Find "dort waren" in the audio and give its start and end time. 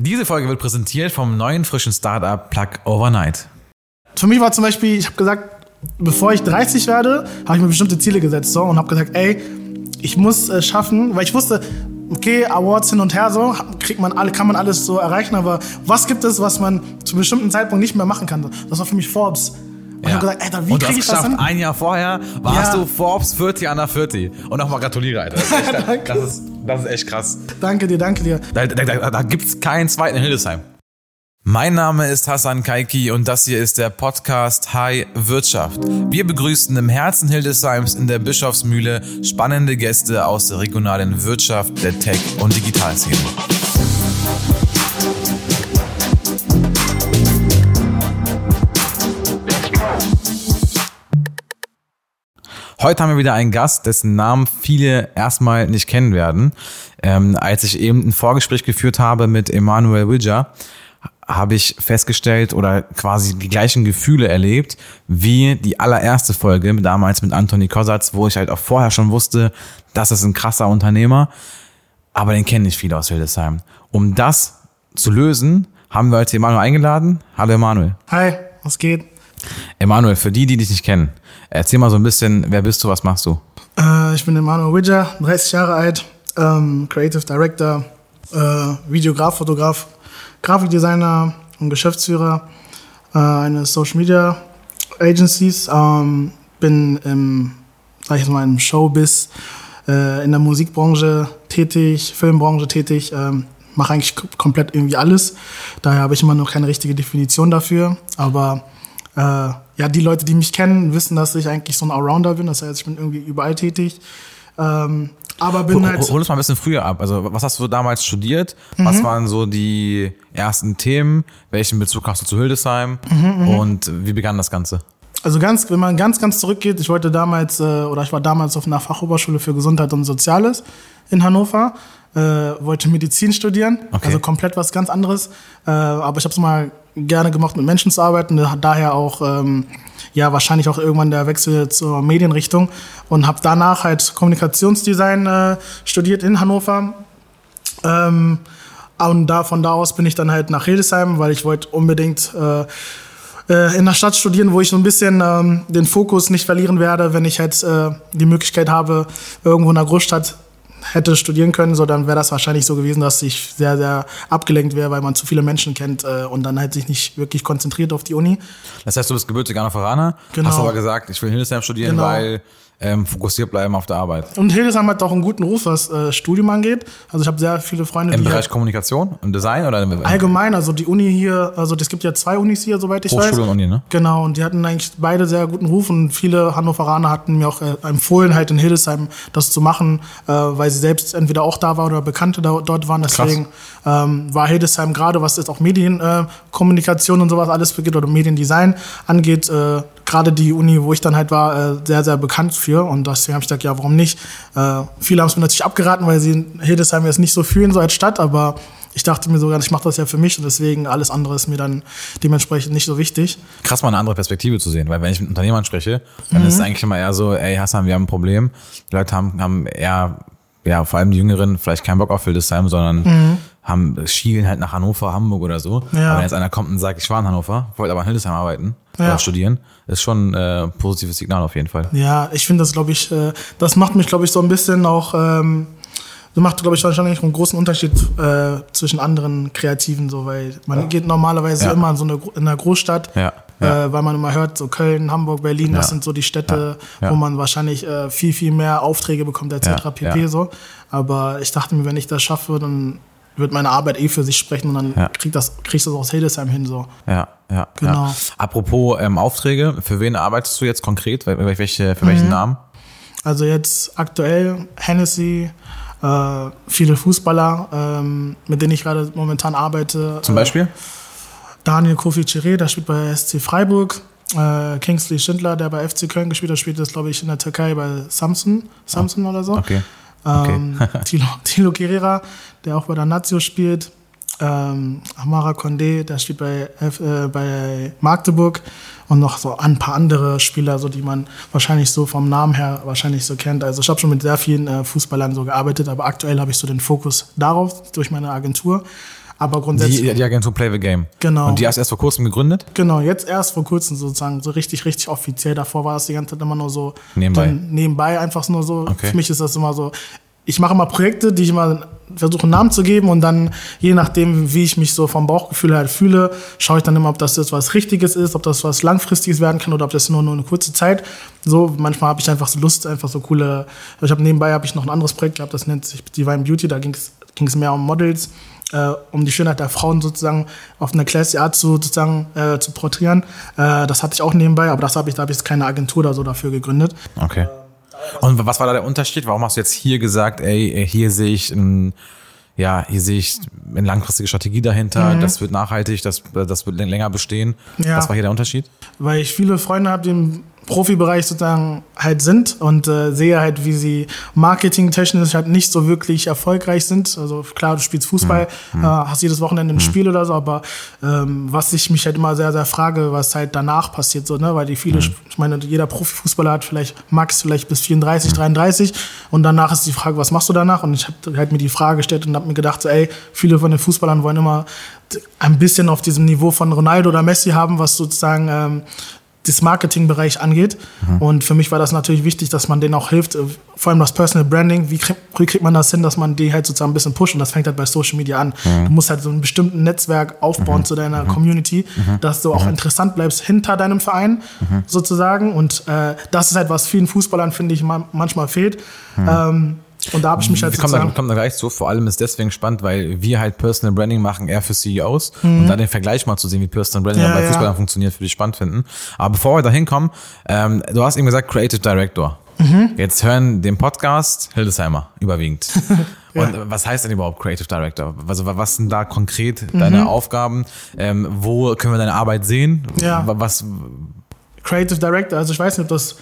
192.64-193.02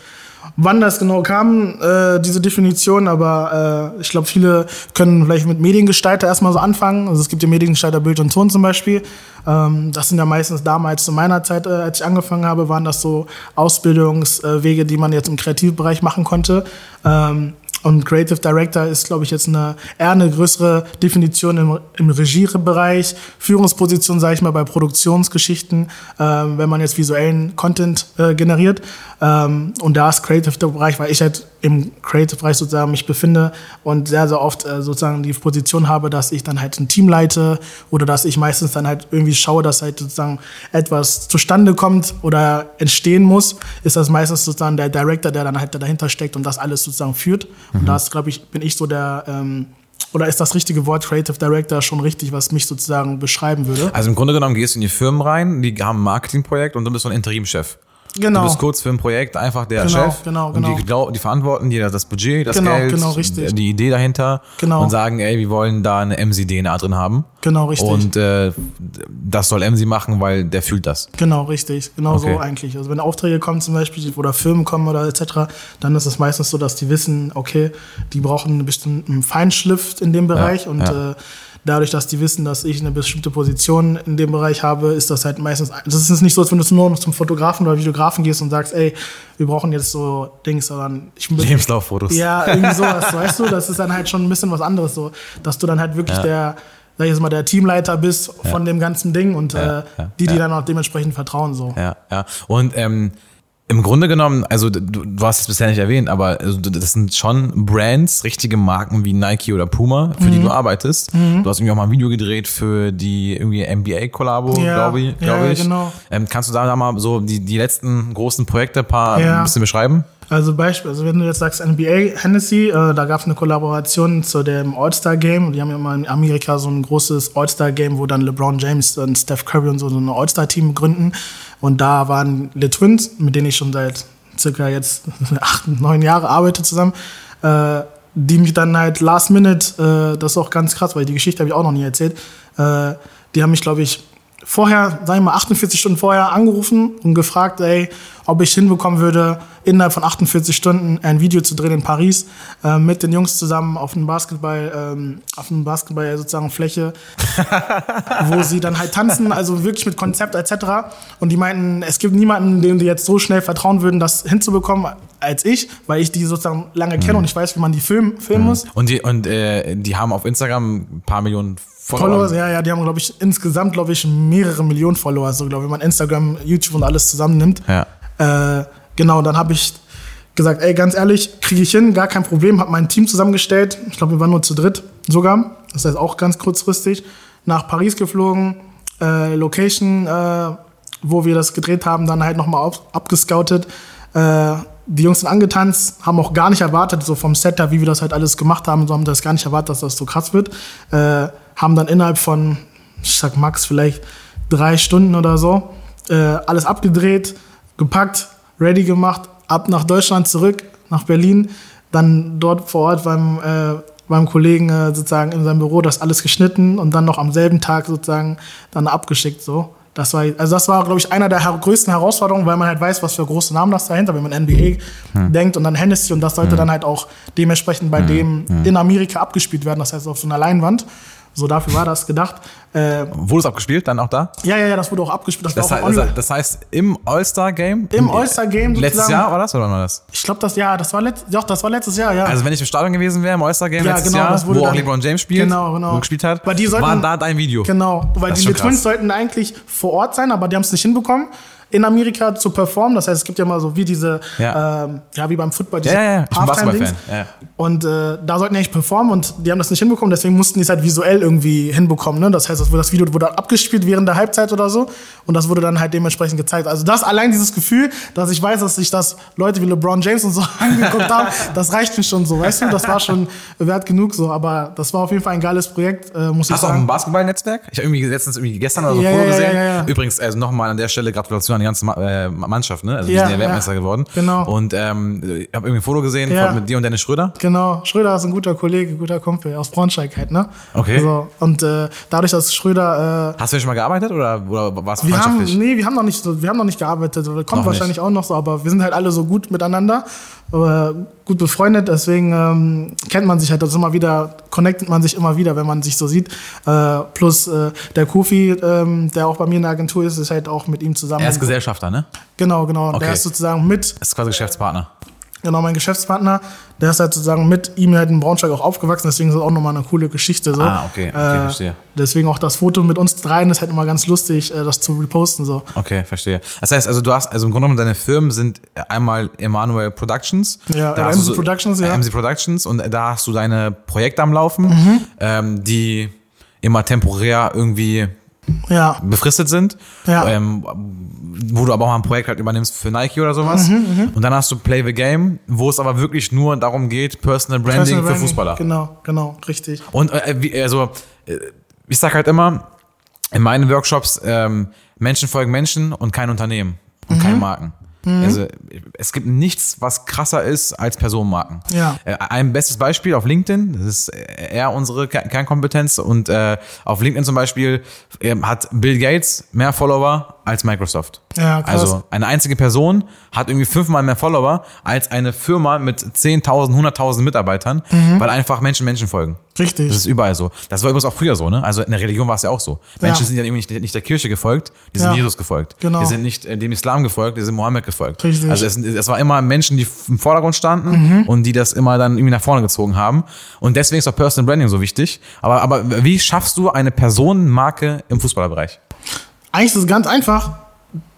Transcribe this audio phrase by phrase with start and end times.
[0.57, 5.61] wann das genau kam, äh, diese Definition, aber äh, ich glaube, viele können vielleicht mit
[5.61, 7.09] Mediengestalter erstmal so anfangen.
[7.09, 9.03] Also es gibt ja Mediengestalter Bild und Ton zum Beispiel.
[9.47, 12.85] Ähm, das sind ja meistens damals zu meiner Zeit, äh, als ich angefangen habe, waren
[12.85, 16.65] das so Ausbildungswege, die man jetzt im Kreativbereich machen konnte.
[17.05, 17.55] Ähm,
[17.87, 23.15] und Creative Director ist, glaube ich, jetzt eine eher eine größere Definition im, im Regiebereich,
[23.39, 25.89] Führungsposition, sage ich mal, bei Produktionsgeschichten,
[26.19, 28.83] ähm, wenn man jetzt visuellen Content äh, generiert.
[29.21, 33.53] Ähm, und da ist Creative der Bereich, weil ich halt im Creative-Bereich sozusagen mich befinde
[33.83, 37.09] und sehr, sehr oft äh, sozusagen die Position habe, dass ich dann halt ein Team
[37.09, 37.59] leite
[37.91, 40.39] oder dass ich meistens dann halt irgendwie schaue, dass halt sozusagen
[40.73, 45.75] etwas zustande kommt oder entstehen muss, ist das meistens sozusagen der Director, der dann halt
[45.75, 47.49] dahinter steckt und das alles sozusagen führt.
[47.73, 49.67] Und da ist, glaube ich, bin ich so der, ähm,
[50.13, 53.91] oder ist das richtige Wort Creative Director schon richtig, was mich sozusagen beschreiben würde?
[53.95, 56.85] also im Grunde genommen gehst du in die Firmen rein, die haben ein Marketingprojekt und
[56.85, 57.79] du bist so ein Interimchef.
[58.19, 58.41] Genau.
[58.41, 60.77] Du bist kurz für ein Projekt einfach der Genau, Chef genau, und genau.
[60.77, 63.55] die, glau- die verantworten dir das Budget, das Genau, Geld, genau, richtig.
[63.55, 64.83] die Idee dahinter Genau.
[64.83, 67.25] und sagen, ey, wir wollen da eine MC-DNA drin haben.
[67.43, 67.89] Genau, richtig.
[67.89, 68.53] Und äh,
[69.09, 71.09] das soll MC machen, weil der fühlt das.
[71.17, 71.95] Genau, richtig.
[71.97, 72.33] Genau Okay.
[72.35, 72.77] so eigentlich.
[72.77, 75.49] Also wenn Aufträge kommen zum Beispiel oder Firmen kommen oder etc.,
[75.81, 77.71] dann ist es meistens so, dass die wissen, okay,
[78.13, 81.11] die brauchen einen bestimmten Feinschliff in dem Bereich Ja, und ja.
[81.11, 81.15] Äh,
[81.67, 85.25] dadurch, dass die wissen, dass ich eine bestimmte Position in dem Bereich habe, ist das
[85.25, 88.25] halt meistens, das ist nicht so, als wenn du nur noch zum Fotografen oder Videografen
[88.25, 88.95] gehst und sagst, ey,
[89.37, 92.17] wir brauchen jetzt so Dings, sondern ich bin Lebenslauffotos.
[92.17, 93.47] Ja, irgendwie sowas, weißt du?
[93.47, 95.11] Das ist dann halt schon ein bisschen was anderes so,
[95.43, 96.23] dass du dann halt wirklich Ja.
[96.23, 96.57] der,
[96.97, 100.11] sag ich jetzt mal, der Teamleiter bist von dem ganzen Ding und Ja, äh, ja,
[100.19, 100.39] die, die ja.
[100.39, 101.75] dann auch dementsprechend vertrauen so.
[101.77, 102.25] Ja, ja.
[102.47, 103.13] Und ähm,
[103.69, 107.13] im Grunde genommen, also du, du hast es bisher nicht erwähnt, aber also, das sind
[107.15, 110.31] schon Brands, richtige Marken wie Nike oder Puma, für Mhm.
[110.33, 111.13] die du arbeitest.
[111.13, 115.19] Du hast irgendwie auch mal ein Video gedreht für die irgendwie NBA-Kollabo, Ja, glaube ich.
[115.19, 115.63] Glaub ja, ich.
[115.63, 115.93] genau.
[116.13, 119.39] Ähm, kannst du da, da mal so die, die letzten großen Projekte paar Ja.
[119.39, 120.05] ein bisschen beschreiben?
[120.29, 124.25] Also Beispiel, also wenn du jetzt sagst NBA Hennessy, äh, da gab es eine Kollaboration
[124.25, 125.53] zu dem All-Star-Game.
[125.53, 129.17] Die haben ja immer in Amerika so ein großes All-Star-Game, wo dann LeBron James und
[129.17, 131.13] Steph Curry und so, so ein All-Star-Team gründen.
[131.61, 134.05] Und da waren die Twins, mit denen ich schon seit
[134.39, 135.05] circa jetzt
[135.41, 136.93] acht, neun Jahre arbeite zusammen,
[137.43, 137.81] äh,
[138.15, 141.41] die mich dann halt last minute, äh, das ist auch ganz krass, weil die Geschichte
[141.41, 142.17] habe ich auch noch nie erzählt,
[142.57, 142.95] äh,
[143.35, 144.03] die haben mich, glaube ich,
[144.47, 147.89] vorher, sagen wir mal 48 Stunden vorher angerufen und gefragt, ey,
[148.27, 152.27] ob ich hinbekommen würde, innerhalb von 48 Stunden ein Video zu drehen in Paris
[152.63, 156.93] äh, mit den Jungs zusammen auf einem Basketball, ähm, auf einem Basketball sozusagen Fläche,
[158.27, 160.65] wo sie dann halt tanzen, also wirklich mit Konzept etc.
[161.19, 164.93] Und die meinten, es gibt niemanden, dem die jetzt so schnell vertrauen würden, das hinzubekommen
[165.19, 168.21] als ich, weil ich die sozusagen lange kenne und ich weiß, wie man die filmen,
[168.21, 168.65] filmen muss.
[168.75, 171.57] Und die, und äh, die haben auf Instagram ein paar Millionen
[171.89, 175.33] Followers, ja, ja, die haben, glaube ich, insgesamt, glaube ich, mehrere Millionen Follower.
[175.33, 177.63] So, glaube ich, wenn man Instagram, YouTube und alles zusammennimmt.
[177.69, 177.87] Ja.
[178.59, 178.65] Äh,
[178.97, 179.73] genau, dann habe ich
[180.35, 182.59] gesagt, ey, ganz ehrlich, kriege ich hin, gar kein Problem.
[182.61, 183.79] Habe mein Team zusammengestellt.
[183.89, 185.59] Ich glaube, wir waren nur zu dritt sogar.
[185.73, 187.05] Das heißt auch ganz kurzfristig.
[187.45, 188.57] Nach Paris geflogen,
[189.01, 190.57] äh, Location, äh,
[191.03, 193.69] wo wir das gedreht haben, dann halt nochmal abgescoutet.
[194.13, 194.55] Äh,
[194.87, 198.03] die Jungs sind angetanzt, haben auch gar nicht erwartet, so vom Setup, wie wir das
[198.03, 200.51] halt alles gemacht haben, so haben das gar nicht erwartet, dass das so krass wird.
[201.57, 202.59] Haben dann innerhalb von,
[203.03, 204.03] ich sag Max, vielleicht
[204.49, 205.71] drei Stunden oder so,
[206.09, 207.35] äh, alles abgedreht,
[207.77, 208.29] gepackt,
[208.61, 211.51] ready gemacht, ab nach Deutschland zurück, nach Berlin,
[211.93, 216.23] dann dort vor Ort beim, äh, beim Kollegen äh, sozusagen in seinem Büro das alles
[216.23, 218.37] geschnitten und dann noch am selben Tag sozusagen
[218.71, 219.75] dann abgeschickt so.
[219.95, 222.79] Das war, also das war, glaube ich, einer der her größten Herausforderungen, weil man halt
[222.79, 224.77] weiß, was für große Namen das dahinter, wenn man NBA
[225.15, 225.33] hm.
[225.33, 226.59] denkt und dann Hennessy und das sollte hm.
[226.59, 227.07] dann halt auch
[227.39, 228.07] dementsprechend bei hm.
[228.07, 228.65] dem hm.
[228.67, 230.85] in Amerika abgespielt werden, das heißt auf so einer Leinwand.
[231.37, 232.37] So dafür war das gedacht.
[232.73, 234.33] Äh, wurde es abgespielt dann auch da?
[234.43, 235.45] Ja, ja, ja, das wurde auch abgespielt.
[235.45, 237.89] Das, das, heißt, das, das heißt, im All-Star-Game?
[237.93, 240.03] Im All-Star-Game Letztes Jahr war das oder war das?
[240.11, 242.25] Ich glaube, das Jahr, das war letzt, doch, das war letztes Jahr, ja.
[242.25, 244.75] Also wenn ich im Stadion gewesen wäre im All-Star-Game ja, letztes genau, Jahr, wo auch
[244.75, 245.99] LeBron James spielt, genau, genau.
[246.01, 247.65] gespielt hat, weil die sollten, war da dein Video.
[247.65, 251.29] Genau, weil die Twins sollten eigentlich vor Ort sein, aber die haben es nicht hinbekommen
[251.71, 252.95] in Amerika zu performen.
[252.95, 255.81] Das heißt, es gibt ja mal so wie diese, ja, ähm, ja wie beim Football,
[255.81, 256.27] diese ja, ja, ja.
[256.35, 256.95] Halftime-Dings.
[257.11, 257.27] Ja.
[257.57, 260.59] Und äh, da sollten die eigentlich performen und die haben das nicht hinbekommen, deswegen mussten
[260.59, 262.21] die es halt visuell irgendwie hinbekommen.
[262.21, 262.31] Ne?
[262.31, 264.89] Das heißt, das Video wurde abgespielt während der Halbzeit oder so
[265.27, 266.69] und das wurde dann halt dementsprechend gezeigt.
[266.69, 270.23] Also das allein dieses Gefühl, dass ich weiß, dass sich das Leute wie LeBron James
[270.23, 272.71] und so angeguckt haben, das reicht mir schon so, weißt du?
[272.71, 273.27] Das war schon
[273.59, 276.39] wert genug so, aber das war auf jeden Fall ein geiles Projekt, äh, muss Hast
[276.41, 276.53] ich sagen.
[276.53, 277.63] Hast du auch ein Basketball-Netzwerk?
[277.73, 279.87] Ich habe irgendwie letztens irgendwie gestern oder so ein Foto gesehen.
[279.89, 282.97] Übrigens, also nochmal an der Stelle Gratulation an die ganze äh, Mannschaft, ne?
[282.97, 284.05] Also wir sind ja Weltmeister ja, geworden.
[284.15, 284.45] Genau.
[284.45, 286.53] Und ähm, ich habe irgendwie ein Foto gesehen ja.
[286.53, 287.33] mit dir und Dennis Schröder.
[287.39, 287.81] Genau.
[287.85, 290.49] Schröder ist ein guter Kollege, guter Kumpel aus Braunschweig halt, ne?
[290.75, 291.01] Okay.
[291.01, 293.35] So, und äh, dadurch, dass Schröder.
[293.37, 295.95] Äh, Hast du schon mal gearbeitet oder, oder war es wir haben, Nee, wir haben
[295.95, 297.27] noch nicht wir haben noch nicht gearbeitet.
[297.27, 298.01] Kommt noch wahrscheinlich nicht.
[298.01, 300.05] auch noch so, aber wir sind halt alle so gut miteinander,
[300.51, 305.37] gut befreundet, deswegen ähm, kennt man sich halt das immer wieder, connectet man sich immer
[305.37, 306.29] wieder, wenn man sich so sieht.
[306.67, 310.31] Äh, plus äh, der Kofi, ähm, der auch bei mir in der Agentur ist, ist
[310.31, 311.25] halt auch mit ihm zusammen.
[311.25, 312.05] Er ist Gesellschafter, ne?
[312.37, 312.91] Genau, genau.
[312.91, 313.01] Okay.
[313.01, 313.97] Der ist sozusagen mit.
[314.01, 314.89] Ist quasi Geschäftspartner.
[315.47, 316.41] Genau, mein Geschäftspartner,
[316.81, 319.53] der ist halt sozusagen mit ihm halt in Braunschweig auch aufgewachsen, deswegen ist das auch
[319.53, 320.53] nochmal eine coole Geschichte.
[320.53, 320.61] So.
[320.61, 321.75] Ah, okay, okay, äh, verstehe.
[321.95, 324.95] Deswegen auch das Foto mit uns dreien ist halt immer ganz lustig, äh, das zu
[324.95, 325.45] reposten.
[325.45, 325.63] So.
[325.77, 326.41] Okay, verstehe.
[326.61, 330.59] Das heißt, also du hast, also im Grunde genommen deine Firmen sind einmal Emanuel Productions.
[330.75, 331.97] Ja, da MC so, Productions, ja.
[331.97, 335.01] MC Productions und da hast du deine Projekte am Laufen, mhm.
[335.21, 336.11] ähm, die
[336.61, 338.09] immer temporär irgendwie
[338.69, 339.01] ja.
[339.03, 339.77] befristet sind,
[340.07, 340.29] ja.
[340.29, 340.65] ähm,
[341.53, 343.69] wo du aber auch mal ein Projekt halt übernimmst für Nike oder sowas.
[343.69, 346.89] Mhm, mhm, und dann hast du Play the Game, wo es aber wirklich nur darum
[346.89, 348.55] geht, Personal Branding Personal für Branding, Fußballer.
[348.57, 349.83] Genau, genau, richtig.
[349.93, 350.91] Und äh, wie, also,
[351.27, 351.39] äh,
[351.89, 352.69] ich sag halt immer,
[353.33, 357.23] in meinen Workshops, ähm, Menschen folgen Menschen und kein Unternehmen und mhm.
[357.23, 357.73] keine Marken.
[358.07, 358.23] Mhm.
[358.25, 358.47] Also
[358.95, 361.61] es gibt nichts, was krasser ist als Personenmarken.
[361.73, 361.99] Ja.
[362.05, 367.25] Äh, ein bestes Beispiel auf LinkedIn, das ist eher unsere Kernkompetenz und äh, auf LinkedIn
[367.25, 367.83] zum Beispiel
[368.21, 371.21] äh, hat Bill Gates mehr Follower als Microsoft.
[371.37, 371.81] Ja, krass.
[371.81, 377.23] Also eine einzige Person hat irgendwie fünfmal mehr Follower als eine Firma mit 10.000, 100.000
[377.23, 378.21] Mitarbeitern, mhm.
[378.21, 379.37] weil einfach Menschen Menschen folgen.
[379.59, 379.89] Richtig.
[379.89, 380.51] Das ist überall so.
[380.69, 381.65] Das war übrigens auch früher so, ne?
[381.65, 382.79] Also in der Religion war es ja auch so.
[383.01, 383.27] Menschen ja.
[383.27, 385.17] sind ja irgendwie nicht, nicht, der Kirche gefolgt, die sind ja.
[385.17, 385.77] Jesus gefolgt.
[385.81, 386.01] Genau.
[386.01, 388.23] Die sind nicht äh, dem Islam gefolgt, die sind Mohammed gefolgt.
[388.23, 388.49] Richtig.
[388.49, 391.23] Also es, es war immer Menschen, die im Vordergrund standen mhm.
[391.25, 393.25] und die das immer dann irgendwie nach vorne gezogen haben.
[393.59, 395.21] Und deswegen ist auch Personal Branding so wichtig.
[395.41, 398.81] Aber, aber wie schaffst du eine Personenmarke im Fußballerbereich?
[399.53, 400.59] Eigentlich ist es ganz einfach.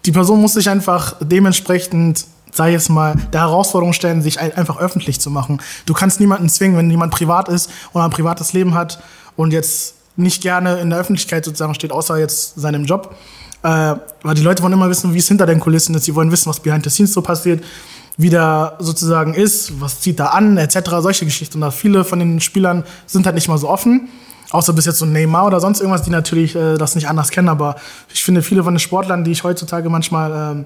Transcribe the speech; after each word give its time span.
Die 0.05 0.11
Person 0.11 0.41
muss 0.41 0.53
sich 0.53 0.69
einfach 0.69 1.15
dementsprechend 1.19 2.25
sei 2.51 2.73
es 2.73 2.89
mal, 2.89 3.15
der 3.31 3.41
Herausforderung 3.41 3.93
stellen, 3.93 4.21
sich 4.21 4.39
einfach 4.39 4.79
öffentlich 4.79 5.19
zu 5.19 5.29
machen. 5.29 5.61
Du 5.85 5.93
kannst 5.93 6.19
niemanden 6.19 6.49
zwingen, 6.49 6.77
wenn 6.77 6.89
jemand 6.89 7.13
privat 7.13 7.49
ist 7.49 7.69
oder 7.93 8.05
ein 8.05 8.09
privates 8.09 8.53
Leben 8.53 8.73
hat 8.73 9.01
und 9.35 9.53
jetzt 9.53 9.95
nicht 10.15 10.41
gerne 10.41 10.79
in 10.79 10.89
der 10.89 10.99
Öffentlichkeit 10.99 11.45
sozusagen 11.45 11.75
steht, 11.75 11.91
außer 11.91 12.17
jetzt 12.17 12.59
seinem 12.59 12.85
Job. 12.85 13.15
Äh, 13.63 13.95
weil 14.23 14.35
die 14.35 14.41
Leute 14.41 14.63
wollen 14.63 14.73
immer 14.73 14.89
wissen, 14.89 15.13
wie 15.13 15.17
es 15.17 15.27
hinter 15.27 15.45
den 15.45 15.59
Kulissen 15.59 15.95
ist. 15.95 16.05
Sie 16.05 16.15
wollen 16.15 16.31
wissen, 16.31 16.49
was 16.49 16.59
behind 16.59 16.83
the 16.83 16.89
scenes 16.89 17.13
so 17.13 17.21
passiert, 17.21 17.63
wie 18.17 18.29
der 18.29 18.75
sozusagen 18.79 19.33
ist, 19.33 19.79
was 19.79 20.01
zieht 20.01 20.19
er 20.19 20.33
an, 20.33 20.57
etc. 20.57 20.77
Solche 21.01 21.25
Geschichten. 21.25 21.61
Und 21.61 21.73
viele 21.73 22.03
von 22.03 22.19
den 22.19 22.39
Spielern 22.39 22.83
sind 23.05 23.25
halt 23.25 23.35
nicht 23.35 23.47
mal 23.47 23.57
so 23.57 23.69
offen. 23.69 24.09
Außer 24.51 24.73
bis 24.73 24.85
jetzt 24.85 24.97
so 24.97 25.05
Neymar 25.05 25.45
oder 25.45 25.59
sonst 25.59 25.79
irgendwas, 25.79 26.01
die 26.01 26.09
natürlich 26.09 26.55
äh, 26.55 26.77
das 26.77 26.95
nicht 26.95 27.07
anders 27.07 27.29
kennen. 27.29 27.49
Aber 27.49 27.75
ich 28.11 28.23
finde, 28.23 28.41
viele 28.41 28.63
von 28.63 28.73
den 28.73 28.79
Sportlern, 28.79 29.23
die 29.23 29.31
ich 29.31 29.43
heutzutage 29.43 29.89
manchmal 29.89 30.65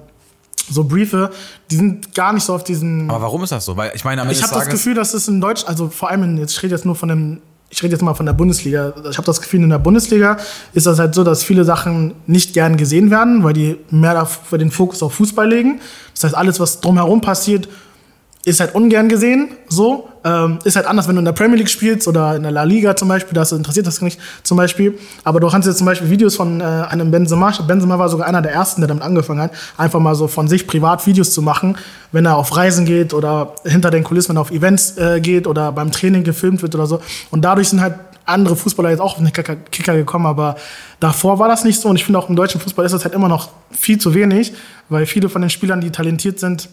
so 0.70 0.84
Briefe, 0.84 1.30
die 1.70 1.76
sind 1.76 2.14
gar 2.14 2.32
nicht 2.32 2.44
so 2.44 2.54
auf 2.54 2.64
diesen. 2.64 3.10
Aber 3.10 3.22
warum 3.22 3.42
ist 3.42 3.50
das 3.50 3.64
so? 3.64 3.76
Weil 3.76 3.92
ich 3.94 4.04
meine, 4.04 4.22
am 4.22 4.30
ich 4.30 4.42
habe 4.42 4.54
das 4.54 4.68
Gefühl, 4.68 4.94
dass 4.94 5.12
es 5.12 5.28
in 5.28 5.40
Deutsch, 5.40 5.64
also 5.66 5.88
vor 5.88 6.10
allem, 6.10 6.22
in, 6.22 6.38
jetzt 6.38 6.52
ich 6.52 6.62
rede 6.62 6.74
jetzt 6.74 6.86
nur 6.86 6.96
von 6.96 7.10
dem, 7.10 7.42
ich 7.68 7.82
rede 7.82 7.92
jetzt 7.92 8.02
mal 8.02 8.14
von 8.14 8.24
der 8.24 8.32
Bundesliga. 8.32 8.94
Ich 9.10 9.18
habe 9.18 9.26
das 9.26 9.40
Gefühl, 9.40 9.62
in 9.62 9.68
der 9.68 9.78
Bundesliga 9.78 10.38
ist 10.72 10.86
das 10.86 10.98
halt 10.98 11.14
so, 11.14 11.22
dass 11.22 11.42
viele 11.42 11.64
Sachen 11.64 12.14
nicht 12.26 12.54
gern 12.54 12.76
gesehen 12.76 13.10
werden, 13.10 13.44
weil 13.44 13.52
die 13.52 13.76
mehr 13.90 14.22
auf, 14.22 14.40
den 14.52 14.70
Fokus 14.70 15.02
auf 15.02 15.14
Fußball 15.14 15.48
legen. 15.48 15.80
Das 16.14 16.24
heißt, 16.24 16.34
alles, 16.34 16.60
was 16.60 16.80
drumherum 16.80 17.20
passiert, 17.20 17.68
ist 18.44 18.60
halt 18.60 18.74
ungern 18.74 19.08
gesehen, 19.08 19.50
so. 19.68 20.08
Ähm, 20.24 20.58
ist 20.64 20.76
halt 20.76 20.86
anders, 20.86 21.06
wenn 21.06 21.16
du 21.16 21.18
in 21.18 21.26
der 21.26 21.32
Premier 21.32 21.58
League 21.58 21.68
spielst 21.68 22.08
oder 22.08 22.34
in 22.34 22.42
der 22.42 22.50
La 22.50 22.62
Liga 22.62 22.96
zum 22.96 23.08
Beispiel, 23.08 23.34
das 23.34 23.52
interessiert 23.52 23.86
das 23.86 24.00
nicht 24.00 24.18
zum 24.42 24.56
Beispiel. 24.56 24.98
Aber 25.22 25.38
du 25.38 25.48
kannst 25.48 25.68
jetzt 25.68 25.76
zum 25.76 25.86
Beispiel 25.86 26.08
Videos 26.08 26.34
von 26.34 26.62
äh, 26.62 26.64
einem 26.64 27.10
Benzema, 27.10 27.52
Benzema 27.66 27.98
war 27.98 28.08
sogar 28.08 28.26
einer 28.26 28.40
der 28.40 28.52
ersten, 28.52 28.80
der 28.80 28.88
damit 28.88 29.02
angefangen 29.02 29.42
hat, 29.42 29.52
einfach 29.76 30.00
mal 30.00 30.14
so 30.14 30.26
von 30.26 30.48
sich 30.48 30.66
privat 30.66 31.06
Videos 31.06 31.32
zu 31.32 31.42
machen, 31.42 31.76
wenn 32.10 32.24
er 32.24 32.36
auf 32.36 32.56
Reisen 32.56 32.86
geht 32.86 33.12
oder 33.12 33.54
hinter 33.64 33.90
den 33.90 34.02
Kulissen, 34.02 34.30
wenn 34.30 34.38
er 34.38 34.40
auf 34.40 34.50
Events 34.50 34.96
äh, 34.96 35.20
geht 35.20 35.46
oder 35.46 35.72
beim 35.72 35.92
Training 35.92 36.24
gefilmt 36.24 36.62
wird 36.62 36.74
oder 36.74 36.86
so. 36.86 37.00
Und 37.30 37.44
dadurch 37.44 37.68
sind 37.68 37.82
halt 37.82 37.94
andere 38.26 38.56
Fußballer 38.56 38.90
jetzt 38.90 39.00
auch 39.00 39.18
auf 39.18 39.22
den 39.22 39.32
Kicker 39.32 39.94
gekommen, 39.94 40.26
aber 40.26 40.56
davor 41.00 41.38
war 41.38 41.48
das 41.48 41.64
nicht 41.64 41.80
so 41.80 41.90
und 41.90 41.96
ich 41.96 42.04
finde 42.04 42.18
auch 42.18 42.28
im 42.28 42.36
deutschen 42.36 42.60
Fußball 42.60 42.86
ist 42.86 42.92
das 42.92 43.04
halt 43.04 43.14
immer 43.14 43.28
noch 43.28 43.50
viel 43.70 43.98
zu 43.98 44.14
wenig, 44.14 44.54
weil 44.88 45.04
viele 45.04 45.28
von 45.28 45.42
den 45.42 45.50
Spielern, 45.50 45.82
die 45.82 45.90
talentiert 45.90 46.40
sind, 46.40 46.70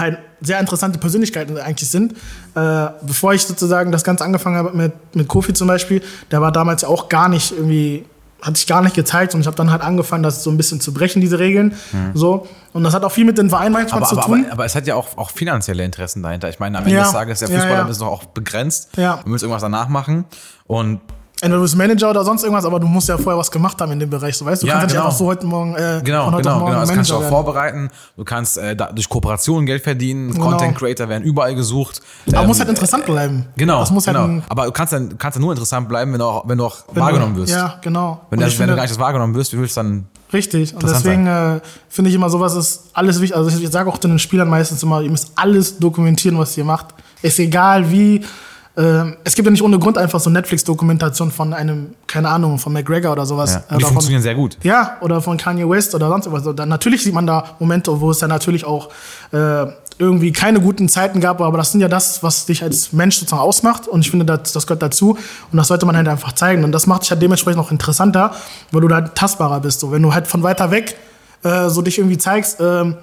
halt 0.00 0.18
sehr 0.40 0.58
interessante 0.58 0.98
Persönlichkeiten 0.98 1.56
eigentlich 1.58 1.90
sind. 1.90 2.14
Äh, 2.54 2.88
bevor 3.02 3.34
ich 3.34 3.42
sozusagen 3.42 3.92
das 3.92 4.04
Ganze 4.04 4.24
angefangen 4.24 4.56
habe 4.56 4.76
mit, 4.76 4.92
mit 5.14 5.28
Kofi 5.28 5.52
zum 5.52 5.68
Beispiel, 5.68 6.02
der 6.30 6.40
war 6.40 6.50
damals 6.50 6.82
ja 6.82 6.88
auch 6.88 7.08
gar 7.08 7.28
nicht 7.28 7.52
irgendwie 7.52 8.04
hat 8.42 8.56
sich 8.56 8.66
gar 8.66 8.82
nicht 8.82 8.94
gezeigt 8.94 9.34
und 9.34 9.40
ich 9.40 9.46
habe 9.46 9.56
dann 9.56 9.70
halt 9.70 9.82
angefangen, 9.82 10.22
das 10.22 10.42
so 10.42 10.50
ein 10.50 10.56
bisschen 10.56 10.80
zu 10.80 10.94
brechen, 10.94 11.20
diese 11.20 11.38
Regeln. 11.38 11.74
Mhm. 11.92 12.12
So. 12.14 12.48
Und 12.72 12.84
das 12.84 12.94
hat 12.94 13.04
auch 13.04 13.12
viel 13.12 13.24
mit 13.24 13.36
den 13.36 13.50
Vereinen 13.50 13.72
manchmal 13.72 14.00
aber, 14.00 14.08
zu 14.08 14.16
aber, 14.16 14.26
tun. 14.26 14.44
Aber, 14.44 14.52
aber, 14.52 14.64
es 14.64 14.74
hat 14.74 14.86
ja 14.86 14.94
auch, 14.94 15.18
auch 15.18 15.30
finanzielle 15.30 15.84
Interessen 15.84 16.22
dahinter. 16.22 16.48
Ich 16.48 16.58
meine, 16.58 16.78
am 16.78 16.84
Ende 16.84 16.96
ja. 16.96 17.02
des 17.02 17.12
Tages, 17.12 17.40
der 17.40 17.48
Fußballer 17.48 17.70
ja, 17.70 17.82
ja. 17.82 17.88
ist 17.88 18.00
doch 18.00 18.06
auch 18.06 18.24
begrenzt. 18.24 18.96
Ja. 18.96 19.20
Du 19.22 19.28
musst 19.28 19.42
irgendwas 19.42 19.62
danach 19.62 19.88
machen. 19.88 20.24
Und 20.66 21.00
Entweder 21.42 21.56
du 21.56 21.62
bist 21.62 21.76
Manager 21.76 22.10
oder 22.10 22.24
sonst 22.24 22.42
irgendwas, 22.42 22.64
aber 22.64 22.78
du 22.78 22.86
musst 22.86 23.08
ja 23.08 23.16
vorher 23.16 23.38
was 23.38 23.50
gemacht 23.50 23.80
haben 23.80 23.92
in 23.92 23.98
dem 23.98 24.10
Bereich. 24.10 24.36
So, 24.36 24.44
weißt 24.44 24.62
du, 24.62 24.66
ja, 24.66 24.74
kannst 24.74 24.88
genau. 24.88 25.04
ja 25.04 25.08
nicht 25.08 25.14
einfach 25.14 25.18
so 25.18 25.26
heute 25.26 25.46
Morgen. 25.46 25.74
Äh, 25.74 26.00
genau, 26.04 26.24
von 26.24 26.34
heute 26.34 26.42
genau, 26.42 26.58
morgen 26.58 26.70
genau. 26.72 26.80
Das 26.80 26.88
Manager 26.88 26.94
kannst 26.94 27.10
du 27.10 27.14
auch 27.14 27.20
werden. 27.20 27.30
vorbereiten. 27.30 27.90
Du 28.16 28.24
kannst 28.24 28.58
äh, 28.58 28.76
da, 28.76 28.92
durch 28.92 29.08
Kooperationen 29.08 29.64
Geld 29.64 29.82
verdienen. 29.82 30.32
Genau. 30.32 30.50
Content 30.50 30.76
Creator 30.76 31.08
werden 31.08 31.24
überall 31.24 31.54
gesucht. 31.54 32.02
Aber 32.28 32.42
ähm, 32.42 32.46
muss 32.46 32.58
halt 32.58 32.68
interessant 32.68 33.06
bleiben. 33.06 33.46
Genau. 33.56 33.80
Das 33.80 33.90
muss 33.90 34.04
genau. 34.04 34.20
Halt 34.20 34.42
aber 34.48 34.66
du 34.66 34.72
kannst 34.72 34.92
dann 34.92 35.16
kannst 35.16 35.36
dann 35.36 35.42
nur 35.42 35.52
interessant 35.52 35.88
bleiben, 35.88 36.12
wenn 36.12 36.18
du 36.18 36.26
auch, 36.26 36.48
wenn 36.48 36.58
du 36.58 36.66
auch 36.66 36.76
wenn 36.92 37.02
wahrgenommen 37.02 37.36
wirst. 37.36 37.52
Ja, 37.52 37.78
genau. 37.80 38.20
Wenn, 38.28 38.40
das, 38.40 38.58
wenn 38.58 38.68
du 38.68 38.76
gar 38.76 38.82
nicht 38.82 38.98
wahrgenommen 38.98 39.34
wirst, 39.34 39.52
wie 39.54 39.58
willst 39.58 39.76
du 39.76 39.80
dann 39.80 40.06
Richtig. 40.32 40.74
Und 40.74 40.82
deswegen 40.82 41.26
äh, 41.26 41.60
finde 41.88 42.10
ich 42.10 42.14
immer, 42.14 42.30
sowas 42.30 42.54
ist 42.54 42.90
alles 42.92 43.20
wichtig. 43.20 43.36
Also 43.36 43.58
ich 43.58 43.68
sage 43.70 43.90
auch 43.90 43.98
den 43.98 44.18
Spielern 44.18 44.48
meistens 44.48 44.82
immer, 44.82 45.00
ihr 45.00 45.10
müsst 45.10 45.32
alles 45.34 45.78
dokumentieren, 45.78 46.38
was 46.38 46.56
ihr 46.56 46.64
macht. 46.64 46.86
Ist 47.22 47.38
egal 47.38 47.90
wie 47.90 48.24
äh, 48.80 49.12
es 49.24 49.34
gibt 49.34 49.46
ja 49.46 49.50
nicht 49.50 49.62
ohne 49.62 49.78
Grund 49.78 49.98
einfach 49.98 50.20
so 50.20 50.30
Netflix-Dokumentation 50.30 51.30
von 51.30 51.52
einem, 51.52 51.94
keine 52.06 52.30
Ahnung, 52.30 52.58
von 52.58 52.72
McGregor 52.72 53.12
oder 53.12 53.26
sowas. 53.26 53.60
Ja, 53.68 53.76
die 53.76 53.84
funktionieren 53.84 54.20
von, 54.20 54.22
sehr 54.22 54.34
gut. 54.34 54.56
Ja, 54.62 54.96
oder 55.02 55.20
von 55.20 55.36
Kanye 55.36 55.68
West 55.68 55.94
oder 55.94 56.08
sonst 56.08 56.32
was. 56.32 56.54
Dann 56.54 56.68
natürlich 56.70 57.02
sieht 57.02 57.12
man 57.12 57.26
da 57.26 57.44
Momente, 57.58 58.00
wo 58.00 58.10
es 58.10 58.18
dann 58.18 58.30
natürlich 58.30 58.64
auch 58.64 58.88
äh, 59.32 59.66
irgendwie 59.98 60.32
keine 60.32 60.60
guten 60.60 60.88
Zeiten 60.88 61.20
gab, 61.20 61.42
aber 61.42 61.58
das 61.58 61.72
sind 61.72 61.82
ja 61.82 61.88
das, 61.88 62.22
was 62.22 62.46
dich 62.46 62.62
als 62.62 62.92
Mensch 62.94 63.16
sozusagen 63.16 63.42
ausmacht. 63.42 63.86
Und 63.86 64.00
ich 64.00 64.10
finde, 64.10 64.24
das, 64.24 64.52
das 64.52 64.66
gehört 64.66 64.82
dazu. 64.82 65.18
Und 65.52 65.56
das 65.58 65.68
sollte 65.68 65.84
man 65.84 65.94
halt 65.94 66.08
einfach 66.08 66.32
zeigen. 66.32 66.64
Und 66.64 66.72
das 66.72 66.86
macht 66.86 67.02
dich 67.02 67.10
halt 67.10 67.20
dementsprechend 67.20 67.58
noch 67.58 67.70
interessanter, 67.70 68.32
weil 68.72 68.80
du 68.80 68.88
da 68.88 68.96
halt 68.96 69.14
tastbarer 69.14 69.60
bist. 69.60 69.80
So, 69.80 69.92
wenn 69.92 70.02
du 70.02 70.14
halt 70.14 70.26
von 70.26 70.42
weiter 70.42 70.70
weg 70.70 70.96
äh, 71.42 71.68
so 71.68 71.82
dich 71.82 71.98
irgendwie 71.98 72.16
zeigst, 72.16 72.60
äh, 72.60 72.94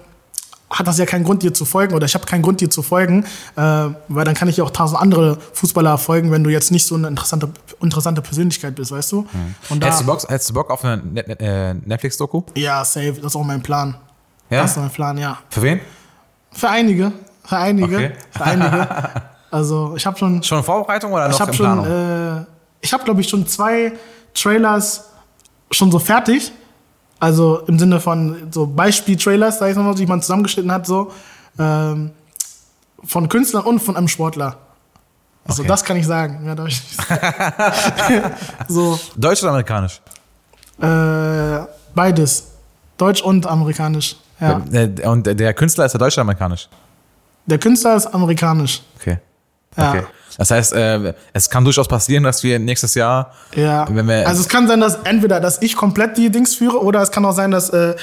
hat 0.70 0.88
das 0.88 0.98
ja 0.98 1.06
keinen 1.06 1.24
Grund, 1.24 1.44
dir 1.44 1.54
zu 1.54 1.66
folgen 1.66 1.96
oder 1.96 2.06
ich 2.06 2.14
habe 2.14 2.26
keinen 2.26 2.42
Grund, 2.42 2.60
dir 2.60 2.70
zu 2.70 2.82
folgen, 2.82 3.24
äh, 3.56 3.62
weil 3.62 4.26
dann 4.26 4.36
kann 4.36 4.48
ich 4.50 4.58
ja 4.58 4.64
auch 4.64 4.70
tausend 4.70 5.00
andere 5.00 5.38
Fußballer 5.54 5.98
folgen, 5.98 6.32
wenn 6.32 6.44
du 6.44 6.50
jetzt 6.50 6.72
nicht 6.72 6.86
so 6.86 6.96
eine 6.96 7.08
interessante, 7.08 7.50
interessante 7.82 8.22
Persönlichkeit 8.22 8.76
bist, 8.76 8.92
weißt 8.92 9.12
du? 9.14 9.22
Mhm. 9.22 9.56
Und 9.70 9.84
hättest, 9.84 10.02
du 10.02 10.06
Bock, 10.06 10.30
hättest 10.30 10.50
du 10.50 10.54
Bock 10.54 10.70
auf 10.70 10.84
eine 10.84 11.02
äh, 11.40 11.74
Netflix-Doku? 11.74 12.44
Ja, 12.56 12.84
safe, 12.84 13.14
das 13.14 13.26
ist 13.26 13.36
auch 13.36 13.44
mein 13.44 13.62
Plan. 13.62 13.96
Ja? 14.50 14.62
Das 14.62 14.72
ist 14.72 14.78
mein 14.78 14.90
Plan, 14.90 15.18
ja. 15.18 15.38
Für 15.50 15.62
wen? 15.62 15.80
Für 16.52 16.70
einige, 16.70 17.12
für 17.46 17.58
einige, 17.58 17.96
okay. 17.96 18.12
für 18.32 18.44
einige. 18.44 18.88
Also 19.50 19.94
ich 19.96 20.06
habe 20.06 20.18
schon... 20.18 20.44
Schon 20.44 20.62
Vorbereitung 20.62 21.14
oder 21.14 21.30
noch 21.30 21.34
ich 21.34 21.40
hab 21.40 21.56
schon, 21.56 21.86
äh, 21.86 22.46
Ich 22.82 22.92
habe, 22.92 23.06
glaube 23.06 23.22
ich, 23.22 23.30
schon 23.30 23.48
zwei 23.48 23.94
Trailers 24.34 25.06
schon 25.72 25.90
so 25.90 26.00
fertig. 26.00 26.52
Also 27.20 27.60
im 27.68 27.80
Sinne 27.80 28.00
von 28.00 28.52
so 28.52 28.68
Beispiel-Trailers, 28.68 29.60
sag 29.60 29.72
ich 29.72 29.76
mal, 29.78 29.96
die 29.96 30.06
man 30.06 30.22
zusammengeschnitten 30.22 30.72
hat, 30.72 30.86
so 30.86 31.12
ähm, 31.58 32.12
von 33.04 33.28
Künstlern 33.30 33.64
und 33.64 33.80
von 33.80 33.98
einem 33.98 34.08
Sportler. 34.08 34.58
Also 35.46 35.62
okay. 35.62 35.70
das 35.70 35.84
kann 35.84 35.98
ich 35.98 36.06
sagen. 36.06 36.46
Ja, 36.46 36.56
darf 36.56 36.68
ich 36.68 36.82
so. 38.68 39.00
Deutsch 39.16 39.42
oder 39.42 39.52
amerikanisch? 39.52 40.02
Äh, 40.80 41.66
beides. 41.96 42.52
Deutsch 42.98 43.22
und 43.22 43.48
amerikanisch. 43.48 44.18
Ja. 44.40 44.62
Und 45.10 45.26
der 45.26 45.54
Künstler 45.54 45.86
ist 45.86 45.94
der 45.94 46.00
deutsch 46.00 46.16
oder 46.16 46.24
amerikanisch? 46.24 46.68
Der 47.46 47.58
Künstler 47.58 47.96
ist 47.96 48.08
amerikanisch. 48.08 48.82
Okay. 49.00 49.20
Ja. 49.78 49.90
Okay. 49.90 50.04
Das 50.38 50.52
heißt, 50.52 50.74
äh, 50.74 51.14
es 51.34 51.50
kann 51.50 51.64
durchaus 51.64 51.88
passieren, 51.88 52.24
dass 52.24 52.44
wir 52.44 52.60
nächstes 52.60 52.94
Jahr, 52.96 53.34
ja. 53.56 53.88
wenn 53.90 54.08
wir 54.08 54.28
also 54.28 54.42
es 54.42 54.50
kann 54.50 54.68
sein, 54.68 54.80
dass 54.80 54.96
entweder, 55.04 55.40
dass 55.40 55.62
ich 55.62 55.76
komplett 55.76 56.18
die 56.18 56.30
Dings 56.30 56.56
führe, 56.56 56.84
oder 56.84 57.02
es 57.02 57.12
kann 57.12 57.26
auch 57.26 57.34
sein, 57.34 57.52
dass 57.52 57.70
äh, 57.70 57.96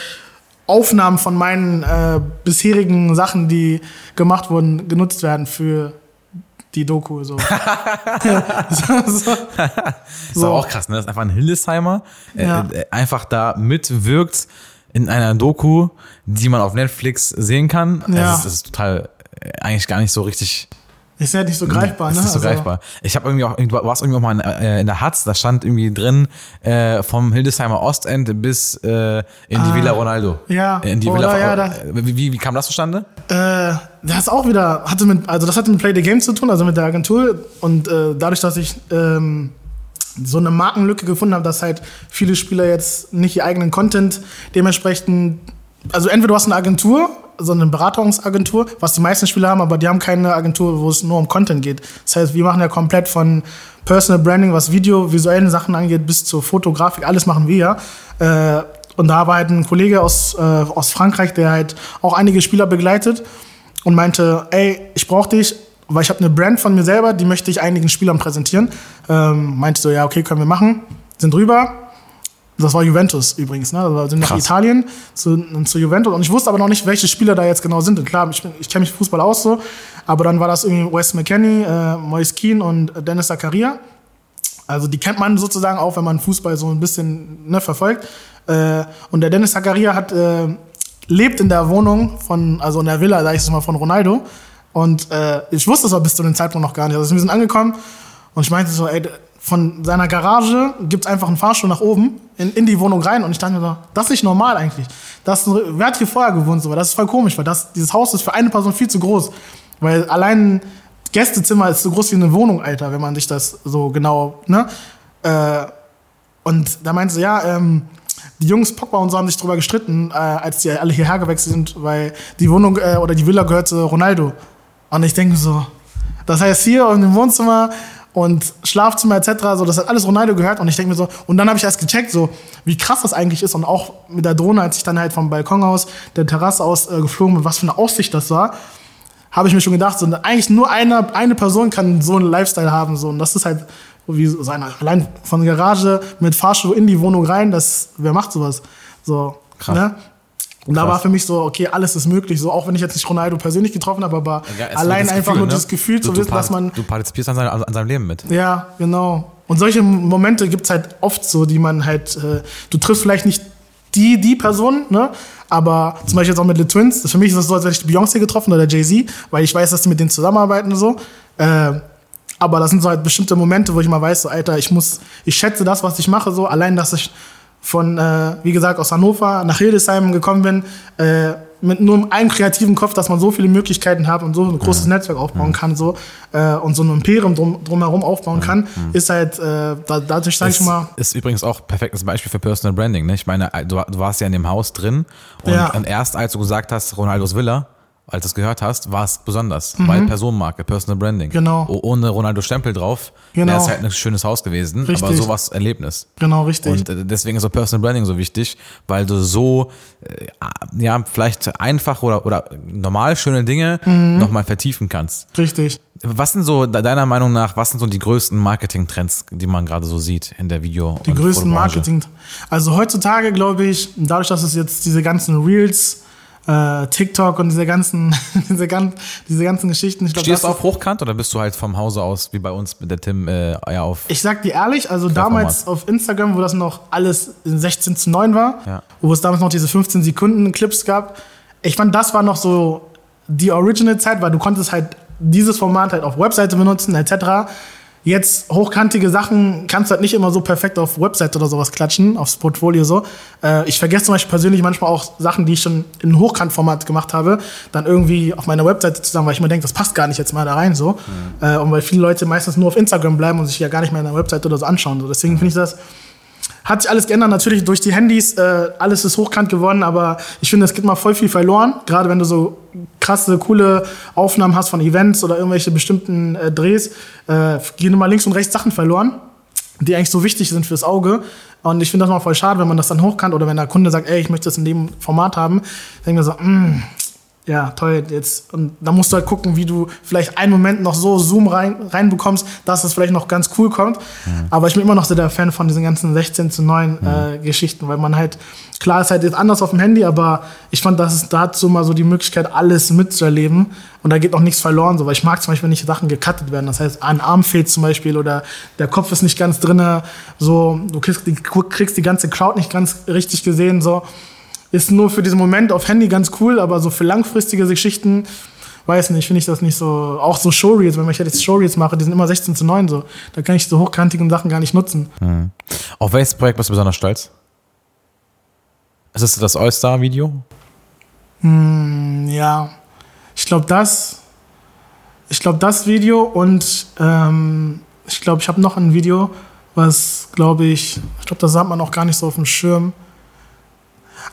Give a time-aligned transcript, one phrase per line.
[0.66, 3.80] Aufnahmen von meinen äh, bisherigen Sachen, die
[4.16, 5.92] gemacht wurden, genutzt werden für
[6.74, 7.22] die Doku.
[7.22, 7.36] So.
[8.70, 9.36] so, so.
[9.56, 10.96] Das ist auch krass, ne?
[10.96, 12.02] Das ist einfach ein Hildesheimer,
[12.36, 12.66] äh, ja.
[12.72, 14.48] äh, einfach da mitwirkt
[14.92, 15.88] in einer Doku,
[16.24, 18.04] die man auf Netflix sehen kann.
[18.08, 18.14] Ja.
[18.14, 19.08] Das, ist, das ist total
[19.40, 20.68] äh, eigentlich gar nicht so richtig
[21.18, 22.18] ist ja nicht so greifbar, ne?
[22.18, 22.80] Ist nicht so also greifbar.
[23.02, 25.32] Ich habe irgendwie auch, du warst irgendwie auch mal in, äh, in der Hatz, da
[25.34, 26.26] stand irgendwie drin,
[26.62, 30.38] äh, vom Hildesheimer Ostend bis äh, in die ah, Villa Ronaldo.
[30.48, 30.78] Ja.
[30.78, 33.04] In die Villa, ja, da, wie, wie, kam das zustande?
[33.28, 36.50] Äh, das auch wieder, hatte mit, also das hatte mit Play the Game zu tun,
[36.50, 37.38] also mit der Agentur.
[37.60, 39.52] Und äh, dadurch, dass ich ähm,
[40.22, 44.20] so eine Markenlücke gefunden habe, dass halt viele Spieler jetzt nicht ihr eigenen Content
[44.54, 45.38] dementsprechend,
[45.92, 49.78] also entweder du hast eine Agentur so eine Beratungsagentur, was die meisten Spieler haben, aber
[49.78, 51.82] die haben keine Agentur, wo es nur um Content geht.
[52.04, 53.42] Das heißt, wir machen ja komplett von
[53.84, 57.76] Personal Branding, was Video, visuellen Sachen angeht, bis zur Fotografik, alles machen wir.
[58.18, 58.62] Äh,
[58.96, 62.66] und da war halt ein Kollege aus, äh, aus Frankreich, der halt auch einige Spieler
[62.66, 63.22] begleitet
[63.84, 65.56] und meinte, ey, ich brauche dich,
[65.88, 68.70] weil ich habe eine Brand von mir selber, die möchte ich einigen Spielern präsentieren.
[69.08, 70.82] Ähm, meinte so, ja, okay, können wir machen.
[71.18, 71.83] Sind rüber,
[72.56, 73.80] das war Juventus übrigens, ne?
[73.80, 74.36] Also sind nach.
[74.36, 76.14] Italien zu, zu Juventus.
[76.14, 77.98] Und ich wusste aber noch nicht, welche Spieler da jetzt genau sind.
[77.98, 79.60] Und klar, ich, ich kenne mich Fußball aus so.
[80.06, 83.78] Aber dann war das irgendwie Wes McKenney, äh, Moise Keane und Dennis Zakaria.
[84.66, 88.06] Also die kennt man sozusagen auch, wenn man Fußball so ein bisschen ne, verfolgt.
[88.46, 90.48] Äh, und der Dennis Zakaria hat, äh,
[91.08, 94.22] lebt in der Wohnung von, also in der Villa, sag ich es mal, von Ronaldo.
[94.72, 96.96] Und äh, ich wusste es aber bis zu dem Zeitpunkt noch gar nicht.
[96.96, 97.74] Also wir sind angekommen
[98.34, 99.02] und ich meinte so, ey,
[99.44, 103.22] von seiner Garage gibt es einfach einen Fahrstuhl nach oben in, in die Wohnung rein
[103.22, 104.86] und ich dachte mir so, das ist nicht normal eigentlich.
[105.22, 106.62] Das, wer hat hier vorher gewohnt?
[106.62, 108.98] So, das ist voll komisch, weil das, dieses Haus ist für eine Person viel zu
[108.98, 109.30] groß.
[109.80, 110.62] Weil allein
[111.12, 114.66] Gästezimmer ist so groß wie eine Wohnung, Alter, wenn man sich das so genau, ne?
[115.22, 115.66] Äh,
[116.42, 117.82] und da meinte sie, ja, ähm,
[118.38, 121.52] die Jungs Pogba und so haben sich drüber gestritten, äh, als die alle hierher gewechselt
[121.52, 124.32] sind, weil die Wohnung äh, oder die Villa gehört zu Ronaldo.
[124.88, 125.66] Und ich denke so,
[126.24, 127.68] das heißt hier im Wohnzimmer
[128.14, 129.42] und Schlafzimmer etc.
[129.56, 131.64] So, das hat alles Ronaldo gehört und ich denke mir so, und dann habe ich
[131.64, 132.30] erst gecheckt, so
[132.64, 135.28] wie krass das eigentlich ist und auch mit der Drohne, als ich dann halt vom
[135.28, 138.54] Balkon aus, der Terrasse aus äh, geflogen bin, was für eine Aussicht das war,
[139.30, 142.70] habe ich mir schon gedacht, so eigentlich nur eine, eine Person kann so einen Lifestyle
[142.70, 143.66] haben so und das ist halt
[144.06, 148.12] wie so eine, allein von der Garage mit Fahrstuhl in die Wohnung rein, das wer
[148.12, 148.62] macht sowas?
[149.02, 149.74] So, Krass.
[149.74, 149.94] Ne?
[150.66, 152.40] Und da war für mich so, okay, alles ist möglich.
[152.40, 155.36] So, auch wenn ich jetzt nicht Ronaldo persönlich getroffen habe, aber ja, allein einfach Gefühl,
[155.36, 155.52] nur ne?
[155.52, 156.72] das Gefühl du, zu wissen, dass man.
[156.72, 158.24] Du partizipierst an, seinem, an seinem Leben mit.
[158.30, 159.30] Ja, genau.
[159.46, 163.26] Und solche Momente gibt es halt oft so, die man halt, äh, du triffst vielleicht
[163.26, 163.42] nicht
[163.94, 165.10] die, die Person, ne?
[165.50, 167.76] Aber zum Beispiel jetzt auch mit The Twins, für mich ist das so, als hätte
[167.76, 170.96] ich Beyoncé getroffen oder Jay-Z, weil ich weiß, dass die mit denen zusammenarbeiten und so.
[171.36, 171.74] Äh,
[172.38, 175.00] aber das sind so halt bestimmte Momente, wo ich mal weiß, so, Alter, ich muss,
[175.24, 177.10] ich schätze das, was ich mache, so, allein, dass ich
[177.64, 180.64] von, äh, wie gesagt, aus Hannover nach Hildesheim gekommen bin,
[180.98, 184.58] äh, mit nur einem kreativen Kopf, dass man so viele Möglichkeiten hat und so ein
[184.58, 184.90] großes ja.
[184.90, 185.58] Netzwerk aufbauen ja.
[185.58, 185.96] kann so
[186.32, 188.46] äh, und so ein Imperium drum, drumherum aufbauen ja.
[188.46, 190.88] kann, ist halt, äh, da, dadurch sage ich mal.
[190.96, 193.06] Ist übrigens auch ein perfektes Beispiel für Personal Branding.
[193.06, 193.14] Ne?
[193.14, 195.06] Ich meine, du, du warst ja in dem Haus drin
[195.42, 197.66] und, und erst als du gesagt hast, Ronaldos Villa,
[198.06, 199.88] als du es gehört hast, war es besonders, mhm.
[199.88, 201.30] weil Personenmarke, Personal Branding.
[201.30, 201.66] Genau.
[201.82, 203.52] ohne Ronaldo Stempel drauf, genau.
[203.52, 205.02] wäre es halt ein schönes Haus gewesen, richtig.
[205.02, 206.06] aber sowas Erlebnis.
[206.18, 206.72] Genau, richtig.
[206.72, 209.70] Und äh, deswegen ist auch Personal Branding so wichtig, weil du so,
[210.02, 210.26] äh,
[210.76, 214.18] ja, vielleicht einfach oder, oder normal schöne Dinge mhm.
[214.18, 215.36] nochmal vertiefen kannst.
[215.38, 215.80] Richtig.
[216.02, 219.86] Was sind so, deiner Meinung nach, was sind so die größten Marketing-Trends, die man gerade
[219.86, 221.00] so sieht in der Video?
[221.06, 222.04] Die größten Marketing,
[222.50, 226.03] also heutzutage glaube ich, dadurch, dass es jetzt diese ganzen Reels,
[226.46, 228.14] äh, TikTok und diese ganzen,
[228.48, 228.92] diese, gan
[229.28, 230.06] diese ganzen Geschichten.
[230.06, 232.50] Ich glaub, Stehst du auf hochkant oder bist du halt vom Hause aus, wie bei
[232.50, 234.04] uns mit der Tim, äh, ja, auf?
[234.08, 238.10] Ich sag dir ehrlich, also damals auf Instagram, wo das noch alles in 16 zu
[238.10, 238.82] 9 war, ja.
[239.00, 241.16] wo es damals noch diese 15 Sekunden Clips gab,
[241.62, 242.90] ich fand, das war noch so
[243.26, 247.50] die Original-Zeit, weil du konntest halt dieses Format halt auf Webseite benutzen, etc.
[248.04, 252.18] Jetzt hochkantige Sachen kannst du halt nicht immer so perfekt auf Website oder sowas klatschen,
[252.18, 253.02] aufs Portfolio so.
[253.42, 257.14] Äh, ich vergesse zum Beispiel persönlich manchmal auch Sachen, die ich schon in Hochkantformat gemacht
[257.14, 257.38] habe,
[257.72, 260.18] dann irgendwie auf meiner Webseite zu sagen, weil ich mir denke, das passt gar nicht
[260.18, 260.92] jetzt mal da rein so.
[260.92, 261.46] Mhm.
[261.46, 263.90] Äh, und weil viele Leute meistens nur auf Instagram bleiben und sich ja gar nicht
[263.90, 265.00] mehr in der Website oder so anschauen.
[265.00, 265.08] So.
[265.08, 265.76] Deswegen finde ich das
[266.64, 270.48] hat sich alles geändert, natürlich durch die Handys, äh, alles ist hochkant geworden, aber ich
[270.48, 272.58] finde, es geht mal voll viel verloren, gerade wenn du so
[273.00, 276.88] krasse, coole Aufnahmen hast von Events oder irgendwelche bestimmten äh, Drehs,
[277.26, 279.20] äh, gehen immer links und rechts Sachen verloren,
[279.80, 281.22] die eigentlich so wichtig sind fürs Auge.
[281.62, 283.66] Und ich finde das mal voll schade, wenn man das dann hochkant oder wenn der
[283.66, 285.62] Kunde sagt, ey, ich möchte das in dem Format haben,
[286.06, 286.82] denke mir so, mh, mm,
[287.46, 290.94] ja, toll, jetzt, und da musst du halt gucken, wie du vielleicht einen Moment noch
[290.94, 293.98] so Zoom rein, reinbekommst, dass es vielleicht noch ganz cool kommt.
[294.24, 294.46] Mhm.
[294.48, 297.06] Aber ich bin immer noch so der Fan von diesen ganzen 16 zu 9 mhm.
[297.06, 298.38] äh, Geschichten, weil man halt,
[298.80, 301.84] klar ist halt jetzt anders auf dem Handy, aber ich fand, das ist dazu mal
[301.84, 303.72] so die Möglichkeit, alles mitzuerleben.
[304.02, 306.08] Und da geht auch nichts verloren, so, weil ich mag zum Beispiel, wenn nicht Sachen
[306.08, 306.66] gecuttet werden.
[306.66, 308.42] Das heißt, ein Arm fehlt zum Beispiel oder
[308.78, 310.02] der Kopf ist nicht ganz drinne,
[310.38, 314.02] so, du kriegst die, kriegst die ganze Crowd nicht ganz richtig gesehen, so
[314.74, 318.24] ist nur für diesen Moment auf Handy ganz cool, aber so für langfristige Geschichten,
[318.86, 320.18] weiß nicht, finde ich das nicht so.
[320.20, 323.04] Auch so Showreels, wenn ich jetzt Showreels mache, die sind immer 16 zu 9 so.
[323.34, 325.08] Da kann ich so hochkantigen Sachen gar nicht nutzen.
[325.20, 325.52] Mhm.
[326.00, 327.30] Auf welches Projekt bist du besonders stolz?
[329.14, 330.32] Ist das das All-Star-Video?
[331.40, 332.70] Hm, ja.
[333.36, 334.22] Ich glaube, das.
[335.28, 339.30] Ich glaube, das Video und ähm, ich glaube, ich habe noch ein Video,
[339.76, 342.92] was, glaube ich, ich glaube, das hat man auch gar nicht so auf dem Schirm.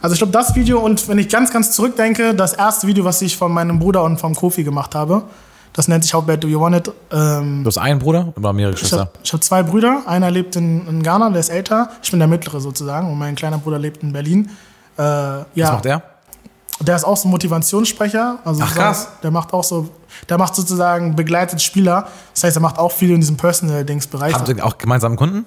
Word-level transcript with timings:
Also 0.01 0.13
ich 0.13 0.19
glaube, 0.19 0.33
das 0.33 0.55
Video 0.55 0.79
und 0.79 1.07
wenn 1.07 1.19
ich 1.19 1.29
ganz, 1.29 1.51
ganz 1.51 1.71
zurückdenke, 1.71 2.33
das 2.33 2.53
erste 2.53 2.87
Video, 2.87 3.05
was 3.05 3.21
ich 3.21 3.37
von 3.37 3.51
meinem 3.51 3.79
Bruder 3.79 4.03
und 4.03 4.17
vom 4.17 4.33
Kofi 4.33 4.63
gemacht 4.63 4.95
habe, 4.95 5.23
das 5.73 5.87
nennt 5.87 6.03
sich 6.03 6.13
How 6.13 6.23
Bad 6.23 6.43
Do 6.43 6.47
You 6.47 6.59
Want 6.59 6.75
It. 6.75 6.91
Ähm, 7.11 7.63
du 7.63 7.67
hast 7.67 7.77
einen 7.77 7.99
Bruder 7.99 8.33
oder 8.35 8.51
mehrere 8.51 8.73
Geschwister? 8.73 9.09
Ich 9.23 9.31
habe 9.31 9.37
hab 9.37 9.43
zwei 9.43 9.63
Brüder. 9.63 10.01
Einer 10.05 10.29
lebt 10.29 10.55
in, 10.55 10.87
in, 10.87 11.03
Ghana, 11.03 11.29
der 11.29 11.39
ist 11.39 11.49
älter. 11.49 11.89
Ich 12.01 12.11
bin 12.11 12.19
der 12.19 12.27
mittlere 12.27 12.59
sozusagen 12.59 13.09
und 13.09 13.17
mein 13.17 13.35
kleiner 13.35 13.57
Bruder 13.57 13.79
lebt 13.79 14.03
in 14.03 14.11
Berlin. 14.11 14.49
Äh, 14.97 15.01
ja. 15.01 15.45
Was 15.55 15.71
macht 15.71 15.85
der? 15.85 16.03
Der 16.81 16.95
ist 16.95 17.03
auch 17.03 17.15
so 17.15 17.27
ein 17.27 17.31
Motivationssprecher. 17.31 18.39
Also 18.43 18.63
Ach 18.65 18.73
krass. 18.73 19.07
Der 19.23 19.31
macht 19.31 19.53
auch 19.53 19.63
so, 19.63 19.89
der 20.27 20.37
macht 20.37 20.55
sozusagen 20.55 21.15
begleitet 21.15 21.61
Spieler. 21.61 22.07
Das 22.33 22.43
heißt, 22.43 22.57
er 22.57 22.61
macht 22.61 22.79
auch 22.79 22.91
viel 22.91 23.11
in 23.11 23.21
diesem 23.21 23.37
Personal-Dings-Bereich. 23.37 24.33
Habt 24.33 24.49
ihr 24.49 24.65
auch 24.65 24.77
gemeinsam 24.77 25.15
Kunden? 25.15 25.45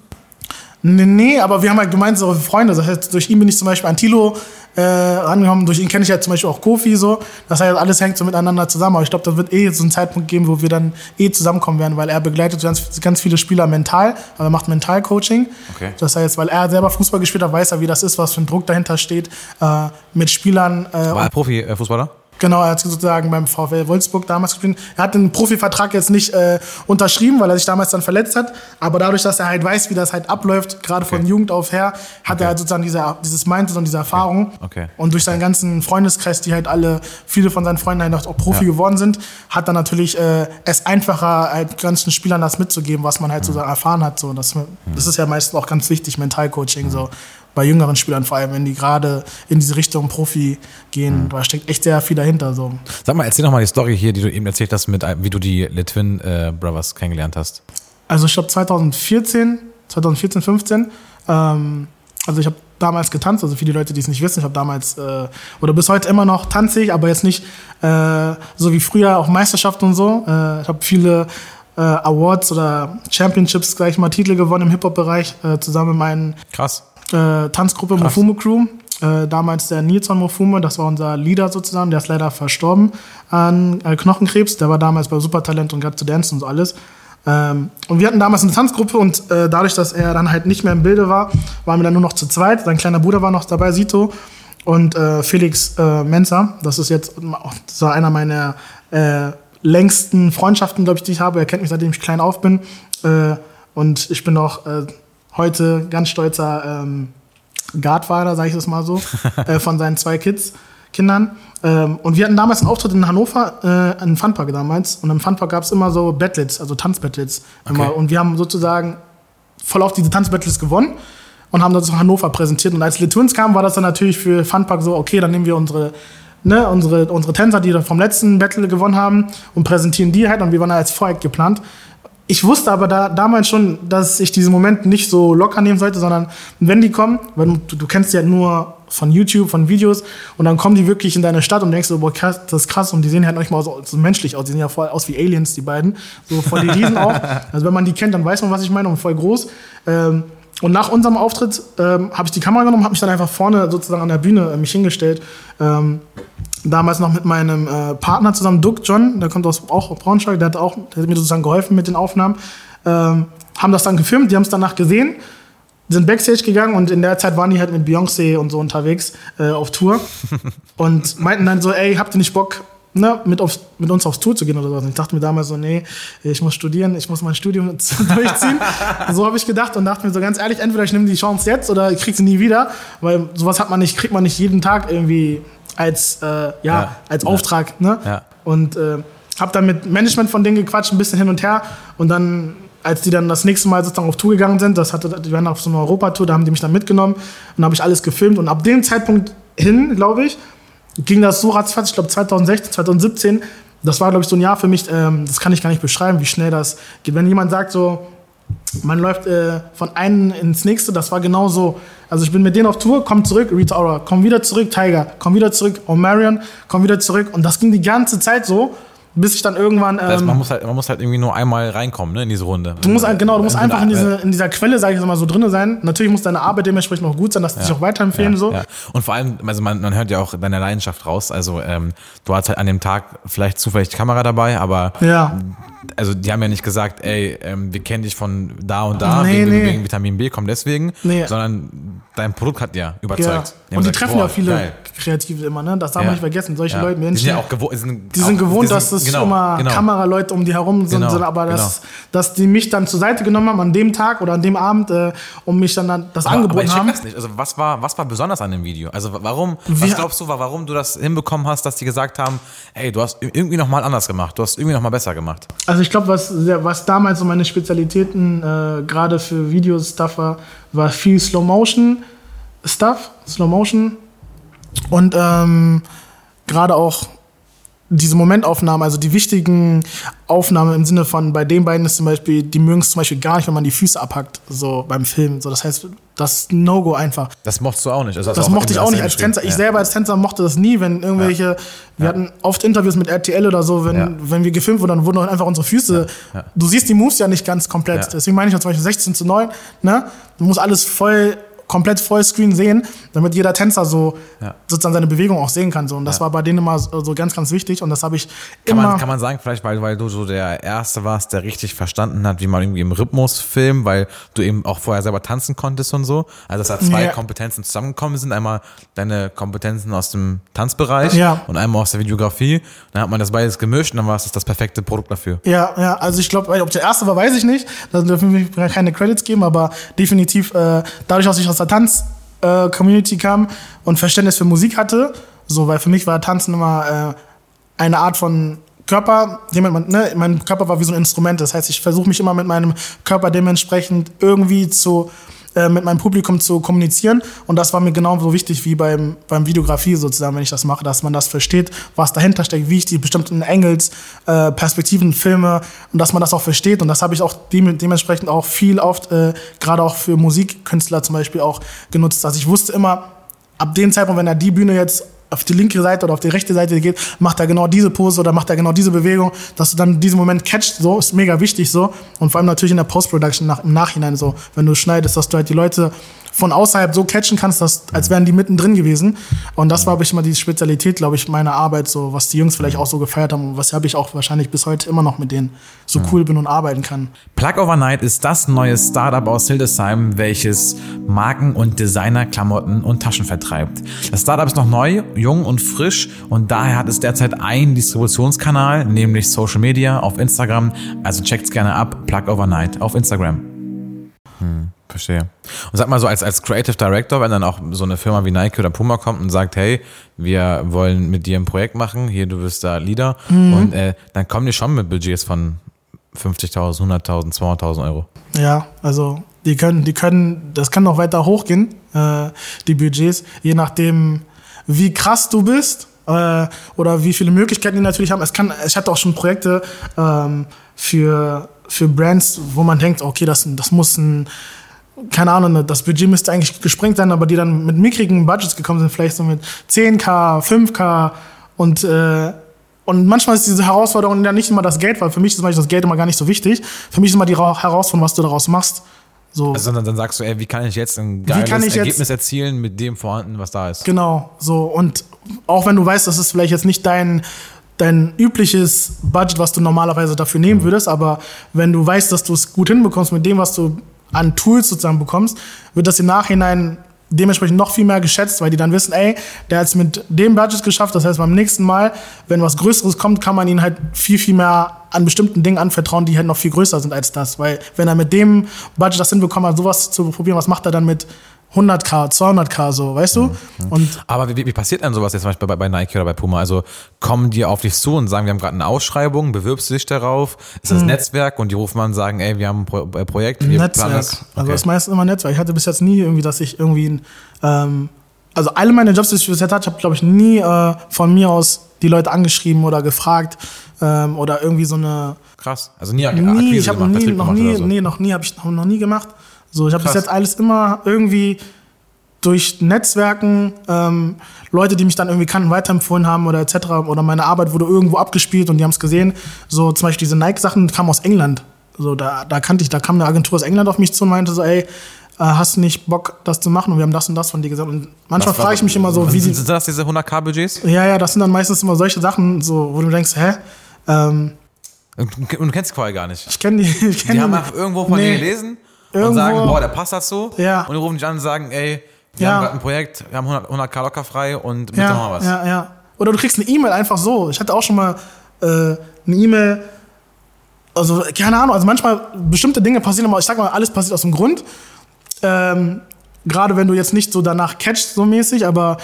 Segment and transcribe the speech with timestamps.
[0.87, 2.75] Nee, nee, aber wir haben halt gemeinsame Freunde.
[2.75, 4.37] Das heißt, durch ihn bin ich zum Beispiel an Tilo
[4.75, 5.65] äh, rangekommen.
[5.65, 7.17] Durch ihn kenne ich ja zum Beispiel auch Kofi so.
[7.49, 8.97] Das heißt, alles hängt so miteinander zusammen.
[8.97, 11.79] Aber ich glaube, da wird eh so einen Zeitpunkt geben, wo wir dann eh zusammenkommen
[11.79, 15.47] werden, weil er begleitet ganz, ganz viele Spieler mental, also er macht Mentalcoaching.
[15.75, 15.93] Okay.
[15.97, 18.41] Das heißt, weil er selber Fußball gespielt hat, weiß er, wie das ist, was für
[18.41, 19.27] ein Druck dahinter steht,
[19.61, 20.85] äh, mit Spielern.
[20.93, 22.11] Äh, War er Profi-Fußballer?
[22.39, 24.77] Genau, er hat sozusagen beim VfL Wolfsburg damals gespielt.
[24.97, 28.53] Er hat den Profivertrag jetzt nicht äh, unterschrieben, weil er sich damals dann verletzt hat.
[28.79, 31.17] Aber dadurch, dass er halt weiß, wie das halt abläuft, gerade okay.
[31.17, 31.93] von Jugend auf her,
[32.23, 32.43] hat okay.
[32.43, 34.51] er halt sozusagen diese, dieses Mindset und diese Erfahrung.
[34.61, 34.87] Okay.
[34.97, 38.65] Und durch seinen ganzen Freundeskreis, die halt alle, viele von seinen Freunden halt auch Profi
[38.65, 38.71] ja.
[38.71, 39.19] geworden sind,
[39.49, 43.53] hat er natürlich äh, es einfacher, halt ganzen Spielern das mitzugeben, was man halt mhm.
[43.53, 44.19] so erfahren hat.
[44.19, 44.55] So, das,
[44.93, 46.87] das ist ja meistens auch ganz wichtig, Mentalcoaching.
[46.87, 46.91] Mhm.
[46.91, 47.09] So
[47.55, 50.59] bei jüngeren Spielern vor allem, wenn die gerade in diese Richtung Profi
[50.91, 51.29] gehen, mhm.
[51.29, 52.53] da steckt echt sehr viel dahinter.
[52.53, 52.73] So.
[53.03, 55.29] Sag mal, erzähl noch mal die Story hier, die du eben erzählt hast, mit, wie
[55.29, 57.63] du die Litwin äh, Brothers kennengelernt hast.
[58.07, 60.91] Also ich glaube 2014, 2014, 15,
[61.27, 61.87] ähm,
[62.27, 64.53] also ich habe damals getanzt, also für die Leute, die es nicht wissen, ich habe
[64.53, 65.27] damals äh,
[65.61, 67.43] oder bis heute immer noch tanze ich, aber jetzt nicht
[67.81, 70.23] äh, so wie früher auch Meisterschaften und so.
[70.27, 71.27] Äh, ich habe viele
[71.77, 76.83] äh, Awards oder Championships, gleich mal Titel gewonnen im Hip-Hop-Bereich, äh, zusammen mit meinen Krass
[77.11, 78.03] äh, Tanzgruppe Krass.
[78.03, 78.65] Mofume Crew.
[79.01, 82.93] Äh, damals der Nilsson Mofume, das war unser Leader sozusagen, der ist leider verstorben
[83.29, 84.55] an äh, Knochenkrebs.
[84.57, 86.75] Der war damals bei Supertalent und gerade zu Dance und so alles.
[87.27, 90.63] Ähm, und wir hatten damals eine Tanzgruppe und äh, dadurch, dass er dann halt nicht
[90.63, 91.31] mehr im Bilde war,
[91.65, 92.63] waren wir dann nur noch zu zweit.
[92.63, 94.13] Sein kleiner Bruder war noch dabei, Sito.
[94.63, 97.13] Und äh, Felix äh, Menzer, das ist jetzt,
[97.67, 98.55] das war einer meiner
[98.91, 101.39] äh, längsten Freundschaften, glaube ich, die ich habe.
[101.39, 102.61] Er kennt mich, seitdem ich klein auf bin.
[103.03, 103.35] Äh,
[103.73, 104.85] und ich bin auch äh,
[105.37, 107.09] heute ganz stolzer ähm,
[107.79, 109.01] Guardfahrer, sage ich das mal so,
[109.47, 110.53] äh, von seinen zwei Kids,
[110.93, 111.31] Kindern.
[111.63, 114.97] Ähm, und wir hatten damals einen Auftritt in Hannover, äh, einen Funpark damals.
[114.97, 117.43] Und im Funpark gab es immer so Battlets, also Tanzbattlets.
[117.69, 117.89] Okay.
[117.95, 118.97] Und wir haben sozusagen
[119.63, 120.93] voll auf diese Tanzbattles gewonnen
[121.51, 122.73] und haben das in Hannover präsentiert.
[122.73, 125.55] Und als Twins kam, war das dann natürlich für Funpark so, okay, dann nehmen wir
[125.55, 125.91] unsere,
[126.43, 130.41] ne, unsere, unsere Tänzer, die vom letzten Battle gewonnen haben und präsentieren die halt.
[130.41, 131.61] Und wir waren da als Vorhack geplant
[132.27, 135.99] ich wusste aber da, damals schon, dass ich diesen Moment nicht so locker nehmen sollte,
[135.99, 136.27] sondern
[136.59, 140.03] wenn die kommen, weil du, du kennst ja nur von YouTube, von Videos,
[140.37, 142.67] und dann kommen die wirklich in deine Stadt und denkst so, boah, krass, das ist
[142.67, 145.07] krass, und die sehen halt manchmal so, so menschlich aus, die sehen ja voll aus
[145.07, 147.13] wie Aliens, die beiden, so voll die Riesen auch.
[147.51, 149.47] Also wenn man die kennt, dann weiß man, was ich meine, und voll groß.
[149.87, 150.23] Ähm,
[150.61, 153.69] und nach unserem Auftritt ähm, habe ich die Kamera genommen, habe mich dann einfach vorne
[153.69, 155.21] sozusagen an der Bühne äh, mich hingestellt.
[155.59, 155.99] Ähm,
[156.65, 160.39] damals noch mit meinem äh, Partner zusammen, Duke John, der kommt aus, auch aus Braunschweig,
[160.39, 162.35] der hat, auch, der hat mir sozusagen geholfen mit den Aufnahmen.
[162.85, 165.15] Ähm, haben das dann gefilmt, die haben es danach gesehen,
[165.87, 169.13] sind Backstage gegangen und in der Zeit waren die halt mit Beyoncé und so unterwegs
[169.39, 169.99] äh, auf Tour
[170.77, 172.63] und meinten dann so, ey, habt ihr nicht Bock,
[172.95, 174.75] ne, mit, auf, mit uns aufs Tour zu gehen oder so.
[174.75, 175.83] Und ich dachte mir damals so, nee,
[176.23, 177.67] ich muss studieren, ich muss mein Studium
[178.15, 178.59] durchziehen.
[179.13, 181.49] so habe ich gedacht und dachte mir so ganz ehrlich, entweder ich nehme die Chance
[181.49, 184.39] jetzt oder ich krieg sie nie wieder, weil sowas hat man nicht, kriegt man nicht
[184.39, 185.41] jeden Tag irgendwie
[185.75, 187.25] als, äh, ja, ja, als.
[187.25, 187.79] Auftrag.
[187.79, 187.99] Ne?
[188.05, 188.21] Ja.
[188.43, 188.97] Und äh,
[189.39, 191.61] habe dann mit Management von denen gequatscht, ein bisschen hin und her
[191.97, 195.19] und dann als die dann das nächste Mal sozusagen auf Tour gegangen sind, das hatte,
[195.19, 197.15] die waren auf so einer Europatour, da haben die mich dann mitgenommen
[197.57, 200.37] und habe ich alles gefilmt und ab dem Zeitpunkt hin, glaube ich,
[200.99, 203.41] ging das so ratzfatz, ich glaube 2016, 2017,
[203.81, 205.81] das war, glaube ich, so ein Jahr für mich, ähm, das kann ich gar nicht
[205.81, 207.15] beschreiben, wie schnell das geht.
[207.15, 208.07] Wenn jemand sagt so,
[208.83, 211.79] man läuft äh, von einem ins nächste, das war genau so.
[212.09, 215.07] Also ich bin mit denen auf Tour, komm zurück, Rita Ora, komm wieder zurück, Tiger,
[215.17, 217.29] komm wieder zurück, O'Marion, komm wieder zurück.
[217.31, 218.75] Und das ging die ganze Zeit so
[219.15, 219.95] bis ich dann irgendwann.
[219.95, 222.29] Ähm, das heißt, man, muss halt, man muss halt irgendwie nur einmal reinkommen ne, in
[222.29, 222.75] diese Runde.
[222.81, 225.15] Du musst halt, genau, du musst einfach in, diese, in dieser Quelle, sage ich mal,
[225.15, 225.79] so drin sein.
[225.81, 227.63] Natürlich muss deine Arbeit dementsprechend auch gut sein, dass ja.
[227.63, 228.33] sich auch weiterempfehlen.
[228.33, 228.51] Ja, so.
[228.51, 228.63] Ja.
[228.93, 231.31] Und vor allem, also man, man hört ja auch deine Leidenschaft raus.
[231.31, 231.93] Also ähm,
[232.25, 235.37] du hast halt an dem Tag vielleicht zufällig die Kamera dabei, aber ja
[235.95, 239.23] also die haben ja nicht gesagt, ey, ähm, wir kennen dich von da und da,
[239.23, 239.65] nee, wegen, nee.
[239.65, 241.25] wegen, Vitamin B, komm deswegen, nee.
[241.25, 241.69] sondern
[242.15, 243.53] dein Produkt hat ja überzeugt.
[243.69, 243.77] Ja.
[243.77, 244.73] Und die gesagt, treffen ja viele geil.
[244.97, 245.77] Kreative immer, ne?
[245.77, 246.07] Das darf ja.
[246.07, 246.55] man nicht vergessen.
[246.55, 246.83] Solche ja.
[246.83, 249.05] Leute, Menschen, die sind ja auch gewohnt, sind, die sind gewohnt, die sind, dass es
[249.05, 249.71] genau, immer genau.
[249.71, 251.91] Kameraleute um die herum sind, genau, aber dass, genau.
[252.13, 254.91] dass die mich dann zur Seite genommen haben an dem Tag oder an dem Abend
[254.91, 255.11] äh,
[255.43, 256.87] und mich dann, dann das aber, angeboten aber ich haben.
[256.87, 257.15] Das nicht.
[257.15, 258.89] Also was war, was war besonders an dem Video?
[258.91, 262.39] Also warum, was glaubst du, warum du das hinbekommen hast, dass die gesagt haben,
[262.73, 265.47] hey, du hast irgendwie nochmal anders gemacht, du hast irgendwie nochmal besser gemacht?
[265.65, 270.37] Also ich glaube, was was damals so meine Spezialitäten äh, gerade für Videostuff war,
[270.75, 272.03] war viel Slow Motion
[272.63, 273.97] Stuff, Slow Motion
[274.89, 275.83] und ähm,
[276.47, 277.07] gerade auch
[277.89, 279.83] diese Momentaufnahmen, also die wichtigen
[280.25, 283.19] Aufnahmen im Sinne von, bei den beiden ist zum Beispiel, die mögen es zum Beispiel
[283.19, 285.39] gar nicht, wenn man die Füße abhackt, so beim Film.
[285.39, 287.29] So, das heißt, das No-Go einfach.
[287.43, 288.17] Das mochtest du auch nicht.
[288.17, 289.43] Also das, mochte ich auch nicht als Tänzer.
[289.43, 289.55] Ich ja.
[289.55, 291.55] selber als Tänzer mochte das nie, wenn irgendwelche, ja.
[291.97, 292.09] wir ja.
[292.09, 295.45] hatten oft Interviews mit RTL oder so, wenn, wenn wir gefilmt wurden, dann wurden einfach
[295.45, 296.07] unsere Füße,
[296.55, 298.11] du siehst die Moves ja nicht ganz komplett.
[298.11, 299.49] Deswegen meine ich zum Beispiel 16 zu 9,
[299.83, 300.05] ne?
[300.37, 304.55] Du musst alles voll komplett Vollscreen sehen, damit jeder Tänzer so ja.
[304.67, 305.87] sozusagen seine Bewegung auch sehen kann.
[305.87, 305.97] So.
[305.97, 306.21] Und das ja.
[306.21, 307.81] war bei denen immer so ganz, ganz wichtig.
[307.81, 308.89] Und das habe ich kann immer.
[308.89, 312.25] Man, kann man sagen, vielleicht, weil, weil du so der Erste warst, der richtig verstanden
[312.27, 315.93] hat, wie man irgendwie im Rhythmus filmt, weil du eben auch vorher selber tanzen konntest
[315.93, 316.25] und so.
[316.47, 317.11] Also dass da zwei ja.
[317.11, 318.31] Kompetenzen zusammengekommen sind.
[318.31, 318.61] Einmal
[318.93, 321.13] deine Kompetenzen aus dem Tanzbereich
[321.47, 322.61] und einmal aus der Videografie.
[322.91, 325.39] Dann hat man das beides gemischt und dann war es das perfekte Produkt dafür.
[325.43, 327.67] Ja, ja, also ich glaube, ob der erste war, weiß ich nicht.
[327.91, 333.15] Da dürfen wir keine Credits geben, aber definitiv äh, dadurch, dass ich aus der Tanz-Community
[333.15, 333.47] äh, kam
[333.83, 335.13] und Verständnis für Musik hatte.
[335.47, 337.15] So, weil für mich war Tanzen immer
[337.77, 341.41] äh, eine Art von Körper, ne, mein Körper war wie so ein Instrument.
[341.41, 345.09] Das heißt, ich versuche mich immer mit meinem Körper dementsprechend irgendwie zu
[345.55, 347.21] äh, mit meinem Publikum zu kommunizieren.
[347.47, 350.83] Und das war mir genauso wichtig wie beim, beim Videografie sozusagen, wenn ich das mache,
[350.83, 353.91] dass man das versteht, was dahinter steckt, wie ich die bestimmten Engels,
[354.25, 355.61] äh, Perspektiven filme
[355.93, 356.81] und dass man das auch versteht.
[356.81, 361.03] Und das habe ich auch dem, dementsprechend auch viel oft, äh, gerade auch für Musikkünstler
[361.03, 362.25] zum Beispiel auch genutzt.
[362.25, 363.11] Also ich wusste immer,
[363.57, 366.29] ab dem Zeitpunkt, wenn er die Bühne jetzt auf die linke Seite oder auf die
[366.29, 369.71] rechte Seite geht, macht er genau diese Pose oder macht er genau diese Bewegung, dass
[369.71, 371.93] du dann diesen Moment catchst, so, ist mega wichtig so.
[372.19, 375.27] Und vor allem natürlich in der Post-Production nach, im Nachhinein so, wenn du schneidest, dass
[375.29, 375.91] du halt die Leute
[376.35, 379.15] von außerhalb so catchen kannst, dass, als wären die mittendrin gewesen.
[379.55, 382.39] Und das war, glaube ich, immer die Spezialität, glaube ich, meiner Arbeit, so was die
[382.39, 385.01] Jungs vielleicht auch so gefeiert haben und was habe ich auch wahrscheinlich bis heute immer
[385.01, 385.51] noch mit denen
[385.85, 387.07] so cool bin und arbeiten kann.
[387.37, 390.75] Plug Overnight ist das neue Startup aus Hildesheim, welches
[391.07, 393.81] Marken- und Designer-Klamotten und Taschen vertreibt.
[394.11, 398.83] Das Startup ist noch neu, jung und frisch und daher hat es derzeit einen Distributionskanal,
[398.83, 400.73] nämlich Social Media auf Instagram.
[401.03, 403.54] Also checkt's gerne ab, Plug Overnight auf Instagram.
[404.39, 405.27] Hm, verstehe.
[405.71, 408.31] Und sag mal so als, als Creative Director, wenn dann auch so eine Firma wie
[408.31, 409.81] Nike oder Puma kommt und sagt, hey,
[410.17, 413.53] wir wollen mit dir ein Projekt machen, hier, du bist da Leader Mhm.
[413.53, 415.57] und äh, dann kommen die schon mit Budgets von
[416.17, 418.05] 50.000, 100.000, 200.000 Euro.
[418.37, 422.29] Ja, also die können, die können, das kann noch weiter hochgehen, äh,
[422.67, 424.21] die Budgets, je nachdem,
[424.67, 428.21] wie krass du bist äh, oder wie viele Möglichkeiten die natürlich haben.
[428.21, 429.61] Es kann, ich hatte auch schon Projekte
[429.97, 430.45] ähm,
[430.75, 434.27] für, für Brands, wo man denkt, okay, das, das muss ein,
[435.11, 438.79] keine Ahnung, das Budget müsste eigentlich gesprengt sein, aber die dann mit mickrigen Budgets gekommen
[438.79, 441.11] sind, vielleicht so mit 10k, 5k
[441.57, 442.33] und äh,
[442.87, 445.67] und manchmal ist diese Herausforderung ja nicht immer das Geld, weil für mich ist das
[445.67, 446.61] Geld immer gar nicht so wichtig.
[446.91, 448.83] Für mich ist immer die Ra- Herausforderung, was du daraus machst.
[449.31, 449.53] So.
[449.53, 452.09] Also dann, dann sagst du, ey, wie kann ich jetzt ein geiles ich jetzt- Ergebnis
[452.11, 453.85] erzielen mit dem vorhanden, was da ist?
[453.85, 454.65] Genau, so.
[454.65, 455.03] Und
[455.47, 457.23] auch wenn du weißt, das ist vielleicht jetzt nicht dein,
[457.77, 461.19] dein übliches Budget, was du normalerweise dafür nehmen würdest, aber
[461.53, 463.77] wenn du weißt, dass du es gut hinbekommst mit dem, was du
[464.13, 465.37] an Tools sozusagen bekommst,
[465.73, 466.77] wird das im Nachhinein
[467.09, 469.15] dementsprechend noch viel mehr geschätzt, weil die dann wissen, ey,
[469.49, 471.93] der hat es mit dem Budget geschafft, das heißt beim nächsten Mal,
[472.27, 476.05] wenn was Größeres kommt, kann man ihn halt viel, viel mehr an bestimmten Dingen anvertrauen,
[476.05, 479.09] die halt noch viel größer sind als das, weil wenn er mit dem Budget das
[479.09, 481.05] hinbekommt, hat, sowas zu probieren, was macht er dann mit
[481.55, 483.35] 100k, 200k so, weißt du?
[483.69, 486.13] Und Aber wie, wie passiert denn sowas jetzt zum Beispiel bei, bei Nike oder bei
[486.13, 486.39] Puma?
[486.39, 486.63] Also
[486.99, 489.85] kommen die auf dich zu und sagen, wir haben gerade eine Ausschreibung, bewirbst du dich
[489.85, 490.37] darauf?
[490.61, 493.05] Ist das Netzwerk und die rufen an und sagen, ey, wir haben ein Pro äh,
[493.05, 493.91] Projekt, wir planen Netzwerk.
[493.93, 494.11] das?
[494.11, 494.47] Also Okay.
[494.51, 495.33] das ist meistens immer Netzwerk.
[495.33, 497.01] Ich hatte bis jetzt nie irgendwie, dass ich irgendwie, ein,
[497.41, 497.89] ähm,
[498.33, 501.13] also alle meine Jobs, die ich bis jetzt hatte, habe glaube ich nie äh, von
[501.13, 503.37] mir aus die Leute angeschrieben oder gefragt
[503.81, 505.15] ähm, oder irgendwie so eine.
[505.37, 505.71] Krass.
[505.79, 507.65] Also nie, Nie, Akquise ich habe nie, noch nie, oder so.
[507.65, 509.09] nee, noch nie, habe ich noch nie gemacht.
[509.55, 511.37] So, ich habe bis jetzt alles immer irgendwie
[512.19, 514.15] durch Netzwerken, ähm,
[514.51, 516.55] Leute, die mich dann irgendwie kannten, weiterempfohlen haben oder etc.
[516.87, 519.13] Oder meine Arbeit wurde irgendwo abgespielt und die haben es gesehen.
[519.47, 521.41] So zum Beispiel diese Nike-Sachen kamen aus England.
[521.77, 524.09] So, da, da kannte ich, da kam eine Agentur aus England auf mich zu und
[524.09, 524.65] meinte so, ey, äh,
[525.19, 526.73] hast du nicht Bock, das zu machen?
[526.73, 527.69] Und wir haben das und das von dir gesagt.
[527.69, 530.63] Und manchmal frage ich mich immer so, wie sind, sind das diese 100k-Budgets?
[530.63, 533.35] Ja, ja, das sind dann meistens immer solche Sachen, so, wo du denkst, hä?
[533.87, 534.33] Ähm,
[534.97, 536.27] Und du kennst die vorher gar nicht.
[536.29, 536.69] ich kenne die.
[536.89, 538.11] Ich kenn Die haben einfach irgendwo von Nee.
[538.13, 538.57] dir gelesen
[538.95, 540.31] und Irgendwo- sagen, boah, der passt dazu.
[540.37, 540.61] Ja.
[540.61, 541.83] Und die rufen dich an und sagen, ey,
[542.17, 542.33] wir Ja.
[542.33, 545.25] haben gerade ein Projekt, wir haben 100, 100k locker frei und bitte ja, mal was.
[545.25, 545.67] Ja, ja.
[545.97, 547.29] Oder du kriegst eine E-Mail einfach so.
[547.29, 547.95] Ich hatte auch schon mal
[548.41, 548.77] äh, eine
[549.07, 549.63] E-Mail,
[550.73, 554.01] also keine Ahnung, also manchmal bestimmte Dinge passieren, aber ich sag mal, alles passiert aus
[554.01, 554.43] dem Grund.
[555.21, 555.81] Ähm,
[556.27, 558.77] Gerade wenn du jetzt nicht so danach catchst, so mäßig, aber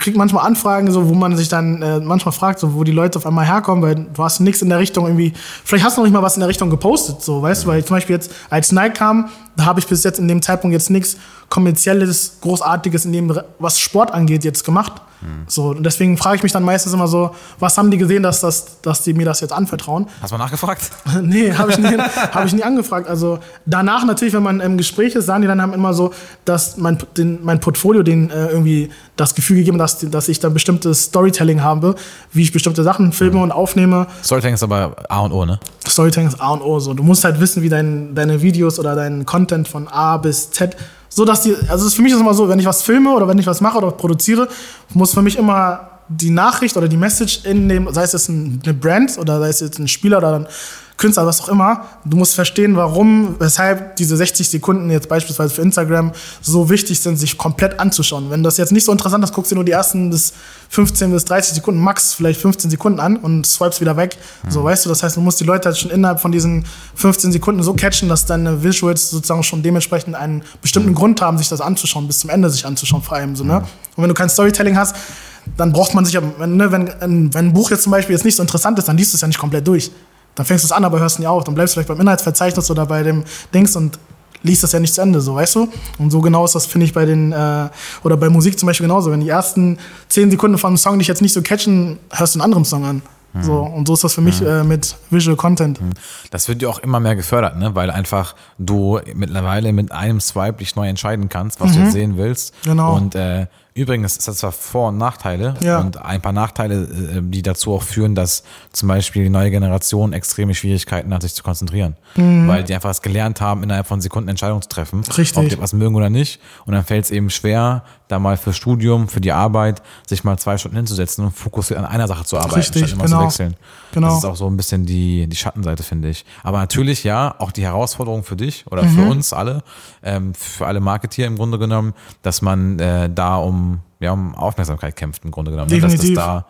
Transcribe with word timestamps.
kriegt 0.00 0.16
manchmal 0.16 0.46
Anfragen, 0.46 0.90
so, 0.90 1.08
wo 1.08 1.14
man 1.14 1.36
sich 1.36 1.48
dann 1.48 1.82
äh, 1.82 2.00
manchmal 2.00 2.32
fragt, 2.32 2.58
so, 2.58 2.74
wo 2.74 2.84
die 2.84 2.92
Leute 2.92 3.18
auf 3.18 3.26
einmal 3.26 3.46
herkommen, 3.46 3.82
weil 3.82 3.94
du 3.94 4.22
hast 4.22 4.40
nichts 4.40 4.62
in 4.62 4.68
der 4.68 4.78
Richtung 4.78 5.06
irgendwie, 5.06 5.32
vielleicht 5.64 5.84
hast 5.84 5.96
du 5.96 6.00
noch 6.00 6.06
nicht 6.06 6.14
mal 6.14 6.22
was 6.22 6.36
in 6.36 6.40
der 6.40 6.48
Richtung 6.48 6.70
gepostet, 6.70 7.22
so, 7.22 7.42
weißt 7.42 7.64
du, 7.64 7.68
weil 7.68 7.84
zum 7.84 7.96
Beispiel 7.96 8.14
jetzt 8.14 8.32
als 8.50 8.72
Nike 8.72 8.94
kam, 8.94 9.30
da 9.56 9.64
habe 9.64 9.80
ich 9.80 9.86
bis 9.86 10.04
jetzt 10.04 10.18
in 10.18 10.28
dem 10.28 10.42
Zeitpunkt 10.42 10.72
jetzt 10.72 10.90
nichts 10.90 11.16
kommerzielles, 11.48 12.38
großartiges 12.40 13.04
in 13.04 13.12
dem, 13.12 13.38
was 13.58 13.78
Sport 13.80 14.12
angeht, 14.12 14.44
jetzt 14.44 14.64
gemacht. 14.64 14.92
So, 15.48 15.70
und 15.70 15.82
deswegen 15.82 16.16
frage 16.16 16.36
ich 16.36 16.42
mich 16.44 16.52
dann 16.52 16.62
meistens 16.62 16.92
immer 16.92 17.08
so, 17.08 17.34
was 17.58 17.76
haben 17.76 17.90
die 17.90 17.98
gesehen, 17.98 18.22
dass, 18.22 18.38
das, 18.40 18.80
dass 18.82 19.02
die 19.02 19.14
mir 19.14 19.24
das 19.24 19.40
jetzt 19.40 19.52
anvertrauen? 19.52 20.06
Hast 20.22 20.30
du 20.30 20.36
mal 20.38 20.44
nachgefragt? 20.44 20.82
nee, 21.22 21.52
habe 21.52 21.72
ich, 21.72 21.78
nie- 21.78 21.86
hab 22.32 22.44
ich 22.44 22.52
nie 22.52 22.62
angefragt. 22.62 23.08
Also 23.08 23.40
danach 23.66 24.04
natürlich, 24.06 24.32
wenn 24.32 24.44
man 24.44 24.60
im 24.60 24.76
Gespräch 24.78 25.16
ist, 25.16 25.26
sagen 25.26 25.42
die 25.42 25.48
dann 25.48 25.60
haben 25.60 25.72
immer 25.72 25.92
so, 25.92 26.12
dass 26.44 26.76
mein, 26.76 26.98
den, 27.16 27.42
mein 27.44 27.58
Portfolio 27.58 28.04
den 28.04 28.30
äh, 28.30 28.46
irgendwie 28.46 28.90
das 29.16 29.34
Gefühl 29.34 29.56
gegeben, 29.56 29.76
dass, 29.76 29.98
dass 29.98 30.28
ich 30.28 30.38
dann 30.38 30.54
bestimmtes 30.54 31.04
Storytelling 31.06 31.64
habe, 31.64 31.96
wie 32.32 32.42
ich 32.42 32.52
bestimmte 32.52 32.84
Sachen 32.84 33.10
filme 33.12 33.42
und 33.42 33.50
aufnehme. 33.50 34.06
Storytelling 34.22 34.54
ist 34.54 34.62
aber 34.62 34.94
A 35.08 35.18
und 35.22 35.32
O, 35.32 35.44
ne? 35.44 35.58
Storytelling 35.84 36.28
ist 36.28 36.40
A 36.40 36.50
und 36.50 36.62
O. 36.62 36.78
So. 36.78 36.94
Du 36.94 37.02
musst 37.02 37.24
halt 37.24 37.40
wissen, 37.40 37.64
wie 37.64 37.68
dein, 37.68 38.14
deine 38.14 38.40
Videos 38.40 38.78
oder 38.78 38.94
dein 38.94 39.26
Content 39.26 39.66
von 39.66 39.88
A 39.88 40.16
bis 40.18 40.52
Z, 40.52 40.76
so 41.08 41.24
dass 41.24 41.42
die, 41.42 41.54
also 41.68 41.88
für 41.90 42.02
mich 42.02 42.12
ist 42.12 42.20
immer 42.20 42.34
so, 42.34 42.48
wenn 42.48 42.58
ich 42.58 42.66
was 42.66 42.82
filme 42.82 43.10
oder 43.10 43.26
wenn 43.28 43.38
ich 43.38 43.46
was 43.46 43.60
mache 43.60 43.78
oder 43.78 43.90
produziere, 43.90 44.48
muss 44.94 45.14
für 45.14 45.22
mich 45.22 45.38
immer 45.38 45.88
die 46.08 46.30
Nachricht 46.30 46.76
oder 46.76 46.88
die 46.88 46.96
Message 46.96 47.44
in 47.44 47.68
dem, 47.68 47.92
sei 47.92 48.02
es 48.02 48.12
jetzt 48.12 48.28
ein, 48.28 48.60
eine 48.64 48.74
Brand 48.74 49.18
oder 49.18 49.40
sei 49.40 49.48
es 49.48 49.60
jetzt 49.60 49.78
ein 49.78 49.88
Spieler 49.88 50.18
oder 50.18 50.34
ein 50.36 50.46
Künstler, 50.98 51.24
was 51.26 51.40
auch 51.40 51.48
immer, 51.48 51.84
du 52.04 52.16
musst 52.16 52.34
verstehen, 52.34 52.76
warum, 52.76 53.36
weshalb 53.38 53.96
diese 53.96 54.16
60 54.16 54.50
Sekunden 54.50 54.90
jetzt 54.90 55.08
beispielsweise 55.08 55.54
für 55.54 55.62
Instagram 55.62 56.10
so 56.42 56.68
wichtig 56.68 56.98
sind, 57.00 57.16
sich 57.16 57.38
komplett 57.38 57.78
anzuschauen. 57.78 58.30
Wenn 58.30 58.42
das 58.42 58.56
jetzt 58.56 58.72
nicht 58.72 58.84
so 58.84 58.90
interessant 58.92 59.22
ist, 59.22 59.32
guckst 59.32 59.50
du 59.50 59.54
dir 59.54 59.58
nur 59.60 59.64
die 59.64 59.72
ersten 59.72 60.10
bis 60.10 60.32
15 60.70 61.12
bis 61.12 61.24
30 61.24 61.54
Sekunden, 61.54 61.80
max 61.80 62.14
vielleicht 62.14 62.40
15 62.40 62.68
Sekunden 62.70 62.98
an 63.00 63.16
und 63.16 63.46
swipes 63.46 63.80
wieder 63.80 63.96
weg. 63.96 64.18
So, 64.48 64.64
weißt 64.64 64.84
du, 64.84 64.88
das 64.90 65.02
heißt, 65.04 65.16
du 65.16 65.20
musst 65.20 65.38
die 65.40 65.44
Leute 65.44 65.68
halt 65.68 65.78
schon 65.78 65.90
innerhalb 65.92 66.18
von 66.20 66.32
diesen 66.32 66.64
15 66.96 67.30
Sekunden 67.32 67.62
so 67.62 67.74
catchen, 67.74 68.08
dass 68.08 68.26
deine 68.26 68.62
Visuals 68.64 69.08
sozusagen 69.10 69.44
schon 69.44 69.62
dementsprechend 69.62 70.16
einen 70.16 70.42
bestimmten 70.60 70.94
Grund 70.94 71.22
haben, 71.22 71.38
sich 71.38 71.48
das 71.48 71.60
anzuschauen, 71.60 72.08
bis 72.08 72.18
zum 72.18 72.30
Ende 72.30 72.50
sich 72.50 72.66
anzuschauen, 72.66 73.02
vor 73.02 73.16
allem 73.16 73.36
so, 73.36 73.44
ne? 73.44 73.58
Und 73.94 74.02
wenn 74.02 74.08
du 74.08 74.14
kein 74.14 74.28
Storytelling 74.28 74.76
hast, 74.76 74.96
dann 75.56 75.72
braucht 75.72 75.94
man 75.94 76.04
sich, 76.04 76.14
ja- 76.14 76.22
wenn, 76.38 76.56
ne, 76.56 76.70
wenn, 76.72 76.88
wenn 77.00 77.46
ein 77.46 77.52
Buch 77.52 77.70
jetzt 77.70 77.84
zum 77.84 77.92
Beispiel 77.92 78.14
jetzt 78.16 78.24
nicht 78.24 78.36
so 78.36 78.42
interessant 78.42 78.78
ist, 78.80 78.88
dann 78.88 78.96
liest 78.96 79.12
du 79.12 79.16
es 79.16 79.20
ja 79.20 79.28
nicht 79.28 79.38
komplett 79.38 79.66
durch. 79.66 79.90
Dann 80.38 80.46
fängst 80.46 80.62
du 80.62 80.66
es 80.66 80.72
an, 80.72 80.84
aber 80.84 81.00
hörst 81.00 81.18
nie 81.18 81.26
auf. 81.26 81.42
Dann 81.42 81.56
bleibst 81.56 81.74
du 81.74 81.74
vielleicht 81.74 81.88
beim 81.88 82.00
Inhaltsverzeichnis 82.00 82.70
oder 82.70 82.86
bei 82.86 83.02
dem 83.02 83.24
Dings 83.52 83.74
und 83.74 83.98
liest 84.44 84.62
das 84.62 84.70
ja 84.70 84.78
nicht 84.78 84.94
zu 84.94 85.00
Ende, 85.00 85.20
so 85.20 85.34
weißt 85.34 85.56
du? 85.56 85.68
Und 85.98 86.12
so 86.12 86.20
genau 86.20 86.44
ist 86.44 86.54
das, 86.54 86.64
finde 86.64 86.86
ich, 86.86 86.92
bei 86.92 87.04
den, 87.04 87.32
äh, 87.32 87.68
oder 88.04 88.16
bei 88.16 88.28
Musik 88.28 88.56
zum 88.56 88.68
Beispiel 88.68 88.86
genauso. 88.86 89.10
Wenn 89.10 89.20
die 89.20 89.28
ersten 89.28 89.78
zehn 90.08 90.30
Sekunden 90.30 90.56
von 90.56 90.68
einem 90.68 90.76
Song 90.76 90.96
dich 90.96 91.08
jetzt 91.08 91.22
nicht 91.22 91.32
so 91.32 91.42
catchen, 91.42 91.98
hörst 92.12 92.36
du 92.36 92.38
einen 92.38 92.44
anderen 92.44 92.64
Song 92.64 92.84
an. 92.84 93.02
So, 93.40 93.60
und 93.60 93.86
so 93.86 93.94
ist 93.94 94.02
das 94.02 94.14
für 94.14 94.20
mich 94.20 94.42
äh, 94.42 94.64
mit 94.64 94.96
Visual 95.10 95.36
Content. 95.36 95.78
Das 96.30 96.48
wird 96.48 96.62
ja 96.62 96.68
auch 96.68 96.78
immer 96.80 96.98
mehr 96.98 97.14
gefördert, 97.14 97.56
ne? 97.56 97.74
weil 97.74 97.90
einfach 97.90 98.34
du 98.58 99.00
mittlerweile 99.14 99.72
mit 99.72 99.92
einem 99.92 100.20
Swipe 100.20 100.58
dich 100.58 100.74
neu 100.76 100.88
entscheiden 100.88 101.28
kannst, 101.28 101.60
was 101.60 101.72
du 101.72 101.80
jetzt 101.80 101.92
sehen 101.92 102.16
willst. 102.16 102.54
Genau. 102.64 102.96
Und 102.96 103.14
äh, 103.14 103.46
Übrigens 103.78 104.16
ist 104.16 104.26
das 104.28 104.38
zwar 104.38 104.52
Vor- 104.52 104.88
und 104.88 104.98
Nachteile 104.98 105.54
Ja. 105.60 105.78
und 105.78 105.96
ein 106.02 106.20
paar 106.20 106.32
Nachteile, 106.32 106.82
äh, 106.82 107.20
die 107.22 107.42
dazu 107.42 107.72
auch 107.74 107.82
führen, 107.82 108.14
dass 108.14 108.42
zum 108.72 108.88
Beispiel 108.88 109.22
die 109.24 109.30
neue 109.30 109.50
Generation 109.50 110.12
extreme 110.12 110.54
Schwierigkeiten 110.54 111.14
hat, 111.14 111.22
sich 111.22 111.34
zu 111.34 111.42
konzentrieren. 111.42 111.96
Weil 112.16 112.64
die 112.64 112.74
einfach 112.74 112.90
es 112.90 113.02
gelernt 113.02 113.40
haben, 113.40 113.62
innerhalb 113.62 113.86
von 113.86 114.00
Sekunden 114.00 114.28
Entscheidungen 114.28 114.62
zu 114.62 114.68
treffen, 114.68 115.02
Richtig. 115.16 115.36
ob 115.36 115.48
die 115.48 115.58
was 115.60 115.72
mögen 115.72 115.94
oder 115.94 116.10
nicht. 116.10 116.40
Und 116.66 116.74
dann 116.74 116.84
fällt 116.84 117.04
es 117.04 117.10
eben 117.10 117.30
schwer, 117.30 117.84
da 118.08 118.18
mal 118.18 118.36
fürs 118.36 118.56
Studium, 118.56 119.06
für 119.08 119.20
die 119.20 119.32
Arbeit, 119.32 119.82
sich 120.06 120.24
mal 120.24 120.38
zwei 120.38 120.56
Stunden 120.58 120.76
hinzusetzen 120.76 121.24
und 121.26 121.30
fokussiert 121.32 121.78
an 121.78 121.84
einer 121.86 122.08
Sache 122.08 122.24
zu 122.24 122.36
arbeiten, 122.38 122.54
Richtig, 122.56 122.82
statt 122.88 122.92
immer 122.94 123.04
genau. 123.04 123.18
zu 123.20 123.24
wechseln. 123.26 123.56
Genau. 123.92 124.08
Das 124.08 124.18
ist 124.18 124.24
auch 124.24 124.36
so 124.36 124.46
ein 124.48 124.56
bisschen 124.56 124.86
die, 124.86 125.26
die 125.26 125.36
Schattenseite, 125.36 125.82
finde 125.82 126.08
ich. 126.08 126.24
Aber 126.42 126.58
natürlich, 126.58 127.04
ja, 127.04 127.34
auch 127.38 127.52
die 127.52 127.62
Herausforderung 127.64 128.24
für 128.24 128.36
dich 128.36 128.64
oder 128.70 128.82
für 128.84 129.02
Mhm. 129.02 129.08
uns 129.08 129.32
alle, 129.32 129.62
ähm, 130.02 130.34
für 130.34 130.66
alle 130.66 130.80
Marketeer 130.80 131.26
im 131.26 131.36
Grunde 131.36 131.58
genommen, 131.58 131.94
dass 132.22 132.42
man 132.42 132.78
äh, 132.78 133.08
da 133.08 133.36
um, 133.36 133.80
ja, 134.00 134.12
um 134.12 134.34
Aufmerksamkeit 134.34 134.96
kämpft 134.96 135.24
im 135.24 135.30
Grunde 135.30 135.50
genommen. 135.50 135.70
ne? 135.70 135.76
Dass, 135.80 135.92
das 135.92 136.00
Definitiv. 136.00 136.16
da, 136.24 136.46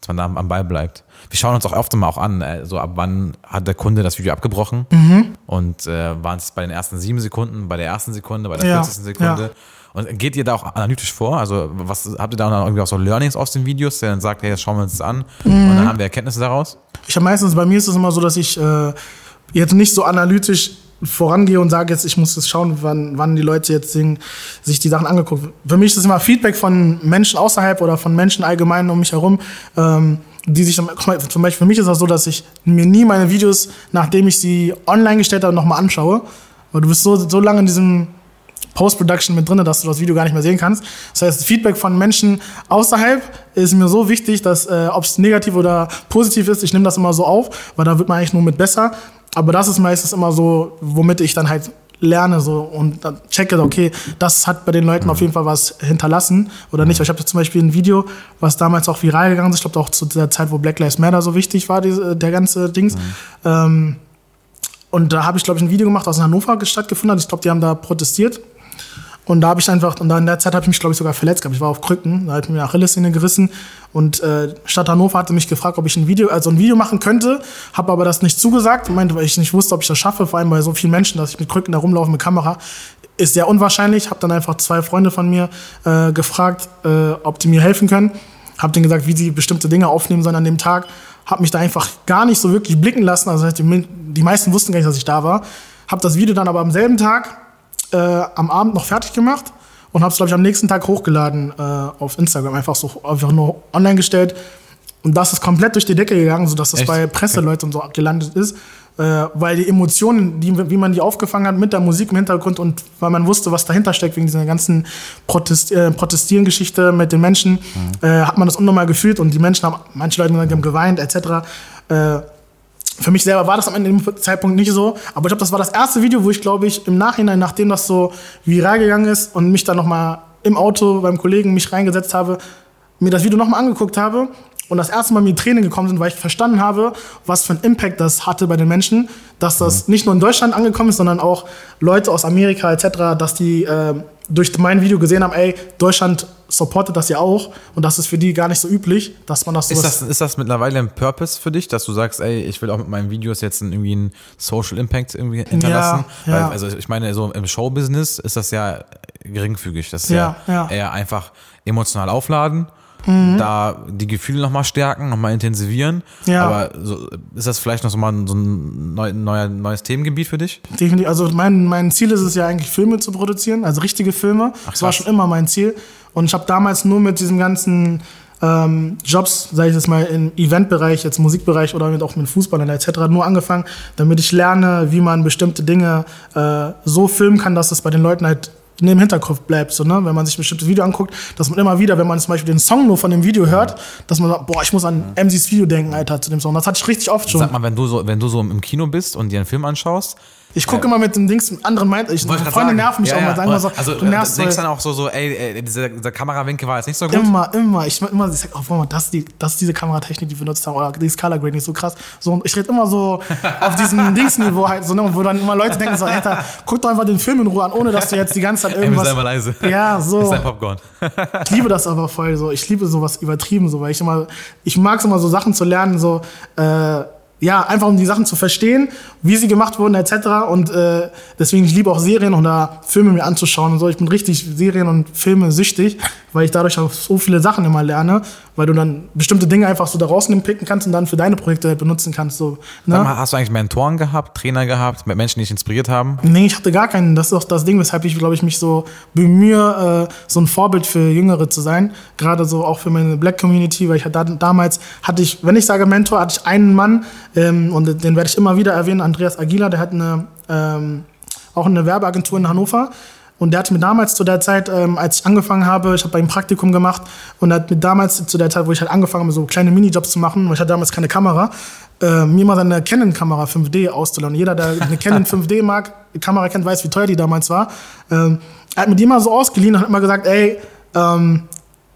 dass 0.00 0.08
man 0.08 0.16
da 0.16 0.24
am 0.26 0.48
Ball 0.48 0.64
bleibt. 0.64 1.04
Wir 1.30 1.38
schauen 1.38 1.54
uns 1.54 1.66
auch 1.66 1.72
oft 1.72 1.92
mal 1.96 2.06
auch 2.06 2.18
an, 2.18 2.40
äh, 2.42 2.64
so 2.66 2.78
ab 2.78 2.92
wann 2.94 3.36
hat 3.42 3.66
der 3.66 3.74
Kunde 3.74 4.02
das 4.02 4.18
Video 4.18 4.32
abgebrochen 4.32 4.86
Mhm. 4.90 5.32
und 5.46 5.86
äh, 5.86 6.22
waren 6.22 6.38
es 6.38 6.50
bei 6.52 6.62
den 6.62 6.70
ersten 6.70 6.98
sieben 6.98 7.18
Sekunden, 7.20 7.66
bei 7.68 7.76
der 7.76 7.86
ersten 7.86 8.12
Sekunde, 8.12 8.48
bei 8.48 8.56
der 8.58 8.66
Ja, 8.68 8.82
40. 8.84 9.04
Sekunde. 9.04 9.42
ja. 9.42 9.50
Und 9.98 10.18
geht 10.18 10.36
ihr 10.36 10.44
da 10.44 10.54
auch 10.54 10.64
analytisch 10.74 11.12
vor? 11.12 11.38
Also 11.38 11.70
was 11.74 12.08
habt 12.18 12.34
ihr 12.34 12.36
da 12.36 12.48
dann 12.50 12.62
irgendwie 12.64 12.80
auch 12.82 12.86
so 12.86 12.96
Learnings 12.96 13.36
aus 13.36 13.50
den 13.50 13.66
Videos, 13.66 13.98
der 13.98 14.10
dann 14.10 14.20
sagt, 14.20 14.42
hey, 14.42 14.50
das 14.50 14.60
schauen 14.60 14.76
wir 14.76 14.82
uns 14.84 14.92
das 14.92 15.00
an 15.00 15.24
und 15.44 15.50
Mhm. 15.52 15.76
dann 15.76 15.88
haben 15.88 15.98
wir 15.98 16.04
Erkenntnisse 16.04 16.40
daraus? 16.40 16.78
Ich 17.06 17.16
habe 17.16 17.24
meistens, 17.24 17.54
bei 17.54 17.66
mir 17.66 17.78
ist 17.78 17.88
es 17.88 17.96
immer 17.96 18.12
so, 18.12 18.20
dass 18.20 18.36
ich 18.36 18.58
äh, 18.58 18.92
jetzt 19.52 19.74
nicht 19.74 19.94
so 19.94 20.04
analytisch 20.04 20.72
vorangehe 21.02 21.60
und 21.60 21.70
sage 21.70 21.92
jetzt, 21.92 22.04
ich 22.04 22.16
muss 22.16 22.34
jetzt 22.36 22.48
schauen, 22.48 22.78
wann, 22.82 23.16
wann 23.18 23.36
die 23.36 23.42
Leute 23.42 23.72
jetzt 23.72 23.92
singen, 23.92 24.18
sich 24.62 24.80
die 24.80 24.88
Sachen 24.88 25.06
angeguckt. 25.06 25.48
Für 25.66 25.76
mich 25.76 25.92
ist 25.92 25.98
es 25.98 26.04
immer 26.04 26.18
Feedback 26.20 26.56
von 26.56 26.98
Menschen 27.06 27.38
außerhalb 27.38 27.80
oder 27.80 27.96
von 27.96 28.14
Menschen 28.16 28.44
allgemein 28.44 28.90
um 28.90 28.98
mich 28.98 29.12
herum, 29.12 29.38
ähm, 29.76 30.18
die 30.46 30.64
sich, 30.64 30.74
dann- 30.76 30.88
zum 31.28 31.42
Beispiel 31.42 31.58
für 31.58 31.66
mich 31.66 31.78
ist 31.78 31.86
das 31.86 31.98
so, 32.00 32.06
dass 32.06 32.26
ich 32.26 32.42
mir 32.64 32.84
nie 32.84 33.04
meine 33.04 33.30
Videos, 33.30 33.68
nachdem 33.92 34.26
ich 34.26 34.38
sie 34.38 34.74
online 34.86 35.18
gestellt 35.18 35.44
habe, 35.44 35.54
nochmal 35.54 35.78
anschaue. 35.78 36.22
Weil 36.72 36.80
du 36.82 36.88
bist 36.88 37.02
so, 37.04 37.16
so 37.16 37.40
lange 37.40 37.60
in 37.60 37.66
diesem 37.66 38.08
Post-Production 38.74 39.34
mit 39.34 39.48
drin, 39.48 39.64
dass 39.64 39.82
du 39.82 39.88
das 39.88 40.00
Video 40.00 40.14
gar 40.14 40.24
nicht 40.24 40.32
mehr 40.32 40.42
sehen 40.42 40.56
kannst. 40.56 40.84
Das 41.12 41.22
heißt, 41.22 41.44
Feedback 41.44 41.76
von 41.76 41.96
Menschen 41.98 42.40
außerhalb 42.68 43.22
ist 43.54 43.74
mir 43.74 43.88
so 43.88 44.08
wichtig, 44.08 44.42
dass 44.42 44.66
äh, 44.66 44.88
ob 44.92 45.04
es 45.04 45.18
negativ 45.18 45.54
oder 45.54 45.88
positiv 46.08 46.48
ist, 46.48 46.62
ich 46.62 46.72
nehme 46.72 46.84
das 46.84 46.96
immer 46.96 47.12
so 47.12 47.24
auf, 47.24 47.72
weil 47.76 47.84
da 47.84 47.98
wird 47.98 48.08
man 48.08 48.18
eigentlich 48.18 48.32
nur 48.32 48.42
mit 48.42 48.56
besser. 48.56 48.92
Aber 49.34 49.52
das 49.52 49.68
ist 49.68 49.78
meistens 49.78 50.12
immer 50.12 50.32
so, 50.32 50.78
womit 50.80 51.20
ich 51.20 51.34
dann 51.34 51.48
halt 51.48 51.70
lerne 52.00 52.40
so 52.40 52.60
und 52.60 53.04
dann 53.04 53.20
checke, 53.28 53.60
okay, 53.60 53.90
das 54.18 54.46
hat 54.46 54.64
bei 54.64 54.72
den 54.72 54.84
Leuten 54.84 55.10
auf 55.10 55.20
jeden 55.20 55.32
Fall 55.32 55.44
was 55.44 55.76
hinterlassen 55.80 56.50
oder 56.70 56.84
nicht. 56.86 57.00
Ich 57.00 57.08
habe 57.08 57.24
zum 57.24 57.38
Beispiel 57.38 57.62
ein 57.62 57.74
Video, 57.74 58.04
was 58.40 58.56
damals 58.56 58.88
auch 58.88 59.02
viral 59.02 59.30
gegangen 59.30 59.50
ist, 59.50 59.56
ich 59.56 59.62
glaube 59.62 59.80
auch 59.80 59.88
zu 59.88 60.06
der 60.06 60.30
Zeit, 60.30 60.50
wo 60.50 60.58
Black 60.58 60.78
Lives 60.78 60.98
Matter 60.98 61.20
so 61.22 61.34
wichtig 61.34 61.68
war, 61.68 61.80
diese, 61.80 62.14
der 62.14 62.30
ganze 62.30 62.70
Dings. 62.70 62.94
Ähm, 63.44 63.96
und 64.90 65.12
da 65.12 65.24
habe 65.24 65.38
ich, 65.38 65.44
glaube 65.44 65.58
ich, 65.58 65.64
ein 65.64 65.70
Video 65.70 65.86
gemacht, 65.86 66.06
was 66.06 66.16
in 66.16 66.22
Hannover 66.22 66.58
stattgefunden 66.64 67.12
hat. 67.12 67.22
Ich 67.22 67.28
glaube, 67.28 67.42
die 67.42 67.50
haben 67.50 67.60
da 67.60 67.74
protestiert. 67.74 68.40
Und 69.28 69.42
da 69.42 69.48
habe 69.48 69.60
ich 69.60 69.68
einfach, 69.68 70.00
und 70.00 70.08
da 70.08 70.16
in 70.16 70.24
der 70.24 70.38
Zeit 70.38 70.54
habe 70.54 70.64
ich 70.64 70.68
mich, 70.68 70.80
glaube 70.80 70.92
ich, 70.92 70.96
sogar 70.96 71.12
verletzt 71.12 71.42
gehabt. 71.42 71.54
Ich 71.54 71.60
war 71.60 71.68
auf 71.68 71.82
Krücken, 71.82 72.28
da 72.28 72.32
hat 72.32 72.48
mir 72.48 72.62
Achillessehne 72.62 73.12
gerissen. 73.12 73.50
Und 73.92 74.22
äh, 74.22 74.54
Stadt 74.64 74.88
Hannover 74.88 75.18
hatte 75.18 75.34
mich 75.34 75.48
gefragt, 75.48 75.76
ob 75.76 75.84
ich 75.84 75.98
ein 75.98 76.06
Video, 76.06 76.28
also 76.28 76.48
ein 76.48 76.58
Video 76.58 76.76
machen 76.76 76.98
könnte, 76.98 77.40
habe 77.74 77.92
aber 77.92 78.06
das 78.06 78.22
nicht 78.22 78.40
zugesagt, 78.40 78.88
meinte, 78.88 79.14
weil 79.14 79.24
ich 79.24 79.36
nicht 79.36 79.52
wusste, 79.52 79.74
ob 79.74 79.82
ich 79.82 79.88
das 79.88 79.98
schaffe, 79.98 80.26
vor 80.26 80.38
allem 80.38 80.48
bei 80.48 80.62
so 80.62 80.72
vielen 80.72 80.92
Menschen, 80.92 81.18
dass 81.18 81.30
ich 81.30 81.40
mit 81.40 81.50
Krücken 81.50 81.72
da 81.72 81.78
rumlaufe 81.78 82.10
mit 82.10 82.22
Kamera. 82.22 82.56
Ist 83.18 83.34
sehr 83.34 83.48
unwahrscheinlich. 83.48 84.08
Habe 84.08 84.20
dann 84.20 84.32
einfach 84.32 84.54
zwei 84.56 84.80
Freunde 84.80 85.10
von 85.10 85.28
mir 85.28 85.50
äh, 85.84 86.10
gefragt, 86.12 86.66
äh, 86.86 87.12
ob 87.22 87.38
die 87.38 87.48
mir 87.48 87.60
helfen 87.60 87.86
können. 87.86 88.12
Habe 88.56 88.72
denen 88.72 88.84
gesagt, 88.84 89.06
wie 89.06 89.14
sie 89.14 89.30
bestimmte 89.30 89.68
Dinge 89.68 89.88
aufnehmen 89.88 90.22
sollen 90.22 90.36
an 90.36 90.44
dem 90.44 90.56
Tag. 90.56 90.86
Habe 91.28 91.42
mich 91.42 91.50
da 91.50 91.58
einfach 91.58 91.88
gar 92.06 92.24
nicht 92.24 92.40
so 92.40 92.50
wirklich 92.50 92.80
blicken 92.80 93.02
lassen. 93.02 93.28
Also 93.28 93.48
die, 93.50 94.22
meisten 94.22 94.52
wussten 94.52 94.72
gar 94.72 94.78
nicht, 94.78 94.88
dass 94.88 94.96
ich 94.96 95.04
da 95.04 95.22
war. 95.22 95.42
Habe 95.86 96.02
das 96.02 96.16
Video 96.16 96.34
dann 96.34 96.48
aber 96.48 96.60
am 96.60 96.72
selben 96.72 96.96
Tag 96.96 97.36
äh, 97.92 97.96
am 97.96 98.50
Abend 98.50 98.74
noch 98.74 98.84
fertig 98.84 99.12
gemacht 99.12 99.52
und 99.92 100.02
habe 100.02 100.10
es, 100.10 100.16
glaube 100.16 100.28
ich, 100.28 100.34
am 100.34 100.42
nächsten 100.42 100.68
Tag 100.68 100.88
hochgeladen 100.88 101.52
äh, 101.56 101.62
auf 101.62 102.18
Instagram. 102.18 102.54
Einfach 102.54 102.74
so 102.74 103.02
einfach 103.04 103.30
nur 103.30 103.62
online 103.72 103.94
gestellt. 103.94 104.34
Und 105.02 105.14
das 105.14 105.32
ist 105.32 105.40
komplett 105.40 105.74
durch 105.74 105.84
die 105.84 105.94
Decke 105.94 106.16
gegangen, 106.16 106.48
sodass 106.48 106.72
das 106.72 106.80
Echt? 106.80 106.88
bei 106.88 107.06
Presseleuten 107.06 107.68
und 107.68 107.72
so 107.72 107.82
gelandet 107.92 108.34
ist. 108.34 108.56
Äh, 108.98 109.28
weil 109.34 109.54
die 109.54 109.68
Emotionen, 109.68 110.40
die, 110.40 110.70
wie 110.70 110.76
man 110.76 110.92
die 110.92 111.00
aufgefangen 111.00 111.46
hat 111.46 111.56
mit 111.56 111.72
der 111.72 111.78
Musik 111.78 112.10
im 112.10 112.16
Hintergrund 112.16 112.58
und 112.58 112.82
weil 112.98 113.10
man 113.10 113.28
wusste, 113.28 113.52
was 113.52 113.64
dahinter 113.64 113.92
steckt, 113.92 114.16
wegen 114.16 114.26
dieser 114.26 114.44
ganzen 114.44 114.88
Protest, 115.28 115.70
äh, 115.70 115.92
Protestieren-Geschichte 115.92 116.90
mit 116.90 117.12
den 117.12 117.20
Menschen, 117.20 117.60
äh, 118.02 118.08
hat 118.08 118.38
man 118.38 118.48
das 118.48 118.56
unnormal 118.56 118.86
gefühlt 118.86 119.20
und 119.20 119.32
die 119.32 119.38
Menschen 119.38 119.62
haben, 119.66 119.76
manche 119.94 120.20
Leute 120.20 120.34
haben 120.34 120.62
geweint, 120.62 120.98
etc. 120.98 121.14
Äh, 121.88 122.18
für 123.00 123.12
mich 123.12 123.22
selber 123.22 123.46
war 123.46 123.54
das 123.54 123.68
am 123.68 123.76
Ende 123.76 123.88
dem 123.88 124.16
Zeitpunkt 124.16 124.56
nicht 124.56 124.72
so, 124.72 124.96
aber 125.14 125.26
ich 125.26 125.28
glaube, 125.28 125.38
das 125.38 125.52
war 125.52 125.60
das 125.60 125.68
erste 125.68 126.02
Video, 126.02 126.24
wo 126.24 126.30
ich 126.30 126.40
glaube 126.40 126.66
ich 126.66 126.84
im 126.88 126.98
Nachhinein, 126.98 127.38
nachdem 127.38 127.68
das 127.68 127.86
so 127.86 128.12
viral 128.44 128.80
gegangen 128.80 129.06
ist 129.06 129.32
und 129.32 129.52
mich 129.52 129.62
dann 129.62 129.76
nochmal 129.76 130.18
im 130.42 130.56
Auto 130.56 131.02
beim 131.02 131.18
Kollegen 131.18 131.54
mich 131.54 131.72
reingesetzt 131.72 132.14
habe, 132.14 132.38
mir 132.98 133.10
das 133.10 133.22
Video 133.22 133.38
nochmal 133.38 133.60
angeguckt 133.60 133.96
habe 133.96 134.26
und 134.68 134.78
das 134.78 134.88
erste 134.88 135.14
Mal 135.14 135.20
mir 135.20 135.34
Tränen 135.34 135.62
gekommen 135.62 135.88
sind, 135.88 135.98
weil 136.00 136.08
ich 136.08 136.14
verstanden 136.14 136.60
habe, 136.60 136.92
was 137.26 137.44
für 137.44 137.54
einen 137.54 137.62
Impact 137.62 138.00
das 138.00 138.26
hatte 138.26 138.46
bei 138.46 138.56
den 138.56 138.68
Menschen, 138.68 139.08
dass 139.38 139.58
das 139.58 139.88
nicht 139.88 140.04
nur 140.04 140.14
in 140.14 140.20
Deutschland 140.20 140.54
angekommen 140.54 140.90
ist, 140.90 140.96
sondern 140.96 141.20
auch 141.20 141.46
Leute 141.80 142.10
aus 142.10 142.24
Amerika 142.24 142.72
etc., 142.72 143.18
dass 143.18 143.34
die 143.34 143.64
äh, 143.64 143.94
durch 144.28 144.56
mein 144.58 144.82
Video 144.82 144.98
gesehen 144.98 145.22
haben, 145.22 145.32
ey, 145.32 145.54
Deutschland 145.78 146.26
supportet 146.48 146.96
das 146.96 147.08
ja 147.08 147.18
auch 147.18 147.52
und 147.74 147.84
das 147.84 147.98
ist 147.98 148.06
für 148.06 148.18
die 148.18 148.32
gar 148.32 148.48
nicht 148.48 148.58
so 148.58 148.68
üblich, 148.68 149.14
dass 149.26 149.46
man 149.46 149.54
das 149.54 149.68
so 149.68 149.74
Ist 149.74 149.84
das, 149.84 150.02
ist 150.02 150.20
das 150.20 150.36
mittlerweile 150.36 150.78
ein 150.78 150.90
Purpose 150.90 151.40
für 151.40 151.52
dich, 151.52 151.68
dass 151.68 151.84
du 151.84 151.92
sagst, 151.92 152.20
ey, 152.20 152.40
ich 152.42 152.60
will 152.62 152.70
auch 152.70 152.78
mit 152.78 152.88
meinen 152.88 153.10
Videos 153.10 153.40
jetzt 153.40 153.60
irgendwie 153.60 153.92
einen 153.92 154.12
Social 154.38 154.78
Impact 154.78 155.14
irgendwie 155.14 155.44
hinterlassen? 155.44 156.04
Ja, 156.26 156.32
Weil, 156.32 156.40
ja. 156.40 156.48
also 156.48 156.68
ich 156.68 156.88
meine, 156.88 157.12
so 157.14 157.30
im 157.30 157.46
Showbusiness 157.46 158.18
ist 158.18 158.36
das 158.36 158.50
ja 158.50 158.84
geringfügig. 159.22 159.90
Das 159.90 160.04
ist 160.04 160.10
ja, 160.10 160.36
ja. 160.46 160.68
eher 160.70 160.92
einfach 160.92 161.32
emotional 161.64 162.08
aufladen, 162.08 162.66
Mhm. 163.08 163.38
da 163.38 163.86
die 163.88 164.06
Gefühle 164.06 164.42
nochmal 164.42 164.64
stärken, 164.64 165.08
nochmal 165.08 165.32
intensivieren. 165.32 166.02
Ja. 166.26 166.44
Aber 166.44 166.70
so, 166.82 167.08
ist 167.34 167.46
das 167.46 167.58
vielleicht 167.58 167.82
noch 167.82 167.90
so 167.90 167.96
mal 167.96 168.12
so 168.26 168.34
ein 168.34 168.92
neu, 168.92 169.14
neuer, 169.14 169.48
neues 169.48 169.82
Themengebiet 169.82 170.28
für 170.28 170.36
dich? 170.36 170.60
Definitiv. 170.78 171.08
Also 171.08 171.30
mein, 171.30 171.64
mein 171.64 171.90
Ziel 171.90 172.12
ist 172.12 172.20
es 172.20 172.34
ja 172.34 172.46
eigentlich, 172.46 172.68
Filme 172.68 172.98
zu 172.98 173.10
produzieren, 173.10 173.64
also 173.64 173.80
richtige 173.80 174.12
Filme. 174.12 174.52
das 174.70 174.82
war 174.82 174.92
schon 174.92 175.06
immer 175.06 175.26
mein 175.26 175.48
Ziel. 175.48 175.74
Und 176.12 176.26
ich 176.26 176.34
habe 176.34 176.44
damals 176.46 176.84
nur 176.84 177.00
mit 177.00 177.18
diesem 177.18 177.38
ganzen 177.38 178.02
ähm, 178.42 178.98
Jobs, 179.04 179.48
sage 179.52 179.70
ich 179.70 179.74
jetzt 179.74 179.88
mal, 179.88 180.04
im 180.04 180.32
Eventbereich, 180.36 181.02
jetzt 181.02 181.18
Musikbereich 181.18 181.74
oder 181.74 181.88
mit, 181.88 182.02
auch 182.02 182.14
mit 182.14 182.28
Fußballern 182.28 182.68
etc. 182.68 183.08
nur 183.08 183.24
angefangen, 183.24 183.64
damit 183.96 184.20
ich 184.20 184.32
lerne, 184.32 184.88
wie 184.90 185.00
man 185.00 185.24
bestimmte 185.24 185.62
Dinge 185.62 186.04
äh, 186.34 186.72
so 186.84 187.08
filmen 187.08 187.38
kann, 187.38 187.54
dass 187.54 187.72
es 187.72 187.80
bei 187.80 187.88
den 187.88 188.02
Leuten 188.02 188.26
halt 188.26 188.50
in 188.80 188.86
dem 188.86 188.98
Hinterkopf 188.98 189.40
bleibt, 189.40 189.72
so, 189.72 189.84
ne? 189.84 190.00
wenn 190.04 190.14
man 190.14 190.24
sich 190.26 190.36
ein 190.36 190.38
bestimmtes 190.40 190.68
Video 190.68 190.84
anguckt, 190.84 191.14
dass 191.36 191.50
man 191.50 191.58
immer 191.58 191.78
wieder, 191.78 191.98
wenn 191.98 192.06
man 192.06 192.18
zum 192.20 192.32
Beispiel 192.32 192.52
den 192.52 192.58
Song 192.58 192.86
nur 192.86 192.96
von 192.96 193.10
dem 193.10 193.24
Video 193.24 193.46
hört, 193.46 193.80
dass 194.06 194.20
man 194.20 194.30
sagt, 194.30 194.46
boah, 194.46 194.62
ich 194.62 194.72
muss 194.72 194.84
an 194.84 195.12
MCs 195.16 195.50
Video 195.50 195.66
denken, 195.66 195.94
Alter, 195.94 196.20
zu 196.20 196.30
dem 196.30 196.40
Song. 196.40 196.54
Das 196.54 196.66
hatte 196.66 196.78
ich 196.80 196.88
richtig 196.88 197.10
oft 197.10 197.28
schon. 197.28 197.40
Sag 197.40 197.52
mal, 197.52 197.62
wenn 197.62 197.74
du 197.74 197.86
so, 197.86 198.06
wenn 198.06 198.20
du 198.20 198.28
so 198.28 198.40
im 198.40 198.60
Kino 198.60 198.86
bist 198.86 199.16
und 199.16 199.30
dir 199.30 199.38
einen 199.38 199.46
Film 199.46 199.64
anschaust, 199.64 200.16
Ich 200.58 200.66
gucke 200.66 200.86
immer 200.86 200.98
mit 200.98 201.14
dem 201.14 201.28
Dings, 201.28 201.50
mit 201.50 201.64
anderen 201.64 201.88
meint, 201.88 202.10
ich, 202.10 202.26
Wollte 202.28 202.42
ich 202.42 202.44
grad 202.44 202.52
Freunde 202.52 202.68
sagen. 202.70 202.76
nerven 202.76 203.02
mich 203.02 203.10
Ja, 203.10 203.16
auch 203.16 203.20
ja. 203.20 203.26
mal, 203.28 203.36
sagen 203.36 203.48
mal 203.50 203.60
so, 203.60 203.70
also 203.76 203.94
du 203.94 204.04
nervst 204.06 204.36
denkst 204.38 204.54
voll. 204.56 204.64
dann 204.64 204.72
auch 204.72 204.80
so, 204.80 204.92
so 204.92 205.08
ey, 205.08 205.36
ey 205.54 205.62
dieser, 205.62 205.88
dieser 205.88 206.10
Kamerawinkel 206.10 206.66
war 206.68 206.76
jetzt 206.78 206.86
nicht 206.86 206.96
so 206.96 207.06
gut. 207.06 207.14
Immer, 207.14 207.54
immer. 207.54 207.86
Ich 207.86 208.02
immer, 208.02 208.28
ich 208.28 208.38
sag, 208.40 208.50
oh, 208.54 208.60
guck 208.66 208.76
mal, 208.78 208.86
das 208.86 209.04
ist, 209.04 209.12
die, 209.14 209.24
das 209.38 209.52
ist 209.52 209.60
diese 209.60 209.72
Kameratechnik, 209.72 210.28
die 210.28 210.34
wir 210.36 210.44
benutzt 210.44 210.66
haben. 210.66 210.74
Oder 210.74 210.92
dieses 210.92 211.16
Color 211.16 211.38
Grading 211.38 211.58
ist 211.58 211.64
so 211.66 211.72
krass. 211.72 211.94
So, 212.18 212.32
und 212.32 212.44
ich 212.44 212.56
rede 212.56 212.68
immer 212.68 212.86
so 212.86 213.22
auf 213.60 213.76
diesem 213.76 214.14
Dingsniveau 214.14 214.68
halt, 214.68 214.84
so, 214.84 214.94
ne, 214.94 215.08
wo 215.12 215.22
dann 215.22 215.40
immer 215.40 215.54
Leute 215.54 215.78
denken 215.78 215.96
so, 215.96 216.04
Alter, 216.04 216.44
guck 216.66 216.82
doch 216.82 216.90
einfach 216.90 217.04
den 217.04 217.18
Film 217.18 217.40
in 217.42 217.46
Ruhe 217.46 217.64
an, 217.64 217.72
ohne 217.72 217.92
dass 217.92 218.08
du 218.10 218.16
jetzt 218.16 218.34
die 218.34 218.40
ganze 218.40 218.62
Zeit 218.64 218.76
Ey, 218.76 218.82
irgendwas. 218.82 219.06
sei 219.08 219.14
mal 219.14 219.22
leise. 219.22 219.54
Ja, 219.62 219.98
Ist 219.98 220.06
so. 220.10 220.30
dein 220.30 220.42
Popcorn. 220.42 220.76
Ich 221.44 221.50
liebe 221.50 221.68
das 221.68 221.86
aber 221.86 222.08
voll 222.08 222.36
so. 222.36 222.50
Ich 222.50 222.68
liebe 222.68 222.86
sowas 222.86 223.16
übertrieben 223.18 223.68
so, 223.68 223.80
weil 223.80 223.92
ich 223.92 224.00
immer, 224.00 224.26
ich 224.64 224.76
mag 224.76 224.98
es 224.98 225.04
immer 225.04 225.18
so 225.20 225.28
Sachen 225.28 225.54
zu 225.54 225.64
lernen, 225.64 225.98
so, 225.98 226.20
äh, 226.56 227.02
ja, 227.40 227.62
einfach 227.62 227.86
um 227.86 227.96
die 227.96 228.06
Sachen 228.06 228.26
zu 228.26 228.36
verstehen, 228.36 228.88
wie 229.22 229.36
sie 229.36 229.48
gemacht 229.48 229.78
wurden, 229.78 229.94
etc. 229.94 230.12
Und 230.50 230.70
äh, 230.70 231.08
deswegen, 231.38 231.64
ich 231.64 231.74
liebe 231.74 231.90
auch 231.90 231.98
Serien 231.98 232.34
oder 232.34 232.80
Filme 232.86 233.12
mir 233.12 233.24
anzuschauen 233.24 233.72
und 233.72 233.78
so. 233.78 233.88
Ich 233.88 233.96
bin 233.96 234.08
richtig 234.08 234.44
Serien 234.56 234.88
und 234.88 235.08
Filme 235.12 235.52
süchtig, 235.52 235.98
weil 236.32 236.44
ich 236.44 236.50
dadurch 236.50 236.78
auch 236.78 236.92
so 236.92 237.18
viele 237.18 237.40
Sachen 237.40 237.64
immer 237.64 237.82
lerne, 237.82 238.22
weil 238.58 238.66
du 238.66 238.72
dann 238.72 239.08
bestimmte 239.14 239.46
Dinge 239.46 239.68
einfach 239.68 239.86
so 239.86 240.00
da 240.00 240.06
rausnehmen, 240.06 240.42
picken 240.42 240.66
kannst 240.66 240.84
und 240.84 240.92
dann 240.92 241.06
für 241.06 241.16
deine 241.16 241.36
Projekte 241.36 241.68
halt 241.68 241.78
benutzen 241.78 242.12
kannst. 242.12 242.38
So, 242.38 242.58
Sag 242.88 242.98
ne? 242.98 243.04
mal, 243.04 243.16
hast 243.16 243.32
du 243.32 243.36
eigentlich 243.36 243.52
Mentoren 243.52 243.96
gehabt, 243.96 244.36
Trainer 244.36 244.66
gehabt, 244.66 245.06
mit 245.06 245.16
Menschen, 245.16 245.38
die 245.38 245.44
dich 245.44 245.52
inspiriert 245.52 245.88
haben? 245.88 246.18
Nee, 246.22 246.46
ich 246.46 246.56
hatte 246.56 246.72
gar 246.72 246.88
keinen. 246.88 247.14
Das 247.14 247.28
ist 247.28 247.34
auch 247.34 247.44
das 247.44 247.64
Ding, 247.64 247.78
weshalb 247.78 248.04
ich, 248.04 248.18
glaube 248.18 248.34
ich, 248.34 248.42
mich 248.42 248.58
so 248.58 248.84
bemühe, 249.14 250.08
äh, 250.08 250.12
so 250.26 250.40
ein 250.40 250.48
Vorbild 250.48 250.86
für 250.86 251.08
Jüngere 251.08 251.48
zu 251.48 251.60
sein. 251.60 251.92
Gerade 252.16 252.44
so 252.46 252.64
auch 252.64 252.80
für 252.80 252.90
meine 252.90 253.16
Black 253.16 253.40
Community, 253.40 253.88
weil 253.88 253.94
ich 253.94 254.04
hatte 254.04 254.36
damals 254.40 254.80
hatte 255.04 255.22
ich, 255.22 255.38
wenn 255.42 255.54
ich 255.54 255.64
sage 255.64 255.86
Mentor, 255.86 256.18
hatte 256.18 256.40
ich 256.40 256.46
einen 256.46 256.74
Mann 256.74 257.04
ähm, 257.36 257.72
und 257.72 258.02
den 258.02 258.16
werde 258.16 258.28
ich 258.28 258.36
immer 258.36 258.56
wieder 258.56 258.72
erwähnen, 258.72 259.00
Andreas 259.00 259.38
Aguilar, 259.38 259.70
der 259.70 259.78
hat 259.78 259.92
eine 259.92 260.26
ähm, 260.48 261.04
auch 261.54 261.66
eine 261.66 261.86
Werbeagentur 261.86 262.38
in 262.38 262.48
Hannover. 262.48 262.90
Und 263.38 263.52
der 263.52 263.60
hat 263.60 263.70
mir 263.70 263.78
damals 263.78 264.14
zu 264.14 264.24
der 264.24 264.40
Zeit, 264.40 264.68
ähm, 264.68 264.98
als 264.98 265.20
ich 265.20 265.26
angefangen 265.26 265.64
habe, 265.64 265.94
ich 265.94 266.02
habe 266.02 266.12
bei 266.12 266.18
ihm 266.18 266.26
Praktikum 266.26 266.72
gemacht 266.72 267.02
und 267.38 267.52
hat 267.52 267.70
mir 267.70 267.76
damals 267.76 268.26
zu 268.26 268.38
der 268.38 268.50
Zeit, 268.50 268.66
wo 268.66 268.72
ich 268.72 268.80
halt 268.80 268.90
angefangen 268.90 269.24
habe, 269.24 269.32
so 269.32 269.44
kleine 269.44 269.70
Minijobs 269.70 270.10
zu 270.10 270.18
machen, 270.18 270.46
weil 270.46 270.54
ich 270.54 270.60
hatte 270.60 270.70
damals 270.70 270.90
keine 270.90 271.08
Kamera, 271.08 271.50
äh, 272.00 272.24
mir 272.24 272.44
mal 272.44 272.56
seine 272.56 272.82
Canon-Kamera 272.82 273.44
5D 273.44 273.88
auszuleihen. 273.88 274.34
Jeder, 274.34 274.54
der 274.54 274.74
eine 274.80 274.96
Canon 274.96 275.24
5D 275.26 275.62
mag, 275.62 275.92
die 276.14 276.18
Kamera 276.18 276.48
kennt, 276.48 276.64
weiß, 276.64 276.82
wie 276.84 276.88
teuer 276.88 277.06
die 277.06 277.16
damals 277.16 277.48
war. 277.48 277.68
Ähm, 278.10 278.38
er 278.74 278.82
hat 278.82 278.88
mir 278.88 278.96
die 278.96 279.04
immer 279.04 279.20
so 279.20 279.32
ausgeliehen 279.32 279.74
und 279.74 279.80
hat 279.82 279.88
immer 279.88 280.00
gesagt, 280.00 280.26
ey, 280.26 280.58
ähm, 280.94 281.44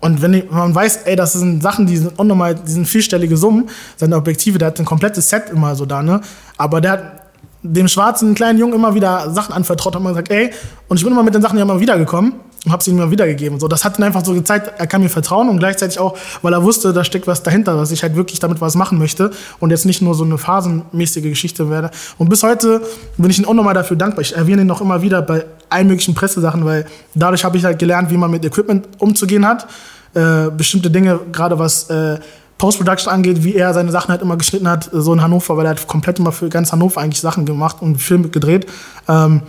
und 0.01 0.21
wenn, 0.21 0.35
ich, 0.35 0.51
man 0.51 0.75
weiß, 0.75 1.03
ey, 1.05 1.15
das 1.15 1.33
sind 1.33 1.63
Sachen, 1.63 1.87
die 1.87 1.97
sind 1.97 2.19
unnormal, 2.19 2.57
die 2.57 2.71
sind 2.71 2.87
vierstellige 2.87 3.37
Summen, 3.37 3.69
seine 3.97 4.17
Objektive, 4.17 4.59
der 4.59 4.69
hat 4.69 4.79
ein 4.81 4.85
komplettes 4.85 5.29
Set 5.29 5.51
immer 5.51 5.77
so 5.77 5.87
da, 5.87 6.03
ne? 6.03 6.21
Aber 6.59 6.81
der 6.81 6.91
hat 6.91 7.22
dem 7.63 7.89
schwarzen 7.89 8.35
kleinen 8.35 8.59
Jungen 8.59 8.75
immer 8.75 8.95
wieder 8.95 9.31
Sachen 9.31 9.53
anvertraut, 9.53 9.95
immer 9.95 10.11
gesagt, 10.11 10.31
ey, 10.31 10.51
und 10.89 10.97
ich 10.97 11.05
bin 11.05 11.13
immer 11.13 11.23
mit 11.23 11.35
den 11.35 11.43
Sachen 11.43 11.57
ja 11.59 11.63
immer 11.65 11.79
wiedergekommen 11.81 12.35
und 12.65 12.73
habe 12.73 12.83
sie 12.83 12.91
ihm 12.91 12.99
immer 12.99 13.11
wiedergegeben. 13.11 13.59
So, 13.61 13.69
das 13.69 13.85
hat 13.85 13.99
ihn 13.99 14.05
einfach 14.05 14.25
so 14.25 14.35
gezeigt, 14.35 14.73
er 14.79 14.87
kann 14.87 15.03
mir 15.03 15.09
vertrauen 15.09 15.49
und 15.49 15.59
gleichzeitig 15.59 15.99
auch, 15.99 16.17
weil 16.43 16.53
er 16.53 16.63
wusste, 16.63 16.93
da 16.93 17.05
steckt 17.05 17.27
was 17.27 17.43
dahinter, 17.43 17.77
dass 17.77 17.91
ich 17.91 18.03
halt 18.03 18.17
wirklich 18.17 18.41
damit 18.41 18.61
was 18.61 18.75
machen 18.75 18.99
möchte 18.99 19.31
und 19.61 19.71
jetzt 19.71 19.87
nicht 19.87 20.03
nur 20.03 20.15
so 20.15 20.25
eine 20.25 20.39
phasenmäßige 20.39 21.25
Geschichte 21.25 21.71
werde. 21.71 21.91
Und 22.19 22.29
bis 22.29 22.43
heute 22.43 22.83
bin 23.17 23.31
ich 23.31 23.39
ihm 23.39 23.47
auch 23.47 23.55
nochmal 23.55 23.75
dafür 23.75 23.97
dankbar. 23.97 24.23
Ich 24.23 24.37
erwähne 24.37 24.63
ihn 24.63 24.69
noch 24.69 24.81
immer 24.81 25.03
wieder 25.03 25.23
bei 25.23 25.45
allen 25.69 25.87
möglichen 25.87 26.15
Pressesachen, 26.15 26.65
weil 26.65 26.87
dadurch 27.15 27.45
habe 27.45 27.57
ich 27.57 27.65
halt 27.65 27.79
gelernt, 27.79 28.11
wie 28.11 28.17
man 28.17 28.31
mit 28.31 28.45
Equipment 28.45 28.87
umzugehen 28.99 29.47
hat. 29.47 29.67
Äh, 30.15 30.51
bestimmte 30.51 30.91
Dinge, 30.91 31.21
gerade 31.33 31.59
was 31.59 31.89
äh, 31.89 32.19
Post-Production 32.63 33.13
angeht, 33.13 33.43
wie 33.43 33.57
er 33.57 33.75
seine 33.75 33.91
Sachen 33.91 34.11
halt 34.11 34.23
immer 34.23 34.37
geschnitten 34.37 34.69
hat, 34.69 34.89
so 34.93 35.13
in 35.13 35.21
Hannover, 35.21 35.57
weil 35.57 35.67
er 35.67 35.71
hat 35.71 35.89
komplett 35.89 36.21
immer 36.21 36.31
für 36.31 36.49
ganz 36.49 36.71
Hannover 36.71 37.01
eigentlich 37.01 37.21
Sachen 37.21 37.45
gemacht 37.45 37.79
und 37.81 37.97
Filme 37.97 38.29
gedreht. 38.29 38.67
Ähm, 39.09 39.43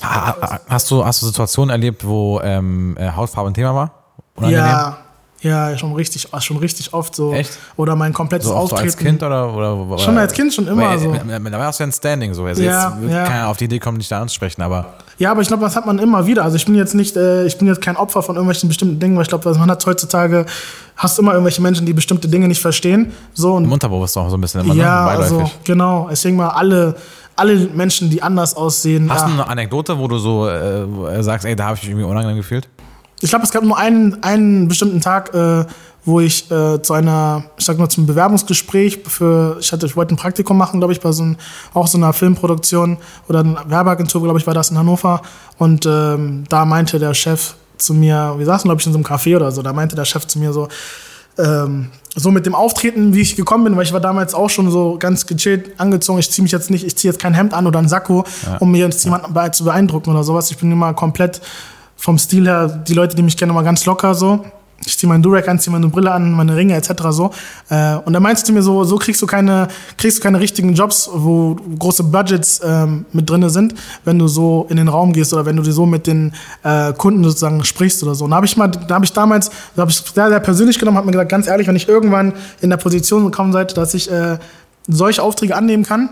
hast, 0.00 0.90
du, 0.90 1.04
hast 1.04 1.20
du 1.20 1.26
Situationen 1.26 1.68
erlebt, 1.68 2.06
wo 2.06 2.40
ähm, 2.42 2.96
äh, 2.98 3.10
Hautfarbe 3.10 3.50
ein 3.50 3.54
Thema 3.54 3.74
war? 3.74 3.90
Unangenehm? 4.36 4.64
Ja, 4.64 4.96
ja, 5.42 5.76
schon 5.76 5.92
richtig, 5.92 6.26
schon 6.38 6.56
richtig 6.56 6.94
oft 6.94 7.14
so. 7.14 7.34
Echt? 7.34 7.50
Oder 7.76 7.96
mein 7.96 8.14
komplettes 8.14 8.48
so 8.48 8.54
Auftreten. 8.54 8.84
als 8.84 8.96
Kind 8.96 9.22
oder, 9.22 9.52
oder, 9.54 9.76
oder, 9.76 9.98
Schon 9.98 10.16
als 10.16 10.32
Kind 10.32 10.54
schon 10.54 10.66
immer 10.66 10.88
weil, 10.88 10.98
so. 10.98 11.12
Da 11.12 11.58
war 11.58 11.68
es 11.68 11.78
ja 11.78 11.84
ein 11.84 11.92
Standing 11.92 12.32
so. 12.32 12.46
Also 12.46 12.62
ja, 12.62 12.96
jetzt 12.98 13.12
ja. 13.12 13.24
kann 13.24 13.36
er 13.36 13.48
auf 13.48 13.58
die 13.58 13.66
Idee 13.66 13.78
kommen, 13.78 13.98
dich 13.98 14.08
da 14.08 14.22
anzusprechen, 14.22 14.62
aber. 14.62 14.94
Ja, 15.18 15.30
aber 15.30 15.42
ich 15.42 15.48
glaube, 15.48 15.62
das 15.64 15.76
hat 15.76 15.86
man 15.86 15.98
immer 15.98 16.26
wieder. 16.26 16.44
Also 16.44 16.56
ich 16.56 16.64
bin 16.66 16.74
jetzt 16.74 16.94
nicht, 16.94 17.16
äh, 17.16 17.46
ich 17.46 17.58
bin 17.58 17.68
jetzt 17.68 17.80
kein 17.80 17.96
Opfer 17.96 18.22
von 18.22 18.36
irgendwelchen 18.36 18.68
bestimmten 18.68 18.98
Dingen, 18.98 19.16
weil 19.16 19.22
ich 19.22 19.28
glaube, 19.28 19.52
man 19.54 19.70
hat 19.70 19.84
heutzutage, 19.86 20.46
hast 20.96 21.18
immer 21.18 21.32
irgendwelche 21.32 21.62
Menschen, 21.62 21.86
die 21.86 21.92
bestimmte 21.92 22.28
Dinge 22.28 22.48
nicht 22.48 22.60
verstehen. 22.60 23.12
So 23.32 23.54
und 23.54 23.64
Im 23.64 23.72
Unterbewusstsein 23.72 24.24
auch 24.24 24.30
so 24.30 24.36
ein 24.36 24.40
bisschen 24.40 24.62
immer 24.62 24.74
ja, 24.74 25.04
ne? 25.04 25.10
also 25.10 25.50
genau. 25.64 26.08
Deswegen 26.10 26.36
mal 26.36 26.48
alle, 26.48 26.96
alle 27.36 27.56
Menschen, 27.74 28.10
die 28.10 28.22
anders 28.22 28.56
aussehen. 28.56 29.10
Hast 29.10 29.22
ja. 29.22 29.28
du 29.28 29.32
eine 29.34 29.48
Anekdote, 29.48 29.98
wo 29.98 30.08
du 30.08 30.18
so 30.18 30.48
äh, 30.48 31.22
sagst, 31.22 31.46
ey, 31.46 31.54
da 31.54 31.66
habe 31.66 31.76
ich 31.76 31.82
mich 31.82 31.90
irgendwie 31.90 32.08
unangenehm 32.08 32.36
gefühlt? 32.36 32.68
Ich 33.20 33.30
glaube, 33.30 33.44
es 33.44 33.50
gab 33.50 33.62
nur 33.62 33.78
einen, 33.78 34.22
einen 34.22 34.68
bestimmten 34.68 35.00
Tag, 35.00 35.32
äh, 35.34 35.64
wo 36.04 36.20
ich 36.20 36.50
äh, 36.50 36.82
zu 36.82 36.92
einer, 36.92 37.44
ich 37.56 37.64
sag 37.64 37.78
mal, 37.78 37.88
zum 37.88 38.06
Bewerbungsgespräch 38.06 39.00
für, 39.06 39.56
ich 39.60 39.72
hatte, 39.72 39.86
ich 39.86 39.96
wollte 39.96 40.14
ein 40.14 40.18
Praktikum 40.18 40.58
machen, 40.58 40.80
glaube 40.80 40.92
ich, 40.92 41.00
bei 41.00 41.12
so 41.12 41.22
ein, 41.22 41.36
auch 41.72 41.86
so 41.86 41.96
einer 41.98 42.12
Filmproduktion 42.12 42.98
oder 43.28 43.40
einer 43.40 43.64
Werbeagentur, 43.68 44.22
glaube 44.22 44.38
ich, 44.38 44.46
war 44.46 44.54
das 44.54 44.70
in 44.70 44.76
Hannover. 44.78 45.22
Und 45.58 45.86
ähm, 45.86 46.44
da 46.48 46.64
meinte 46.66 46.98
der 46.98 47.14
Chef 47.14 47.54
zu 47.78 47.94
mir, 47.94 48.34
wir 48.36 48.44
saßen, 48.46 48.68
glaube 48.68 48.80
ich, 48.80 48.86
in 48.86 48.92
so 48.92 48.98
einem 48.98 49.06
Café 49.06 49.34
oder 49.36 49.50
so, 49.50 49.62
da 49.62 49.72
meinte 49.72 49.96
der 49.96 50.04
Chef 50.04 50.26
zu 50.26 50.38
mir 50.38 50.52
so, 50.52 50.68
ähm, 51.38 51.90
so 52.14 52.30
mit 52.30 52.46
dem 52.46 52.54
Auftreten, 52.54 53.12
wie 53.14 53.20
ich 53.22 53.34
gekommen 53.34 53.64
bin, 53.64 53.76
weil 53.76 53.82
ich 53.84 53.92
war 53.92 54.00
damals 54.00 54.34
auch 54.34 54.48
schon 54.50 54.70
so 54.70 54.96
ganz 54.98 55.26
gechillt 55.26 55.80
angezogen. 55.80 56.18
Ich 56.20 56.30
ziehe 56.30 56.42
mich 56.42 56.52
jetzt 56.52 56.70
nicht, 56.70 56.84
ich 56.84 56.96
ziehe 56.96 57.12
jetzt 57.12 57.20
kein 57.20 57.34
Hemd 57.34 57.54
an 57.54 57.66
oder 57.66 57.78
ein 57.80 57.88
Sakko, 57.88 58.24
Ja. 58.46 58.58
um 58.58 58.70
mir 58.70 58.78
jetzt 58.86 59.02
jemanden 59.04 59.52
zu 59.52 59.64
beeindrucken 59.64 60.10
oder 60.10 60.22
sowas. 60.22 60.50
Ich 60.50 60.58
bin 60.58 60.70
immer 60.70 60.94
komplett 60.94 61.40
vom 61.96 62.18
Stil 62.18 62.46
her, 62.46 62.68
die 62.68 62.94
Leute, 62.94 63.16
die 63.16 63.22
mich 63.22 63.36
kennen, 63.36 63.50
immer 63.50 63.62
ganz 63.64 63.84
locker 63.86 64.14
so. 64.14 64.44
Ich 64.86 64.98
ziehe 64.98 65.08
meinen 65.08 65.22
Durag 65.22 65.48
an, 65.48 65.58
ziehe 65.58 65.72
meine 65.72 65.88
Brille 65.88 66.12
an, 66.12 66.32
meine 66.32 66.56
Ringe 66.56 66.74
etc. 66.74 66.92
so. 67.10 67.30
Äh, 67.70 67.96
und 68.04 68.12
da 68.12 68.20
meinst 68.20 68.48
du 68.48 68.52
mir 68.52 68.62
so, 68.62 68.84
so 68.84 68.96
kriegst 68.96 69.22
du 69.22 69.26
keine, 69.26 69.68
kriegst 69.96 70.18
du 70.18 70.22
keine 70.22 70.40
richtigen 70.40 70.74
Jobs, 70.74 71.08
wo 71.12 71.56
große 71.78 72.04
Budgets 72.04 72.60
ähm, 72.64 73.06
mit 73.12 73.28
drinne 73.28 73.50
sind, 73.50 73.74
wenn 74.04 74.18
du 74.18 74.28
so 74.28 74.66
in 74.68 74.76
den 74.76 74.88
Raum 74.88 75.12
gehst 75.12 75.32
oder 75.32 75.46
wenn 75.46 75.56
du 75.56 75.62
dir 75.62 75.72
so 75.72 75.86
mit 75.86 76.06
den 76.06 76.32
äh, 76.62 76.92
Kunden 76.92 77.24
sozusagen 77.24 77.64
sprichst 77.64 78.02
oder 78.02 78.14
so. 78.14 78.24
Und 78.24 78.30
da 78.30 78.36
habe 78.36 78.46
ich 78.46 78.56
mal, 78.56 78.68
da 78.68 78.94
habe 78.94 79.04
ich 79.04 79.12
damals, 79.12 79.50
da 79.74 79.82
habe 79.82 79.90
ich 79.90 79.96
sehr, 79.96 80.28
sehr 80.28 80.40
persönlich 80.40 80.78
genommen, 80.78 80.96
habe 80.96 81.06
mir 81.06 81.12
gesagt, 81.12 81.30
ganz 81.30 81.46
ehrlich, 81.46 81.66
wenn 81.66 81.76
ich 81.76 81.88
irgendwann 81.88 82.32
in 82.60 82.70
der 82.70 82.76
Position 82.76 83.24
gekommen 83.24 83.52
seid, 83.52 83.76
dass 83.76 83.94
ich 83.94 84.10
äh, 84.10 84.38
solche 84.86 85.22
Aufträge 85.22 85.56
annehmen 85.56 85.84
kann, 85.84 86.10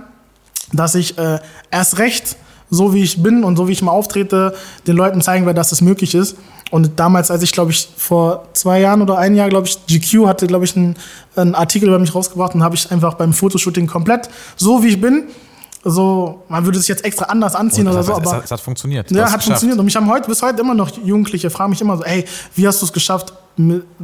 dass 0.73 0.95
ich 0.95 1.19
äh, 1.19 1.39
erst 1.71 1.99
recht, 1.99 2.37
so 2.73 2.95
wie 2.95 3.03
ich 3.03 3.23
bin 3.23 3.45
und 3.45 3.57
so 3.57 3.69
wie 3.69 3.73
ich 3.73 3.83
mal 3.83 3.93
auftrete, 3.93 4.55
den 4.87 4.97
Leuten 4.97 5.21
zeigen 5.21 5.45
werde, 5.45 5.59
dass 5.59 5.73
es 5.73 5.83
möglich 5.83 6.15
ist. 6.15 6.37
Und 6.71 6.99
damals, 6.99 7.31
als 7.31 7.43
ich, 7.43 7.53
glaube 7.53 7.71
ich, 7.71 7.87
vor 7.97 8.49
zwei 8.55 8.81
Jahren 8.81 9.03
oder 9.03 9.19
ein 9.19 9.37
Jahr, 9.37 9.51
glaube 9.51 9.67
ich, 9.67 9.79
GQ 9.87 10.27
hatte, 10.27 10.47
glaube 10.47 10.65
ich, 10.65 10.75
einen, 10.75 10.97
einen 11.37 11.55
Artikel 11.55 11.89
über 11.89 11.99
mich 11.99 12.15
rausgebracht 12.15 12.55
und 12.55 12.63
habe 12.63 12.75
ich 12.75 12.91
einfach 12.91 13.15
beim 13.15 13.35
Fotoshooting 13.35 13.87
komplett 13.87 14.31
so 14.57 14.83
wie 14.83 14.89
ich 14.89 15.01
bin, 15.01 15.25
so, 15.85 16.45
man 16.49 16.65
würde 16.65 16.79
sich 16.79 16.89
jetzt 16.89 17.05
extra 17.05 17.27
anders 17.27 17.55
anziehen 17.55 17.89
oder 17.89 17.97
das 17.97 18.07
so, 18.07 18.15
hat, 18.15 18.23
es, 18.23 18.29
aber 18.29 18.37
hat, 18.39 18.45
es 18.45 18.51
hat 18.53 18.61
funktioniert. 18.61 19.11
Ja, 19.11 19.19
hat 19.19 19.25
geschafft. 19.27 19.45
funktioniert. 19.45 19.79
Und 19.79 19.85
mich 19.85 19.97
haben 19.97 20.09
heute, 20.09 20.29
bis 20.29 20.41
heute 20.41 20.61
immer 20.61 20.75
noch 20.75 20.91
Jugendliche 20.97 21.51
fragen 21.51 21.71
mich 21.71 21.81
immer 21.81 21.97
so, 21.97 22.05
ey, 22.05 22.25
wie 22.55 22.67
hast 22.67 22.81
du 22.81 22.87
es 22.87 22.93
geschafft, 22.93 23.33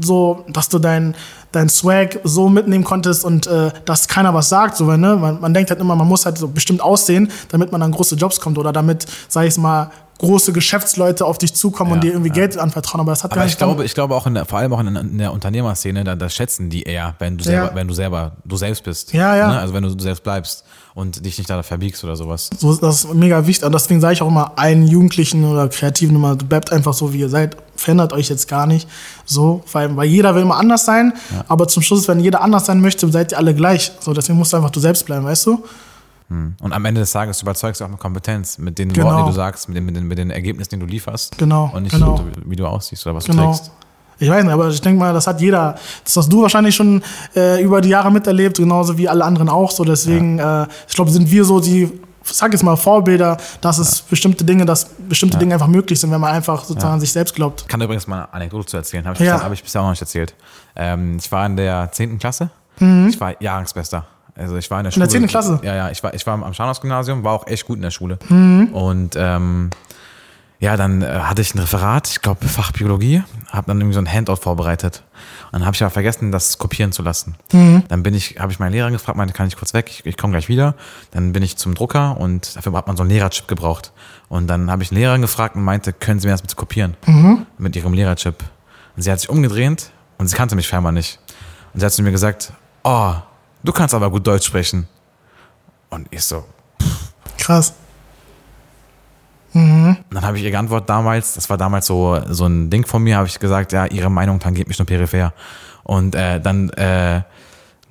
so, 0.01 0.44
dass 0.49 0.68
du 0.68 0.78
dein, 0.78 1.14
dein 1.53 1.68
Swag 1.68 2.20
so 2.24 2.49
mitnehmen 2.49 2.84
konntest 2.84 3.24
und 3.24 3.46
äh, 3.46 3.70
dass 3.84 4.09
keiner 4.09 4.34
was 4.34 4.49
sagt. 4.49 4.76
So, 4.76 4.84
ne? 4.84 5.16
man, 5.16 5.40
man 5.40 5.55
denkt 5.55 5.70
halt 5.70 5.80
immer, 5.80 5.96
man 5.96 6.07
muss 6.07 6.26
halt 6.26 6.38
so 6.38 6.49
bestimmt 6.49 6.80
aussehen, 6.80 7.30
damit 7.51 7.72
man 7.72 7.82
an 7.82 7.92
große 7.92 8.16
Jobs 8.16 8.40
kommt 8.40 8.59
oder 8.59 8.72
damit, 8.72 9.07
sag 9.28 9.46
ich 9.46 9.57
mal, 9.57 9.90
große 10.19 10.53
Geschäftsleute 10.53 11.25
auf 11.25 11.39
dich 11.39 11.55
zukommen 11.55 11.93
und 11.93 11.99
Ja, 11.99 12.03
dir 12.03 12.12
irgendwie 12.12 12.29
ja. 12.29 12.35
Geld 12.35 12.59
anvertrauen. 12.59 13.01
Aber 13.01 13.12
das 13.12 13.25
hat 13.25 13.31
Aber 13.31 13.37
gar 13.41 13.45
ich 13.47 13.53
nicht 13.53 13.59
glaube, 13.59 13.85
ich 13.85 13.95
glaube 13.95 14.14
auch 14.14 14.27
in 14.27 14.35
der, 14.35 14.45
vor 14.45 14.59
allem 14.59 14.73
auch 14.73 14.81
in 14.81 15.19
der, 15.19 15.33
Unternehmerszene, 15.33 16.03
da, 16.05 16.16
da 16.16 16.29
schätzen 16.29 16.71
die 16.71 16.83
eher, 16.83 17.14
wenn 17.19 17.39
du 17.39 17.45
selber, 17.45 17.69
Ja. 17.69 17.75
wenn 17.75 17.89
du 17.89 17.95
selber 17.95 18.33
du 18.45 18.57
selbst 18.57 18.83
bist. 18.85 19.12
Ja, 19.12 19.37
ja. 19.37 19.49
Ne? 19.53 19.59
Also 19.61 19.75
wenn 19.75 19.83
du 19.85 19.95
du 19.95 20.03
selbst 20.03 20.23
bleibst 20.25 20.64
und 20.95 21.25
dich 21.25 21.39
nicht 21.39 21.49
da 21.49 21.62
verbiegst 21.62 22.03
oder 22.03 22.16
sowas. 22.16 22.51
So 22.59 22.73
ist 22.73 22.83
das 22.83 23.07
mega 23.14 23.47
wichtig. 23.47 23.64
Und 23.64 23.73
deswegen 23.73 24.01
sage 24.01 24.14
ich 24.14 24.23
auch 24.23 24.29
immer 24.29 24.53
allen 24.57 24.87
Jugendlichen 24.89 25.45
oder 25.45 25.69
Kreativen 25.69 26.16
immer, 26.16 26.35
bleibt 26.35 26.73
einfach 26.73 26.95
so, 26.95 27.12
wie 27.12 27.21
ihr 27.21 27.29
seid. 27.29 27.57
Verändert 27.77 28.12
euch 28.12 28.29
jetzt 28.29 28.49
gar 28.49 28.66
nicht. 28.66 28.89
So, 29.25 29.62
weil, 29.73 29.97
weil 29.97 30.09
jeder 30.09 30.35
will 30.35 30.43
immer 30.43 30.57
anders 30.57 30.85
sein. 30.85 31.12
Aber 31.47 31.69
zum 31.69 31.83
Schluss, 31.85 32.09
wenn 32.09 32.19
jeder 32.19 32.41
anders 32.41 32.66
sein 32.66 32.81
möchte, 32.81 33.09
seid 33.12 33.31
ihr 33.33 33.39
alle 33.39 33.55
gleich. 33.55 33.93
So, 34.01 34.12
deswegen 34.12 34.37
musst 34.39 34.53
du 34.53 34.57
einfach 34.57 34.71
du 34.71 34.81
selbst 34.81 35.07
bleiben, 35.07 35.25
weißt 35.25 35.47
du? 35.47 35.62
Und 36.31 36.72
am 36.72 36.85
Ende 36.85 37.01
des 37.01 37.12
Tages 37.12 37.41
überzeugst 37.41 37.81
du 37.81 37.87
auch 37.87 37.89
mit 37.89 37.99
Kompetenz, 37.99 38.59
mit 38.59 38.79
den 38.79 38.93
Genau. 38.93 39.07
Worten, 39.07 39.24
die 39.24 39.31
du 39.31 39.35
sagst, 39.37 39.66
mit 39.68 39.76
den, 39.79 39.85
mit, 39.87 39.97
den, 39.97 40.05
mit 40.07 40.18
den 40.18 40.31
Ergebnissen, 40.31 40.70
die 40.74 40.79
du 40.79 40.87
lieferst. 40.87 41.39
Genau, 41.39 41.70
Und 41.74 41.85
nicht, 41.85 41.93
genau. 41.95 42.20
wie 42.45 42.57
du 42.57 42.66
aussiehst 42.66 43.07
oder 43.07 43.14
was 43.16 43.24
du 43.24 43.33
Genau. 43.33 43.47
trägst. 43.53 43.70
Ich 44.18 44.29
weiß 44.29 44.43
nicht, 44.45 44.53
aber 44.53 44.68
ich 44.68 44.81
denke 44.81 44.99
mal, 44.99 45.14
das 45.14 45.26
hat 45.26 45.41
jeder, 45.41 45.76
das 46.05 46.16
hast 46.16 46.29
du 46.31 46.43
wahrscheinlich 46.43 46.74
schon 46.74 47.03
äh, 47.37 47.62
über 47.62 47.81
die 47.81 47.89
Jahre 47.91 48.11
miterlebt, 48.11 48.59
genauso 48.59 48.99
wie 48.99 49.09
alle 49.09 49.24
anderen 49.24 49.49
auch. 49.49 49.70
So, 49.70 49.85
deswegen, 49.85 50.39
äh, 50.39 50.66
ich 50.89 50.95
glaube, 50.95 51.11
sind 51.11 51.31
wir 51.31 51.45
so 51.45 51.61
die, 51.61 51.89
sag 52.24 52.53
jetzt 52.53 52.62
mal, 52.64 52.76
Vorbilder, 52.76 53.37
dass 53.61 53.79
es 53.79 54.03
bestimmte 54.03 54.45
Dinge, 54.45 54.66
dass 54.66 54.87
bestimmte 55.09 55.39
Dinge 55.39 55.55
einfach 55.55 55.68
möglich 55.68 55.99
sind, 56.01 56.11
wenn 56.11 56.20
man 56.20 56.33
einfach 56.35 56.64
sozusagen 56.64 56.95
an 56.95 57.01
sich 57.01 57.12
selbst 57.12 57.35
glaubt. 57.37 57.62
Ich 57.62 57.68
kann 57.68 57.81
übrigens 57.81 58.07
mal 58.09 58.16
eine 58.24 58.35
Anekdote 58.35 58.66
zu 58.66 58.76
erzählen. 58.76 59.05
Habe 59.07 59.14
ich, 59.14 59.20
Ja. 59.20 59.35
bisher- 59.35 59.45
hab 59.47 59.53
ich 59.53 59.62
bisher 59.62 59.81
auch 59.81 59.85
noch 59.87 59.93
nicht 59.93 60.03
erzählt. 60.03 60.35
Ähm, 60.76 61.16
ich 61.18 61.31
war 61.33 61.47
in 61.47 61.57
der 61.57 61.91
10. 61.93 62.18
Klasse. 62.18 62.51
Ich 62.81 63.18
war 63.20 63.41
Jahrgangsbester. 63.41 64.05
Also 64.39 64.57
ich 64.57 64.70
war 64.70 64.78
in 64.80 64.84
der 64.84 64.93
Mhm. 64.97 65.03
In 65.03 65.09
Schule. 65.11 65.20
der 65.20 65.20
10. 65.20 65.26
Klasse? 65.28 65.61
Ja, 65.62 65.74
ja. 65.74 65.91
Ich 65.91 66.03
war, 66.03 66.14
ich 66.14 66.26
war 66.26 66.34
am 66.43 66.55
Scharnhaus-Gymnasium, 66.55 67.24
war 67.24 67.32
auch 67.34 67.47
echt 67.47 67.66
gut 67.66 67.76
in 67.76 67.82
der 67.82 67.91
Schule. 67.91 68.18
Mhm. 68.28 68.68
Und 68.72 69.14
ähm, 69.16 69.70
ja, 70.61 70.76
dann 70.76 71.03
äh, 71.03 71.07
hatte 71.07 71.41
ich 71.43 71.55
ein 71.55 71.59
Referat, 71.61 72.09
ich 72.09 72.20
glaube 72.20 72.47
Fach 72.49 72.72
Biologie, 72.72 73.22
habe 73.51 73.66
dann 73.68 73.78
irgendwie 73.80 73.95
so 73.95 74.01
ein 74.01 74.12
Handout 74.12 74.36
vorbereitet. 74.36 75.05
Und 75.53 75.61
dann 75.61 75.66
habe 75.66 75.74
ich 75.76 75.82
aber 75.82 75.91
vergessen, 75.91 76.32
das 76.32 76.59
kopieren 76.59 76.91
zu 76.93 77.03
lassen. 77.03 77.36
Mhm. 77.53 77.84
Dann 77.89 78.03
bin 78.03 78.12
ich, 78.14 78.39
habe 78.41 78.51
ich 78.53 78.59
meinen 78.59 78.72
Lehrer 78.72 78.91
gefragt, 78.91 79.16
meinte, 79.16 79.34
kann 79.34 79.47
ich 79.49 79.57
kurz 79.57 79.72
weg? 79.72 79.86
Ich, 79.89 80.05
ich 80.05 80.16
komme 80.16 80.32
gleich 80.32 80.49
wieder. 80.49 80.74
Dann 81.12 81.32
bin 81.32 81.43
ich 81.43 81.57
zum 81.57 81.74
Drucker 81.74 82.16
und 82.18 82.57
dafür 82.57 82.72
hat 82.72 82.86
man 82.89 82.97
so 82.97 83.03
einen 83.05 83.11
Lehrerchip 83.11 83.47
gebraucht. 83.49 83.93
Und 84.28 84.47
dann 84.49 84.70
habe 84.70 84.82
ich 84.82 84.91
einen 84.91 84.99
Lehrer 85.01 85.18
gefragt 85.18 85.55
und 85.57 85.62
meinte, 85.62 85.93
können 85.93 86.18
Sie 86.20 86.26
mir 86.26 86.32
das 86.34 86.43
bitte 86.43 86.57
kopieren? 86.57 86.97
Mit 87.57 87.76
Ihrem 87.76 87.93
Lehrerchip. 87.95 88.34
Und 88.97 89.03
sie 89.03 89.11
hat 89.12 89.20
sich 89.20 89.30
umgedreht 89.30 89.91
und 90.18 90.26
sie 90.26 90.36
kannte 90.36 90.57
mich 90.57 90.66
scheinbar 90.66 90.91
nicht. 90.93 91.20
Und 91.72 91.80
sie 91.80 91.86
hat 91.86 91.93
zu 91.93 92.03
mir 92.03 92.11
gesagt, 92.11 92.53
oh, 92.82 93.14
du 93.62 93.72
kannst 93.72 93.94
aber 93.94 94.11
gut 94.11 94.26
Deutsch 94.26 94.46
sprechen. 94.46 94.86
Und 95.90 96.06
ich 96.11 96.22
so, 96.22 96.44
Krass. 97.38 97.72
Und 99.54 99.96
dann 100.11 100.22
habe 100.24 100.36
ich 100.38 100.44
ihr 100.44 100.50
geantwortet 100.50 100.88
damals, 100.88 101.34
das 101.34 101.48
war 101.50 101.56
damals 101.56 101.86
so, 101.86 102.20
so 102.28 102.46
ein 102.46 102.68
Ding 102.70 102.86
von 102.86 103.02
mir, 103.02 103.16
habe 103.16 103.26
ich 103.26 103.38
gesagt, 103.40 103.72
ja, 103.72 103.86
ihre 103.86 104.11
Meinung 104.11 104.38
tangiert 104.38 104.68
mich 104.68 104.78
nur 104.78 104.86
peripher. 104.86 105.32
Und 105.82 106.14
äh, 106.14 106.38
dann, 106.40 106.68
äh, 106.70 107.22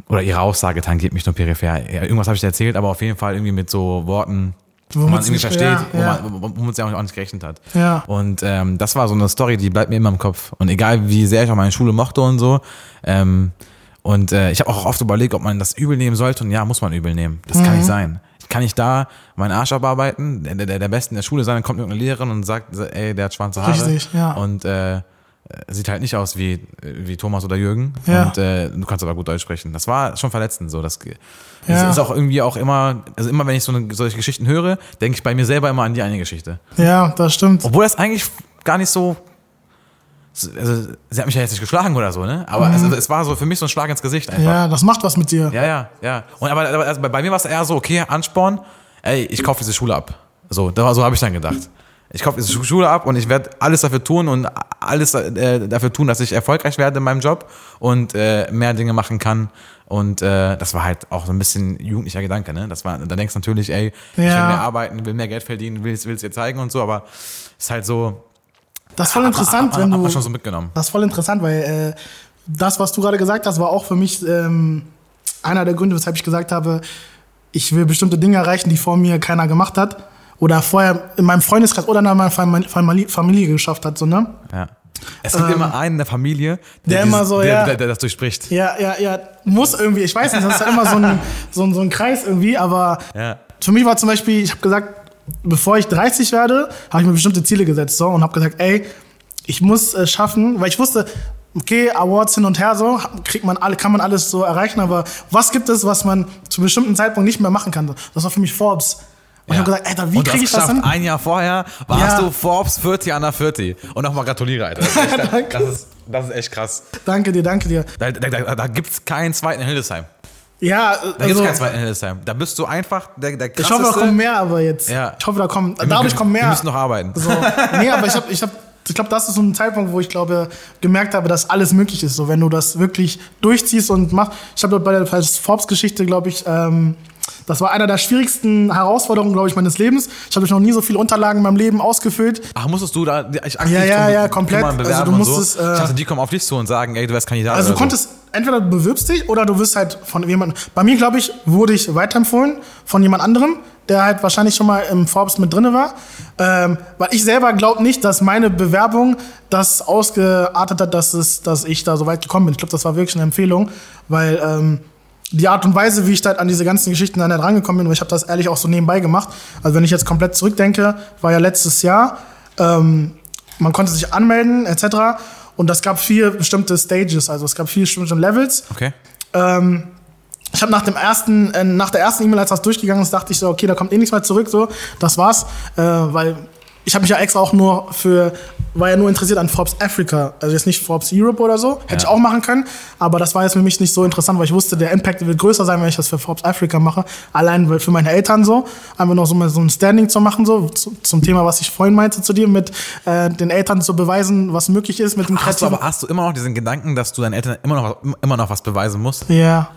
oder 0.07 0.22
ihre 0.22 0.39
Aussage 0.39 0.82
tangiert 0.82 1.13
mich 1.13 1.26
nur 1.26 1.34
peripher. 1.34 1.91
Ja, 1.91 2.03
irgendwas 2.03 2.28
habe 2.28 2.38
ich 2.38 2.43
erzählt, 2.43 2.76
aber 2.78 2.89
auf 2.89 3.01
jeden 3.01 3.18
Fall 3.18 3.34
irgendwie 3.34 3.51
mit 3.51 3.70
so 3.70 4.03
Worten, 4.05 4.53
wo 4.93 4.99
man 4.99 5.09
Womit's 5.13 5.28
irgendwie 5.28 5.32
nicht- 5.34 5.41
versteht, 5.41 5.93
ja, 5.93 5.99
ja. 5.99 6.20
wo 6.24 6.30
man, 6.30 6.57
womit 6.57 6.76
sie 6.76 6.84
auch 6.84 7.01
nicht 7.01 7.13
gerechnet 7.15 7.43
hat. 7.43 7.59
Ja. 7.74 8.03
Und 8.07 8.41
ähm, 8.43 8.78
das 8.78 8.95
war 8.95 9.07
so 9.07 9.15
eine 9.15 9.28
Story, 9.28 9.57
die 9.57 9.70
bleibt 9.72 9.89
mir 9.89 9.97
immer 9.97 10.09
im 10.09 10.20
Kopf. 10.20 10.53
Und 10.59 10.70
egal 10.70 11.09
wie 11.09 11.26
sehr 11.26 11.43
ich 11.43 11.51
auch 11.51 11.55
meine 11.55 11.72
Schule 11.72 11.91
mochte 11.91 12.22
und 12.22 12.38
so, 12.39 12.61
ähm, 13.03 13.51
und 14.08 14.32
äh, 14.32 14.51
ich 14.51 14.62
habe 14.62 14.70
auch 14.70 14.86
oft 14.86 15.01
überlegt, 15.01 15.34
ob 15.34 15.41
man 15.41 15.60
das 15.60 15.74
übel 15.78 15.97
nehmen 15.97 16.16
sollte. 16.16 16.45
Und 16.45 16.51
ja, 16.51 16.64
muss 16.64 16.82
man 16.82 16.93
übel 16.93 17.14
nehmen. 17.14 17.41
Das 17.45 17.62
kann 17.62 17.76
nicht 17.76 17.86
sein. 17.86 18.22
kann 18.47 18.64
ich 18.64 18.74
da 18.74 19.08
meinen 19.36 19.51
Arsch 19.51 19.74
abarbeiten, 19.74 20.43
der, 20.43 20.66
der, 20.66 20.80
der 20.80 20.88
Beste 20.88 21.12
in 21.12 21.16
der 21.18 21.24
Schule 21.24 21.43
sein, 21.43 21.55
dann 21.58 21.64
kommt 21.64 21.80
irgendeine 21.80 22.01
Lehrerin 22.01 22.30
und 22.32 22.43
sagt, 22.43 22.74
ey, 22.78 23.14
der 23.14 23.26
hat 23.26 23.34
schwarze 23.34 23.62
Haare. 23.62 23.74
Richtig, 23.74 24.08
ja. 24.14 24.32
Und 24.32 24.64
äh, 24.64 25.01
sieht 25.68 25.89
halt 25.89 26.01
nicht 26.01 26.16
aus 26.16 26.38
wie, 26.38 26.66
wie 26.82 27.18
Thomas 27.18 27.43
oder 27.43 27.58
Jürgen. 27.58 27.93
Ja. 28.05 28.24
Und 28.28 28.38
äh, 28.38 28.70
du 28.70 28.86
kannst 28.86 29.03
aber 29.03 29.14
gut 29.14 29.28
Deutsch 29.28 29.41
sprechen. 29.41 29.74
Das 29.74 29.88
war 29.88 30.16
schon 30.16 30.32
verletzend 30.32 30.72
so. 30.72 30.82
Das, 30.82 30.99
Ja. 31.68 31.84
das 31.84 31.91
ist 31.97 31.99
auch 31.99 32.12
irgendwie 32.12 32.41
auch 32.41 32.55
immer, 32.55 33.03
also 33.18 33.30
immer 33.30 33.45
wenn 33.45 33.55
ich 33.55 33.64
so 33.66 33.74
eine, 33.74 33.93
solche 33.93 34.16
Geschichten 34.16 34.47
höre, 34.47 34.78
denke 35.01 35.18
ich 35.18 35.24
bei 35.24 35.36
mir 35.36 35.45
selber 35.45 35.70
immer 35.70 35.84
an 35.84 35.93
die 35.93 36.01
eine 36.01 36.18
Geschichte. 36.18 36.60
Ja, 36.78 37.10
das 37.10 37.34
stimmt. 37.34 37.66
Obwohl 37.66 37.84
das 37.84 37.95
eigentlich 37.95 38.24
gar 38.64 38.78
nicht 38.78 38.89
so. 38.89 39.18
Also, 40.58 40.88
sie 41.10 41.20
hat 41.20 41.26
mich 41.26 41.36
ja 41.36 41.42
jetzt 41.42 41.52
nicht 41.52 41.60
geschlagen 41.62 41.96
oder 41.96 42.12
so, 42.12 42.26
ne? 42.26 42.46
Aber 42.48 42.70
es, 42.74 42.82
es 42.84 43.10
war 43.10 43.24
so 43.26 43.36
für 43.36 43.46
mich 43.46 43.60
so 43.60 43.66
ein 43.66 43.70
Schlag 43.70 43.90
ins 43.90 44.02
Gesicht 44.02 44.30
einfach. 44.30 44.42
Mhm. 44.42 44.48
Ja, 44.48 44.68
das 44.68 44.84
macht 44.84 45.04
was 45.04 45.18
mit 45.18 45.32
dir. 45.32 45.50
Ja, 45.54 45.66
ja, 45.66 45.90
ja. 46.02 46.24
Und 46.40 46.50
aber, 46.50 46.68
aber 46.70 46.86
also 46.86 47.02
bei, 47.02 47.22
mir 47.22 47.30
war 47.32 47.38
es 47.38 47.46
eher 47.46 47.64
so, 47.66 47.76
okay, 47.76 48.04
Ansporn, 48.08 48.60
ey, 49.02 49.24
ich 49.26 49.44
kaufe 49.44 49.60
diese 49.60 49.74
Schule 49.74 49.96
ab. 49.96 50.14
So, 50.50 50.72
da, 50.72 50.94
so 50.94 51.04
habe 51.04 51.16
ich 51.16 51.22
dann 51.22 51.34
gedacht. 51.34 51.70
Ich 52.10 52.24
kaufe 52.24 52.38
diese 52.40 52.54
Schu- 52.54 52.64
Schule 52.64 52.88
ab 52.90 53.06
und 53.06 53.18
ich 53.18 53.28
werde 53.28 53.50
alles 53.60 53.82
dafür 53.82 54.02
tun 54.02 54.30
und 54.30 54.48
alles 54.80 55.14
äh, 55.14 55.68
dafür 55.68 55.92
tun, 55.92 56.08
dass 56.08 56.22
ich 56.22 56.32
erfolgreich 56.32 56.78
werde 56.78 56.98
in 57.00 57.04
meinem 57.04 57.20
Job 57.20 57.50
und 57.80 58.14
äh, 58.16 58.50
mehr 58.52 58.74
Dinge 58.74 58.94
machen 58.94 59.20
kann. 59.20 59.50
Und 59.88 60.22
äh, 60.22 60.56
das 60.58 60.74
war 60.74 60.84
halt 60.86 61.10
auch 61.12 61.26
so 61.26 61.34
ein 61.34 61.40
bisschen 61.40 61.78
jugendlicher 61.80 62.22
Gedanke, 62.22 62.54
ne? 62.54 62.68
Das 62.70 62.86
war, 62.86 62.98
da 62.98 63.16
denkst 63.16 63.34
du 63.34 63.40
natürlich, 63.40 63.70
ey, 63.72 63.92
ich 64.14 64.18
will 64.18 64.26
Ja. 64.26 64.48
mehr 64.48 64.62
arbeiten, 64.62 65.06
will 65.06 65.14
mehr 65.16 65.28
Geld 65.28 65.44
verdienen, 65.44 65.84
will 65.84 65.94
es 65.94 66.04
dir 66.04 66.32
zeigen 66.32 66.60
und 66.60 66.72
so, 66.72 66.82
aber 66.82 67.04
ist 67.60 67.72
halt 67.72 67.86
so. 67.86 68.24
Das 68.98 69.08
ist 69.08 69.14
voll 69.14 69.24
interessant, 69.26 69.74
hab, 69.74 69.80
wenn 69.82 69.93
hab 69.93 70.04
du. 70.04 70.10
schon 70.10 70.22
so 70.22 70.30
mitgenommen. 70.30 70.72
Das 70.74 70.88
ist 70.88 70.89
voll 70.91 71.04
interessant, 71.04 71.41
weil 71.41 71.93
äh, 71.95 72.02
das, 72.45 72.80
was 72.80 72.91
du 72.91 73.02
gerade 73.02 73.18
gesagt 73.18 73.45
hast, 73.45 73.60
war 73.60 73.70
auch 73.70 73.86
für 73.86 73.95
mich 73.95 74.26
ähm, 74.28 74.84
einer 75.43 75.64
der 75.64 75.74
Gründe, 75.74 75.95
weshalb 75.95 76.16
ich 76.18 76.24
gesagt 76.24 76.52
habe, 76.52 76.82
ich 77.52 77.74
will 77.74 77.86
bestimmte 77.86 78.18
Dinge 78.18 78.38
erreichen, 78.38 78.70
die 78.70 78.78
vor 78.78 78.98
mir 78.98 79.20
keiner 79.20 79.48
gemacht 79.48 79.78
hat. 79.78 79.98
Oder 80.39 80.62
vorher 80.62 81.10
in 81.18 81.26
meinem 81.26 81.41
Freundeskreis 81.41 81.88
oder 81.88 82.00
in 82.00 82.06
meiner 82.06 82.30
Fam- 82.30 82.64
Familie, 83.08 83.48
geschafft 83.48 83.86
hat. 83.86 83.98
So, 83.98 84.06
ne? 84.06 84.28
Ja. 84.52 84.68
Es 85.24 85.34
gibt 85.36 85.50
immer 85.50 85.74
einen 85.76 85.93
in 85.93 85.98
der 85.98 86.06
Familie, 86.06 86.60
der 86.86 87.04
immer 87.04 87.24
so, 87.26 87.41
der, 87.41 87.54
ja. 87.54 87.66
der, 87.66 87.76
der 87.76 87.88
das 87.88 87.98
durchspricht. 88.00 88.52
Ja, 88.52 88.76
ja, 88.80 88.95
ja. 89.00 89.20
Muss 89.45 89.74
irgendwie. 89.74 90.02
Ich 90.02 90.14
weiß 90.14 90.34
nicht, 90.34 90.45
das 90.45 90.56
ist 90.56 90.62
ja 90.62 90.68
immer 90.68 90.86
so 90.86 90.98
ein, 90.98 91.20
so 91.52 91.64
ein, 91.64 91.74
so 91.74 91.82
ein 91.82 91.89
Kreis 91.89 92.26
irgendwie. 92.26 92.58
Aber 92.58 92.98
Ja. 93.16 93.38
für 93.62 93.72
mich 93.72 93.86
war 93.86 93.95
zum 93.98 94.10
Beispiel, 94.10 94.43
ich 94.43 94.52
habe 94.52 94.62
gesagt, 94.62 95.07
bevor 95.44 95.78
ich 95.78 95.88
30 95.88 96.32
werde, 96.32 96.70
habe 96.90 97.02
ich 97.02 97.08
mir 97.08 97.14
bestimmte 97.14 97.44
Ziele 97.44 97.66
gesetzt 97.66 97.98
so, 97.98 98.08
und 98.08 98.22
habe 98.24 98.34
gesagt, 98.34 98.56
ey, 98.60 98.86
ich 99.46 99.62
muss 99.62 99.94
es 99.94 100.12
schaffen, 100.12 100.60
weil 100.60 100.70
ich 100.70 100.80
wusste, 100.80 101.06
okay, 101.56 101.90
Awards 101.92 102.36
hin 102.36 102.46
und 102.46 102.60
her 102.60 102.76
so, 102.76 103.00
kriegt 103.24 103.46
man 103.46 103.58
alle, 103.58 103.76
kann 103.76 103.92
man 103.92 104.02
alles 104.02 104.30
so 104.30 104.44
erreichen, 104.44 104.80
aber 104.80 105.06
was 105.32 105.52
gibt 105.52 105.70
es, 105.70 105.86
was 105.86 106.06
man 106.06 106.28
zu 106.50 106.62
bestimmten 106.62 106.96
Zeitpunkt 106.96 107.26
nicht 107.26 107.40
mehr 107.40 107.52
machen 107.52 107.72
kann? 107.72 107.94
Das 108.14 108.24
war 108.24 108.32
für 108.32 108.40
mich 108.40 108.54
Forbes. 108.54 108.98
Und 109.48 109.54
ich 109.54 109.60
habe 109.60 109.72
gesagt, 109.72 109.88
Alter, 109.88 110.12
wie 110.12 110.22
kriege 110.24 110.44
ich 110.44 110.52
das 110.52 110.68
hin? 110.68 110.84
Ein 110.84 111.04
Jahr 111.04 111.18
vorher 111.18 111.64
warst 111.88 112.18
Ja. 112.18 112.22
du 112.22 112.32
Forbes 112.32 112.80
40 112.80 113.14
under 113.14 113.32
40. 113.32 113.78
Und 113.96 114.04
nochmal 114.04 114.26
gratuliere, 114.26 114.66
Alter. 114.66 114.82
Das 114.82 114.90
ist, 114.90 115.34
echt, 115.34 115.54
das, 115.54 115.64
ist, 115.64 115.88
das 116.06 116.26
ist 116.26 116.32
echt 116.36 116.52
krass. 116.52 116.84
Danke 117.06 117.32
dir, 117.32 117.44
danke 117.44 117.70
dir. 117.70 117.86
Da, 117.98 118.12
da, 118.12 118.30
da, 118.30 118.56
da 118.56 118.68
gibt 118.68 118.90
es 118.92 119.06
keinen 119.06 119.34
zweiten 119.34 119.62
in 119.62 119.68
Hildesheim. 119.68 120.04
Ja, 120.60 120.95
Da 120.95 121.08
gibt 121.10 121.22
also, 121.22 121.39
es 121.41 121.45
keinen 121.45 121.55
zweiten 121.55 121.74
in 121.76 121.80
Hildesheim. 121.82 122.20
Da 122.26 122.34
bist 122.34 122.58
du 122.58 122.66
einfach 122.66 123.10
der, 123.16 123.38
der 123.38 123.60
ich 123.60 123.70
hoffe, 123.70 123.84
da 123.84 123.91
kommen 123.91 124.16
mehr, 124.16 124.38
aber 124.38 124.62
jetzt. 124.62 124.89
Ja. 124.89 125.16
Ich 125.18 125.26
hoffe, 125.26 125.39
da 125.39 125.47
kommen, 125.47 125.76
dadurch 125.88 126.16
kommen 126.16 126.32
mehr. 126.32 126.43
Wir 126.43 126.49
müssen 126.49 126.66
noch 126.66 126.76
arbeiten. 126.76 127.12
So. 127.16 127.30
Nee, 127.80 127.89
aber 127.89 128.08
ich 128.08 128.16
habe, 128.16 128.26
ich 128.32 128.41
hab, 128.41 128.49
ich 128.88 128.95
glaube, 128.95 129.10
das 129.10 129.28
ist 129.28 129.36
so 129.36 129.41
ein 129.41 129.53
Zeitpunkt, 129.53 129.91
wo 129.91 129.99
ich 129.99 130.10
glaube, 130.10 130.49
gemerkt 130.82 131.14
habe, 131.14 131.28
dass 131.28 131.49
alles 131.49 131.74
möglich 131.74 132.03
ist. 132.03 132.16
So, 132.16 132.28
wenn 132.28 132.39
du 132.39 132.49
das 132.49 132.80
wirklich 132.80 133.20
durchziehst 133.41 133.91
und 133.91 134.14
machst. 134.14 134.34
Ich 134.55 134.64
habe 134.64 134.72
dort 134.72 134.84
bei 134.84 134.93
der 134.93 135.05
Forbes-Geschichte, 135.05 136.05
glaube 136.05 136.30
ich, 136.30 136.43
ähm, 136.47 136.95
das 137.48 137.62
war 137.62 137.72
einer 137.72 137.88
der 137.88 137.98
schwierigsten 137.98 138.72
Herausforderungen, 138.72 139.34
glaube 139.34 139.48
ich, 139.48 139.56
meines 139.56 139.78
Lebens. 139.78 140.10
Ich 140.30 140.36
habe 140.36 140.45
noch 140.48 140.60
nie 140.60 140.74
so 140.74 140.82
viele 140.82 141.00
Unterlagen 141.00 141.39
in 141.39 141.43
meinem 141.43 141.56
Leben 141.56 141.82
ausgefüllt. 141.82 142.41
Ach, 142.54 142.68
musstest 142.68 142.95
du 142.95 143.06
da 143.06 143.30
ich 143.45 143.60
aktiv 143.60 143.74
Ja, 143.76 143.86
ja, 143.86 144.10
ja, 144.10 144.28
komplett. 144.28 144.64
Also 144.64 145.04
du 145.06 145.12
und 145.12 145.24
so? 145.24 145.32
musstest, 145.32 145.58
äh, 145.58 145.74
ich 145.74 145.80
dachte, 145.80 145.93
die 145.93 146.06
kommen 146.06 146.20
auf 146.20 146.30
dich 146.30 146.43
zu 146.43 146.56
und 146.56 146.68
sagen, 146.68 146.95
ey, 146.95 147.08
du 147.08 147.14
wärst 147.14 147.26
Kandidat. 147.26 147.56
Also 147.56 147.70
du 147.70 147.74
oder 147.74 147.80
konntest, 147.80 148.10
entweder 148.34 148.60
du 148.60 148.70
bewirbst 148.70 149.08
dich 149.10 149.28
oder 149.30 149.45
du 149.45 149.58
wirst 149.58 149.78
halt 149.78 149.98
von 150.04 150.28
jemandem. 150.28 150.58
Bei 150.76 150.84
mir, 150.84 150.98
glaube 150.98 151.18
ich, 151.20 151.32
wurde 151.45 151.74
ich 151.74 151.95
weiterempfohlen 151.95 152.58
von 152.84 153.02
jemand 153.02 153.24
anderem, 153.24 153.56
der 153.88 154.04
halt 154.04 154.22
wahrscheinlich 154.24 154.56
schon 154.56 154.68
mal 154.68 154.82
im 154.91 155.08
Forbes 155.08 155.38
mit 155.38 155.54
drinne 155.54 155.74
war. 155.74 155.93
Ähm, 156.38 156.78
weil 156.98 157.10
ich 157.12 157.24
selber 157.24 157.54
glaube 157.54 157.82
nicht, 157.82 158.04
dass 158.04 158.20
meine 158.20 158.50
Bewerbung 158.50 159.16
das 159.50 159.82
ausgeartet 159.82 160.82
hat, 160.82 160.93
dass, 160.93 161.14
es, 161.14 161.41
dass 161.43 161.64
ich 161.64 161.86
da 161.86 161.95
so 161.95 162.06
weit 162.06 162.22
gekommen 162.22 162.48
bin. 162.48 162.52
Ich 162.52 162.58
glaube, 162.58 162.72
das 162.72 162.84
war 162.84 162.98
wirklich 162.98 163.16
eine 163.16 163.24
Empfehlung, 163.24 163.72
weil 164.10 164.38
ähm, 164.43 164.80
die 165.32 165.48
Art 165.48 165.66
und 165.66 165.76
Weise, 165.76 166.08
wie 166.08 166.14
ich 166.14 166.26
halt 166.26 166.40
an 166.40 166.48
diese 166.48 166.64
ganzen 166.64 166.90
Geschichten 166.90 167.20
dann 167.20 167.32
rangekommen 167.32 167.80
bin, 167.80 167.88
weil 167.88 167.94
ich 167.94 168.00
habe 168.00 168.10
das 168.10 168.24
ehrlich 168.24 168.48
auch 168.48 168.58
so 168.58 168.68
nebenbei 168.68 169.00
gemacht. 169.00 169.30
Also 169.62 169.76
wenn 169.76 169.84
ich 169.84 169.92
jetzt 169.92 170.06
komplett 170.06 170.36
zurückdenke, 170.36 170.96
war 171.22 171.32
ja 171.32 171.38
letztes 171.38 171.82
Jahr, 171.82 172.20
ähm, 172.58 173.14
man 173.60 173.74
konnte 173.74 173.92
sich 173.92 174.14
anmelden 174.14 174.66
etc. 174.66 175.20
Und 175.58 175.70
es 175.70 175.82
gab 175.82 176.00
vier 176.00 176.32
bestimmte 176.32 176.78
Stages, 176.78 177.30
also 177.30 177.46
es 177.46 177.56
gab 177.56 177.68
vier 177.68 177.84
bestimmte 177.84 178.16
Levels. 178.16 178.64
Okay. 178.72 178.94
Ähm, 179.34 179.88
ich 180.54 180.62
habe 180.62 180.72
nach 180.72 180.84
dem 180.84 180.96
ersten, 180.96 181.54
äh, 181.54 181.64
nach 181.64 181.90
der 181.90 182.02
ersten 182.02 182.24
E-Mail, 182.24 182.40
als 182.40 182.50
das 182.50 182.62
durchgegangen 182.62 183.04
ist, 183.04 183.12
dachte 183.12 183.34
ich 183.34 183.40
so, 183.40 183.50
okay, 183.50 183.68
da 183.68 183.76
kommt 183.76 183.92
eh 183.92 183.98
nichts 183.98 184.12
mehr 184.12 184.24
zurück, 184.24 184.48
so, 184.48 184.70
das 185.00 185.18
war's, 185.18 185.46
äh, 185.76 185.82
weil 185.82 186.38
ich 186.88 186.96
habe 186.96 187.04
mich 187.04 187.10
ja 187.10 187.18
extra 187.18 187.42
auch 187.42 187.52
nur 187.52 187.92
für, 187.92 188.32
war 188.74 188.90
ja 188.90 188.96
nur 188.96 189.10
interessiert 189.10 189.38
an 189.38 189.50
Forbes 189.50 189.76
Africa, 189.82 190.34
also 190.40 190.54
jetzt 190.54 190.66
nicht 190.66 190.82
Forbes 190.82 191.12
Europe 191.14 191.44
oder 191.44 191.58
so, 191.58 191.82
hätte 191.88 191.98
ich 191.98 192.04
Ja. 192.04 192.10
auch 192.10 192.18
machen 192.18 192.42
können, 192.42 192.66
aber 192.98 193.20
das 193.20 193.36
war 193.36 193.44
jetzt 193.44 193.54
für 193.54 193.62
mich 193.62 193.82
nicht 193.82 193.94
so 193.94 194.06
interessant, 194.06 194.40
weil 194.40 194.46
ich 194.46 194.54
wusste, 194.54 194.78
der 194.78 194.92
Impact 194.92 195.26
wird 195.28 195.38
größer 195.38 195.66
sein, 195.66 195.82
wenn 195.82 195.90
ich 195.90 195.98
das 195.98 196.08
für 196.08 196.18
Forbes 196.18 196.46
Africa 196.46 196.80
mache, 196.80 197.04
allein 197.34 197.68
für 197.80 197.92
meine 197.92 198.10
Eltern 198.10 198.46
so, 198.46 198.66
einfach 198.98 199.16
noch 199.16 199.26
so, 199.26 199.36
mal 199.36 199.50
so 199.50 199.60
ein 199.60 199.70
Standing 199.70 200.08
zu 200.08 200.22
machen, 200.22 200.46
so, 200.46 200.70
zu, 200.70 200.96
zum 201.04 201.22
Thema, 201.22 201.44
was 201.46 201.60
ich 201.60 201.70
vorhin 201.70 201.94
meinte 201.94 202.22
zu 202.22 202.32
dir, 202.32 202.48
mit 202.48 202.72
äh, 203.04 203.30
den 203.32 203.50
Eltern 203.50 203.82
zu 203.82 203.94
beweisen, 203.94 204.54
was 204.54 204.70
möglich 204.70 205.02
ist 205.02 205.18
mit 205.18 205.28
dem 205.28 205.36
Hast 205.38 205.62
du 205.62 205.66
kreativen. 205.66 205.74
aber 205.80 205.86
hast 205.86 206.04
du 206.04 206.08
immer 206.08 206.26
noch 206.26 206.34
diesen 206.34 206.56
Gedanken, 206.56 206.96
dass 206.96 207.12
du 207.12 207.22
deinen 207.22 207.34
Eltern 207.34 207.58
immer 207.64 207.76
noch, 207.76 207.98
immer 208.22 208.38
noch 208.38 208.50
was 208.50 208.62
beweisen 208.62 209.02
musst? 209.02 209.26
Ja. 209.28 209.68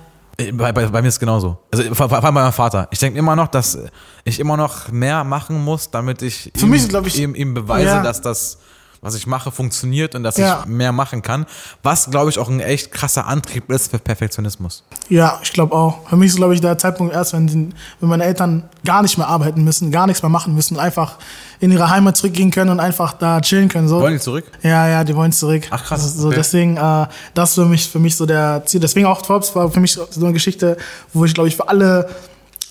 Bei, 0.53 0.73
bei, 0.73 0.87
bei 0.87 1.03
mir 1.03 1.09
ist 1.09 1.15
es 1.15 1.21
genauso. 1.21 1.59
Also 1.71 1.83
vor, 1.95 2.09
vor 2.09 2.13
allem 2.25 2.35
bei 2.35 2.43
meinem 2.43 2.53
Vater. 2.53 2.89
Ich 2.91 2.99
denke 2.99 3.19
immer 3.19 3.37
noch, 3.37 3.49
dass 3.49 3.79
ich 4.25 4.41
immer 4.41 4.57
noch 4.57 4.91
mehr 4.91 5.25
machen 5.25 5.63
muss, 5.65 5.91
damit 5.91 6.23
ich 6.23 6.51
Für 6.57 6.67
ihm, 6.67 6.71
mich 6.71 6.89
ich- 7.07 7.19
ihm, 7.21 7.35
ihm 7.35 7.55
beweise, 7.55 7.87
Ja. 7.87 8.03
dass 8.03 8.21
das, 8.21 8.59
was 9.03 9.15
ich 9.15 9.27
mache, 9.27 9.51
funktioniert 9.51 10.15
und 10.15 10.23
dass 10.25 10.37
Ja. 10.37 10.61
ich 10.61 10.67
mehr 10.67 10.93
machen 10.93 11.23
kann. 11.23 11.47
Was, 11.83 12.11
glaube 12.11 12.29
ich, 12.31 12.39
auch 12.39 12.49
ein 12.49 12.61
echt 12.61 12.93
krasser 12.93 13.27
Antrieb 13.27 13.71
ist 13.71 13.91
für 13.91 13.99
Perfektionismus. 13.99 14.85
Ja, 15.09 15.39
ich 15.43 15.53
glaube 15.53 15.75
auch. 15.75 16.09
Für 16.09 16.17
mich 16.17 16.29
ist, 16.31 16.37
glaube 16.37 16.55
ich, 16.55 16.61
der 16.61 16.77
Zeitpunkt 16.77 17.15
erst, 17.15 17.33
wenn, 17.33 17.47
die, 17.47 17.71
wenn 18.01 18.09
meine 18.09 18.25
Eltern 18.25 18.69
gar 18.85 19.01
nicht 19.03 19.17
mehr 19.17 19.27
arbeiten 19.29 19.65
müssen, 19.65 19.91
gar 19.91 20.07
nichts 20.07 20.23
mehr 20.23 20.29
machen 20.29 20.55
müssen, 20.55 20.79
einfach 20.79 21.17
in 21.61 21.71
ihre 21.73 21.89
Heimat 21.91 22.17
zurückgehen 22.17 22.51
können 22.51 22.71
und 22.71 22.81
einfach 22.81 23.15
da 23.15 23.41
chillen 23.41 23.69
können. 23.69 23.89
So. 23.89 24.01
Wollen 24.01 24.15
die 24.15 24.21
zurück? 24.21 24.45
Ja, 24.63 24.87
ja, 24.89 25.05
die 25.05 25.15
wollen 25.17 25.33
zurück. 25.33 25.63
Ach, 25.71 25.85
krass. 25.85 26.05
Ist 26.05 26.19
so, 26.19 26.27
Okay. 26.29 26.37
Deswegen, 26.37 26.77
äh, 26.77 27.07
das 27.35 27.51
ist 27.51 27.55
für 27.57 27.65
mich, 27.67 27.89
für 27.89 27.99
mich 27.99 28.17
so 28.17 28.27
der 28.27 28.63
Ziel. 28.67 28.81
Deswegen 28.81 29.07
auch 29.07 29.25
Forbes 29.25 29.55
war 29.57 29.71
für 29.71 29.81
mich 29.81 29.93
so 29.93 30.07
eine 30.21 30.33
Geschichte, 30.33 30.77
wo 31.13 31.25
ich, 31.25 31.35
glaube 31.35 31.49
ich, 31.49 31.57
für 31.57 31.69
alle, 31.69 32.09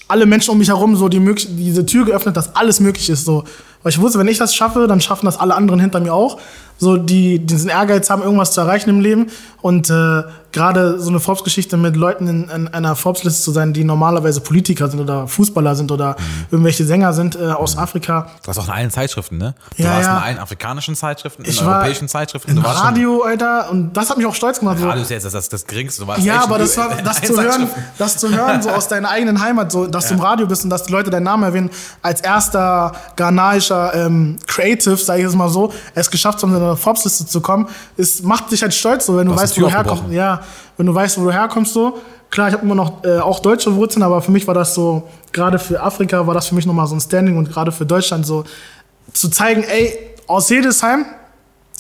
alle 0.10 0.26
Menschen 0.26 0.51
um 0.51 0.57
mich 0.57 0.68
herum 0.68 0.95
so 0.95 1.07
die 1.07 1.20
diese 1.49 1.86
Tür 1.86 2.03
geöffnet, 2.03 2.36
dass 2.36 2.55
alles 2.55 2.80
möglich 2.80 3.10
ist. 3.10 3.26
So. 3.26 3.45
Weil 3.84 3.91
ich 3.91 4.01
wusste, 4.01 4.20
wenn 4.20 4.28
ich 4.28 4.39
das 4.39 4.53
schaffe, 4.53 4.88
dann 4.88 4.99
schaffen 4.99 5.26
das 5.26 5.39
alle 5.39 5.55
anderen 5.55 5.80
hinter 5.80 5.99
mir 6.01 6.14
auch. 6.14 6.39
So, 6.78 6.97
die 6.97 7.39
diesen 7.39 7.70
Ehrgeiz 7.70 8.10
haben, 8.10 8.24
irgendwas 8.24 8.51
zu 8.51 8.62
erreichen 8.62 8.89
im 8.89 9.01
Leben. 9.01 9.28
Und 9.62 9.89
äh, 9.89 10.24
gerade 10.52 11.00
so 11.00 11.10
eine 11.10 11.20
Forbes-Geschichte 11.20 11.78
mit 11.78 11.95
Leuten 11.95 12.28
in, 12.28 12.50
in 12.50 12.68
einer 12.70 12.95
Forbes-Liste 12.95 13.41
zu 13.43 13.52
sein, 13.52 13.74
die 13.74 13.84
normalerweise 13.84 14.41
Politiker 14.41 14.88
sind 14.89 15.00
oder 15.00 15.28
Fußballer 15.28 15.76
sind 15.76 15.91
oder 15.91 16.10
Mhm. 16.20 16.45
irgendwelche 16.52 16.86
Sänger 16.86 17.14
sind 17.14 17.36
äh, 17.36 17.52
aus 17.52 17.78
Afrika. 17.78 18.28
Du 18.41 18.47
warst 18.47 18.60
auch 18.60 18.66
in 18.68 18.72
allen 18.74 18.91
Zeitschriften, 18.91 19.38
ne? 19.38 19.54
Du 19.78 19.84
Ja, 19.84 19.91
warst 19.93 20.08
ja. 20.08 20.18
in 20.18 20.24
allen 20.24 20.38
afrikanischen 20.39 20.95
Zeitschriften, 20.95 21.43
in 21.43 21.50
Ich 21.52 21.64
war 21.64 21.76
europäischen 21.78 22.08
Zeitschriften. 22.08 22.52
Im 22.52 22.58
Radio, 22.60 23.22
Alter, 23.24 23.70
und 23.70 23.93
das 23.95 24.10
hat 24.10 24.18
mich 24.18 24.26
auch 24.26 24.36
stolz 24.36 24.60
gemacht. 24.60 24.78
Radio 24.82 25.02
ist 25.04 25.12
jetzt 25.12 25.24
das, 25.26 25.34
das, 25.34 25.50
das 25.50 25.66
geringste. 25.66 26.06
Ja, 26.20 26.43
aber 26.43 26.58
das 26.58 26.78
war 26.78 26.89
das 27.04 27.22
zu 27.22 27.39
hören, 27.41 27.68
das 27.97 28.18
zu 28.18 28.30
hören, 28.30 28.62
so 28.62 28.70
aus 28.70 28.88
deiner 28.89 29.10
eigenen 29.10 29.41
Heimat, 29.41 29.72
so 29.72 29.86
dass 29.88 30.08
du 30.08 30.16
im 30.16 30.20
Radio 30.22 30.47
bist 30.47 30.64
und 30.64 30.70
dass 30.70 30.84
die 30.84 30.91
Leute 30.91 31.10
deinen 31.10 31.24
Namen 31.24 31.43
erwähnen, 31.43 31.70
als 32.02 32.22
erster 32.22 32.91
ghanaischer 33.16 33.93
ähm, 33.93 34.38
Creative, 34.47 34.97
sage 34.97 35.22
ich 35.22 35.28
es 35.28 35.36
mal 35.36 35.50
so, 35.50 35.72
es 35.95 36.10
geschafft 36.10 36.41
haben, 36.41 36.54
in 36.54 36.60
der 36.60 36.76
Forbes-Liste 36.76 37.26
zu 37.28 37.41
kommen, 37.41 37.68
ist, 37.97 38.24
macht 38.24 38.52
dich 38.52 38.62
halt 38.62 38.74
stolz, 38.74 39.06
so 39.06 39.18
wenn 39.18 39.28
du 39.28 39.34
Du 39.34 39.39
weißt, 39.39 39.58
wo 39.58 39.62
du 39.62 39.70
herkommst. 39.70 39.91
aufgebrochen. 40.04 40.14
Wenn 40.78 40.86
du 40.86 40.96
weißt, 40.96 41.20
wo 41.20 41.26
du 41.26 41.32
herkommst, 41.32 41.74
so. 41.74 42.00
Klar, 42.30 42.50
ich 42.50 42.54
habe 42.54 42.64
immer 42.64 42.76
noch 42.76 43.04
äh, 43.04 43.20
auch 43.20 43.40
deutsche 43.40 43.76
Wurzeln, 43.76 44.04
aber 44.04 44.22
für 44.22 44.32
mich 44.32 44.46
war 44.46 44.54
das 44.54 44.76
so, 44.76 45.08
gerade 45.32 45.58
für 45.58 45.82
Afrika 45.82 46.28
war 46.28 46.36
das 46.36 46.48
für 46.48 46.56
mich 46.56 46.66
nochmal 46.66 46.86
so 46.88 46.96
ein 46.96 47.02
Standing 47.02 47.38
und 47.38 47.52
gerade 47.52 47.72
für 47.72 47.86
Deutschland 47.86 48.26
so 48.26 48.44
zu 49.14 49.30
zeigen, 49.30 49.64
ey, 49.64 49.98
aus 50.28 50.48
Hildesheim, 50.48 51.06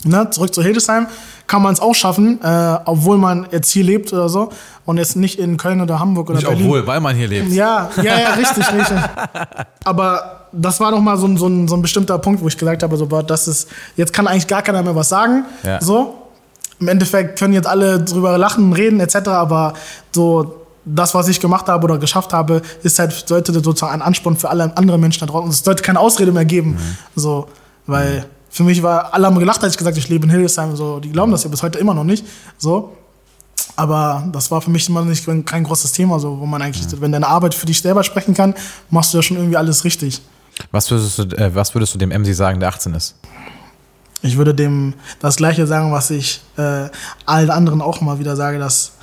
ne, 0.05 0.27
zurück 0.31 0.53
zu 0.53 0.63
Hildesheim, 0.63 1.05
kann 1.45 1.61
man 1.61 1.73
es 1.73 1.79
auch 1.79 1.93
schaffen, 1.93 2.39
äh, 2.43 2.77
obwohl 2.85 3.17
man 3.17 3.47
jetzt 3.51 3.71
hier 3.71 3.83
lebt 3.83 4.11
oder 4.13 4.29
so 4.29 4.49
und 4.85 4.97
jetzt 4.97 5.15
nicht 5.15 5.39
in 5.39 5.57
Köln 5.57 5.81
oder 5.81 5.99
Hamburg 5.99 6.29
oder 6.29 6.37
Nicht 6.37 6.47
Berlin. 6.47 6.65
obwohl, 6.65 6.87
weil 6.87 6.99
man 6.99 7.15
hier 7.15 7.27
lebt. 7.27 7.51
Ja, 7.51 7.89
ja, 7.97 8.19
ja, 8.19 8.33
richtig, 8.33 8.71
richtig. 8.71 8.97
Aber 9.83 10.47
das 10.51 10.79
war 10.79 10.91
noch 10.91 11.01
mal 11.01 11.17
so 11.17 11.27
ein, 11.27 11.37
so, 11.37 11.47
ein, 11.47 11.67
so 11.67 11.75
ein 11.75 11.81
bestimmter 11.81 12.17
Punkt, 12.17 12.41
wo 12.41 12.47
ich 12.47 12.57
gesagt 12.57 12.81
habe, 12.81 12.97
so, 12.97 13.05
boah, 13.05 13.23
das 13.23 13.47
ist, 13.47 13.67
jetzt 13.95 14.13
kann 14.13 14.27
eigentlich 14.27 14.47
gar 14.47 14.61
keiner 14.61 14.81
mehr 14.81 14.95
was 14.95 15.09
sagen. 15.09 15.45
Ja. 15.63 15.81
So. 15.81 16.15
Im 16.79 16.87
Endeffekt 16.87 17.37
können 17.37 17.53
jetzt 17.53 17.67
alle 17.67 17.99
drüber 17.99 18.37
lachen, 18.37 18.73
reden 18.73 18.99
etc., 18.99 19.27
aber 19.27 19.73
so 20.11 20.59
das, 20.85 21.13
was 21.13 21.27
ich 21.27 21.39
gemacht 21.39 21.67
habe 21.67 21.83
oder 21.83 21.97
geschafft 21.97 22.33
habe, 22.33 22.61
ist 22.83 22.99
halt, 22.99 23.27
sollte 23.27 23.53
sozusagen 23.53 23.93
ein 23.93 24.01
Ansporn 24.01 24.37
für 24.37 24.49
alle 24.49 24.75
anderen 24.77 25.01
Menschen 25.01 25.19
da 25.21 25.25
draußen. 25.27 25.49
Es 25.49 25.59
sollte 25.59 25.83
keine 25.83 25.99
Ausrede 25.99 26.31
mehr 26.31 26.45
geben. 26.45 26.71
Mhm. 26.71 26.97
So, 27.15 27.47
weil 27.85 28.25
für 28.49 28.63
mich 28.63 28.81
war, 28.81 29.13
alle 29.13 29.27
haben 29.27 29.37
gelacht, 29.37 29.63
als 29.63 29.73
ich 29.73 29.77
gesagt 29.77 29.95
habe, 29.95 29.99
ich 29.99 30.09
lebe 30.09 30.25
in 30.25 30.31
Hildesheim. 30.31 30.75
So, 30.75 30.99
die 30.99 31.11
glauben 31.11 31.31
das 31.31 31.43
ja 31.43 31.49
bis 31.49 31.61
heute 31.61 31.77
immer 31.79 31.93
noch 31.93 32.03
nicht. 32.03 32.25
So. 32.57 32.95
Aber 33.75 34.27
das 34.31 34.49
war 34.51 34.61
für 34.61 34.71
mich 34.71 34.89
immer 34.89 35.03
nicht 35.03 35.25
kein 35.45 35.63
großes 35.63 35.91
Thema, 35.91 36.19
so, 36.19 36.39
wo 36.39 36.45
man 36.45 36.61
eigentlich, 36.61 36.85
mhm. 36.87 37.01
wenn 37.01 37.11
deine 37.11 37.27
Arbeit 37.27 37.53
für 37.53 37.65
dich 37.65 37.81
selber 37.81 38.03
sprechen 38.03 38.33
kann, 38.33 38.55
machst 38.89 39.13
du 39.13 39.17
ja 39.17 39.21
schon 39.21 39.37
irgendwie 39.37 39.57
alles 39.57 39.83
richtig. 39.83 40.21
Was 40.71 40.89
würdest 40.91 41.19
du, 41.19 41.23
äh, 41.37 41.53
was 41.53 41.73
würdest 41.73 41.93
du 41.93 41.97
dem 41.97 42.09
MC 42.09 42.33
sagen, 42.33 42.59
der 42.59 42.69
18 42.69 42.93
ist? 42.95 43.15
Ich 44.21 44.37
würde 44.37 44.53
dem 44.53 44.93
das 45.19 45.37
Gleiche 45.37 45.65
sagen, 45.65 45.91
was 45.91 46.09
ich 46.09 46.41
äh, 46.57 46.89
allen 47.25 47.49
anderen 47.49 47.81
auch 47.81 48.01
mal 48.01 48.19
wieder 48.19 48.35
sage, 48.35 48.59
dass 48.59 48.93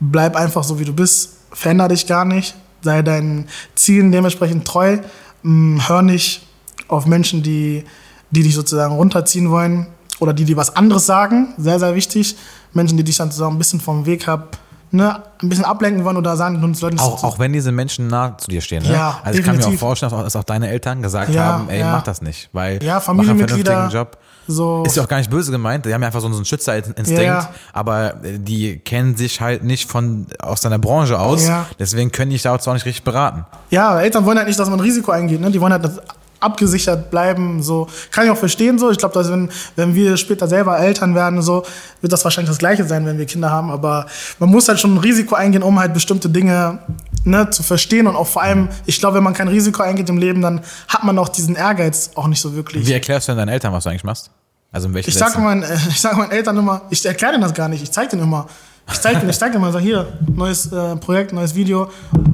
bleib 0.00 0.36
einfach 0.36 0.64
so, 0.64 0.78
wie 0.78 0.84
du 0.84 0.92
bist, 0.92 1.36
veränder 1.52 1.88
dich 1.88 2.06
gar 2.06 2.24
nicht, 2.24 2.54
sei 2.82 3.02
deinen 3.02 3.48
Zielen 3.74 4.12
dementsprechend 4.12 4.66
treu, 4.66 4.98
mh, 5.42 5.50
mm, 5.50 5.88
hör 5.88 6.02
nicht 6.02 6.46
auf 6.88 7.06
Menschen, 7.06 7.42
die, 7.42 7.84
die 8.30 8.42
dich 8.42 8.54
sozusagen 8.54 8.94
runterziehen 8.94 9.50
wollen 9.50 9.86
oder 10.20 10.32
die 10.32 10.44
dir 10.44 10.56
was 10.56 10.76
anderes 10.76 11.06
sagen, 11.06 11.54
sehr, 11.56 11.78
sehr 11.78 11.94
wichtig. 11.94 12.36
Menschen, 12.72 12.96
die 12.96 13.04
dich 13.04 13.16
dann 13.16 13.30
so 13.30 13.46
ein 13.46 13.58
bisschen 13.58 13.80
vom 13.80 14.04
Weg 14.06 14.26
haben, 14.26 14.44
ne, 14.90 15.22
ein 15.42 15.48
bisschen 15.48 15.64
ablenken 15.64 16.04
wollen 16.04 16.16
oder 16.16 16.36
sagen, 16.36 16.62
uns 16.62 16.80
Leuten 16.80 16.98
auch, 16.98 17.24
auch 17.24 17.38
wenn 17.38 17.52
diese 17.52 17.72
Menschen 17.72 18.08
nah 18.08 18.36
zu 18.36 18.48
dir 18.48 18.60
stehen. 18.60 18.82
Ne? 18.82 18.92
Ja, 18.92 19.20
also 19.24 19.38
ich 19.38 19.44
definitiv. 19.44 19.46
kann 19.46 19.70
mir 19.70 19.76
auch 19.76 19.80
vorstellen, 19.80 20.12
dass 20.12 20.36
auch 20.36 20.44
deine 20.44 20.68
Eltern 20.68 21.02
gesagt 21.02 21.32
ja, 21.32 21.44
haben, 21.44 21.68
ey, 21.68 21.80
ja. 21.80 21.92
mach 21.92 22.02
das 22.02 22.22
nicht, 22.22 22.50
weil 22.52 22.82
ja, 22.82 23.00
Familienmitglieder, 23.00 23.72
mach 23.72 23.82
einen 23.82 23.90
Job. 23.90 24.18
So 24.48 24.84
ist 24.84 24.96
ja 24.96 25.02
auch 25.02 25.08
gar 25.08 25.18
nicht 25.18 25.30
böse 25.30 25.50
gemeint, 25.50 25.84
die 25.86 25.92
haben 25.92 26.02
ja 26.02 26.06
einfach 26.06 26.20
so 26.20 26.28
einen 26.28 26.44
Schützerinstinkt, 26.44 27.22
ja. 27.22 27.50
aber 27.72 28.24
äh, 28.24 28.38
die 28.38 28.78
kennen 28.78 29.16
sich 29.16 29.40
halt 29.40 29.64
nicht 29.64 29.90
von 29.90 30.26
aus 30.38 30.62
seiner 30.62 30.78
Branche 30.78 31.18
aus, 31.18 31.46
ja. 31.46 31.66
deswegen 31.78 32.12
können 32.12 32.30
die 32.30 32.36
dich 32.36 32.42
da 32.42 32.54
auch 32.54 32.72
nicht 32.72 32.86
richtig 32.86 33.04
beraten. 33.04 33.44
Ja, 33.70 34.00
Eltern 34.00 34.24
wollen 34.24 34.38
halt 34.38 34.46
nicht, 34.46 34.58
dass 34.58 34.70
man 34.70 34.80
Risiko 34.80 35.10
eingeht, 35.10 35.40
ne? 35.40 35.50
die 35.50 35.60
wollen 35.60 35.72
halt, 35.72 35.84
dass 35.84 36.00
abgesichert 36.40 37.10
bleiben. 37.10 37.62
So 37.62 37.88
kann 38.10 38.24
ich 38.24 38.30
auch 38.30 38.36
verstehen. 38.36 38.78
So, 38.78 38.90
ich 38.90 38.98
glaube, 38.98 39.14
dass 39.14 39.30
wenn 39.30 39.50
wenn 39.74 39.94
wir 39.94 40.16
später 40.16 40.48
selber 40.48 40.78
Eltern 40.78 41.14
werden, 41.14 41.42
so 41.42 41.64
wird 42.00 42.12
das 42.12 42.24
wahrscheinlich 42.24 42.50
das 42.50 42.58
Gleiche 42.58 42.84
sein, 42.84 43.06
wenn 43.06 43.18
wir 43.18 43.26
Kinder 43.26 43.50
haben. 43.50 43.70
Aber 43.70 44.06
man 44.38 44.48
muss 44.48 44.68
halt 44.68 44.80
schon 44.80 44.94
ein 44.94 44.98
Risiko 44.98 45.34
eingehen, 45.34 45.62
um 45.62 45.78
halt 45.78 45.94
bestimmte 45.94 46.28
Dinge 46.28 46.78
ne, 47.24 47.50
zu 47.50 47.62
verstehen 47.62 48.06
und 48.06 48.16
auch 48.16 48.26
vor 48.26 48.42
allem, 48.42 48.68
ich 48.86 48.98
glaube, 48.98 49.16
wenn 49.16 49.24
man 49.24 49.34
kein 49.34 49.48
Risiko 49.48 49.82
eingeht 49.82 50.08
im 50.08 50.18
Leben, 50.18 50.40
dann 50.40 50.60
hat 50.88 51.04
man 51.04 51.18
auch 51.18 51.28
diesen 51.28 51.56
Ehrgeiz 51.56 52.10
auch 52.14 52.28
nicht 52.28 52.40
so 52.40 52.54
wirklich. 52.54 52.86
Wie 52.86 52.92
erklärst 52.92 53.28
du 53.28 53.32
denn 53.32 53.38
deinen 53.38 53.48
Eltern, 53.48 53.72
was 53.72 53.84
du 53.84 53.90
eigentlich 53.90 54.04
machst? 54.04 54.30
Also 54.72 54.88
in 54.88 54.94
welchen 54.94 55.10
ich 55.10 55.16
sage 55.16 55.38
meinen, 55.38 55.64
ich 55.88 56.00
sag 56.00 56.16
meinen 56.16 56.32
Eltern 56.32 56.56
immer, 56.56 56.82
ich 56.90 57.04
erkläre 57.04 57.32
denen 57.32 57.42
das 57.42 57.54
gar 57.54 57.68
nicht, 57.68 57.82
ich 57.82 57.90
zeige 57.90 58.10
denen 58.10 58.22
immer. 58.22 58.46
Ich 58.92 59.00
zeige 59.00 59.18
denen, 59.18 59.30
ich 59.30 59.38
zeig 59.38 59.52
denen 59.52 59.62
mal, 59.62 59.72
sag 59.72 59.82
hier, 59.82 60.06
neues 60.34 60.72
äh, 60.72 60.96
Projekt, 60.96 61.32
neues 61.32 61.54
Video, 61.54 61.88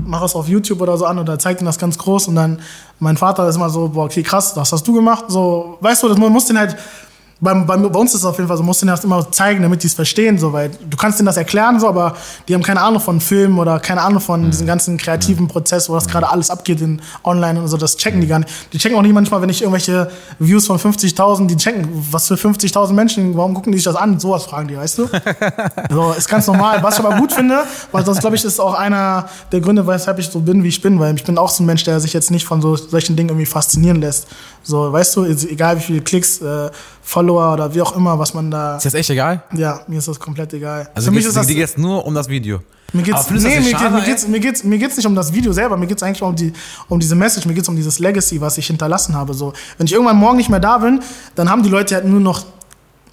mach 0.04 0.22
es 0.22 0.34
auf 0.34 0.48
YouTube 0.48 0.80
oder 0.80 0.96
so 0.98 1.06
an 1.06 1.18
oder 1.18 1.38
zeig 1.38 1.58
denen 1.58 1.66
das 1.66 1.78
ganz 1.78 1.96
groß 1.96 2.28
und 2.28 2.34
dann 2.34 2.60
mein 2.98 3.16
Vater 3.16 3.48
ist 3.48 3.56
immer 3.56 3.70
so, 3.70 3.88
boah, 3.88 4.04
okay, 4.04 4.22
krass, 4.22 4.52
das 4.54 4.72
hast 4.72 4.86
du 4.86 4.92
gemacht, 4.92 5.24
so, 5.28 5.78
weißt 5.80 6.02
du, 6.02 6.08
das, 6.08 6.18
man 6.18 6.30
muss 6.30 6.46
den 6.46 6.58
halt, 6.58 6.76
bei, 7.42 7.52
bei, 7.54 7.76
bei, 7.76 7.98
uns 7.98 8.14
ist 8.14 8.20
es 8.20 8.24
auf 8.24 8.36
jeden 8.36 8.46
Fall 8.46 8.56
so, 8.56 8.62
musst 8.62 8.82
du 8.82 8.86
das 8.86 9.02
immer 9.02 9.28
zeigen, 9.32 9.62
damit 9.62 9.82
die 9.82 9.88
es 9.88 9.94
verstehen, 9.94 10.38
so, 10.38 10.52
weil 10.52 10.70
du 10.88 10.96
kannst 10.96 11.18
denen 11.18 11.26
das 11.26 11.36
erklären, 11.36 11.80
so, 11.80 11.88
aber 11.88 12.14
die 12.46 12.54
haben 12.54 12.62
keine 12.62 12.80
Ahnung 12.80 13.00
von 13.00 13.20
Filmen 13.20 13.58
oder 13.58 13.80
keine 13.80 14.00
Ahnung 14.00 14.20
von 14.20 14.42
mhm. 14.42 14.50
diesem 14.52 14.68
ganzen 14.68 14.96
kreativen 14.96 15.48
Prozess, 15.48 15.88
wo 15.88 15.94
das 15.94 16.06
gerade 16.06 16.28
alles 16.30 16.50
abgeht 16.50 16.80
in 16.80 17.02
online 17.24 17.60
und 17.60 17.66
so, 17.66 17.76
das 17.76 17.96
checken 17.96 18.20
die 18.20 18.28
gar 18.28 18.38
nicht. 18.38 18.72
Die 18.72 18.78
checken 18.78 18.96
auch 18.96 19.02
nicht 19.02 19.12
manchmal, 19.12 19.42
wenn 19.42 19.48
ich 19.48 19.60
irgendwelche 19.60 20.08
Views 20.38 20.68
von 20.68 20.78
50.000, 20.78 21.48
die 21.48 21.56
checken, 21.56 21.88
was 22.12 22.28
für 22.28 22.34
50.000 22.34 22.92
Menschen, 22.92 23.36
warum 23.36 23.54
gucken 23.54 23.72
die 23.72 23.78
sich 23.78 23.86
das 23.86 23.96
an? 23.96 24.20
Sowas 24.20 24.44
fragen 24.44 24.68
die, 24.68 24.76
weißt 24.76 24.98
du? 24.98 25.08
so, 25.90 26.12
ist 26.12 26.28
ganz 26.28 26.46
normal. 26.46 26.80
Was 26.84 27.00
ich 27.00 27.04
aber 27.04 27.16
gut 27.16 27.32
finde, 27.32 27.64
weil 27.90 28.04
das, 28.04 28.20
glaube 28.20 28.36
ich, 28.36 28.44
ist 28.44 28.60
auch 28.60 28.74
einer 28.74 29.28
der 29.50 29.60
Gründe, 29.60 29.84
weshalb 29.84 30.20
ich 30.20 30.28
so 30.28 30.38
bin, 30.38 30.62
wie 30.62 30.68
ich 30.68 30.80
bin, 30.80 31.00
weil 31.00 31.16
ich 31.16 31.24
bin 31.24 31.36
auch 31.38 31.50
so 31.50 31.64
ein 31.64 31.66
Mensch, 31.66 31.82
der 31.82 31.98
sich 31.98 32.12
jetzt 32.12 32.30
nicht 32.30 32.46
von 32.46 32.62
so 32.62 32.76
solchen 32.76 33.16
Dingen 33.16 33.30
irgendwie 33.30 33.46
faszinieren 33.46 34.00
lässt. 34.00 34.28
So, 34.62 34.92
weißt 34.92 35.16
du, 35.16 35.24
egal 35.24 35.76
wie 35.78 35.82
viele 35.82 36.00
Klicks, 36.00 36.40
äh, 36.40 36.70
Follower 37.02 37.52
oder 37.52 37.74
wie 37.74 37.82
auch 37.82 37.96
immer, 37.96 38.18
was 38.18 38.32
man 38.34 38.50
da. 38.50 38.76
Ist 38.76 38.86
das 38.86 38.94
echt 38.94 39.10
egal? 39.10 39.42
Ja, 39.54 39.80
mir 39.88 39.98
ist 39.98 40.08
das 40.08 40.18
komplett 40.18 40.52
egal. 40.54 40.88
Also 40.94 41.06
Für 41.06 41.14
mich 41.14 41.26
ist 41.26 41.36
das. 41.36 41.46
Dir 41.46 41.54
geht's 41.56 41.76
nur 41.76 42.04
um 42.06 42.14
das 42.14 42.28
Video. 42.28 42.60
Mir 42.94 43.02
geht's, 43.02 43.30
nee, 43.30 43.60
mir, 43.60 43.70
schade, 43.70 43.94
mir, 43.94 44.02
geht's, 44.02 44.28
mir, 44.28 44.38
geht's, 44.38 44.64
mir 44.64 44.78
geht's 44.78 44.96
nicht 44.98 45.06
um 45.06 45.14
das 45.14 45.32
Video 45.32 45.50
selber, 45.52 45.78
mir 45.78 45.86
geht's 45.86 46.02
eigentlich 46.02 46.20
um, 46.20 46.36
die, 46.36 46.52
um 46.88 47.00
diese 47.00 47.14
Message, 47.14 47.46
mir 47.46 47.54
geht's 47.54 47.68
um 47.68 47.74
dieses 47.74 47.98
Legacy, 47.98 48.38
was 48.38 48.58
ich 48.58 48.66
hinterlassen 48.66 49.14
habe. 49.14 49.32
So, 49.32 49.54
wenn 49.78 49.86
ich 49.86 49.94
irgendwann 49.94 50.18
morgen 50.18 50.36
nicht 50.36 50.50
mehr 50.50 50.60
da 50.60 50.76
bin, 50.76 51.00
dann 51.34 51.48
haben 51.48 51.62
die 51.62 51.70
Leute 51.70 51.94
halt 51.94 52.04
nur 52.04 52.20
noch 52.20 52.44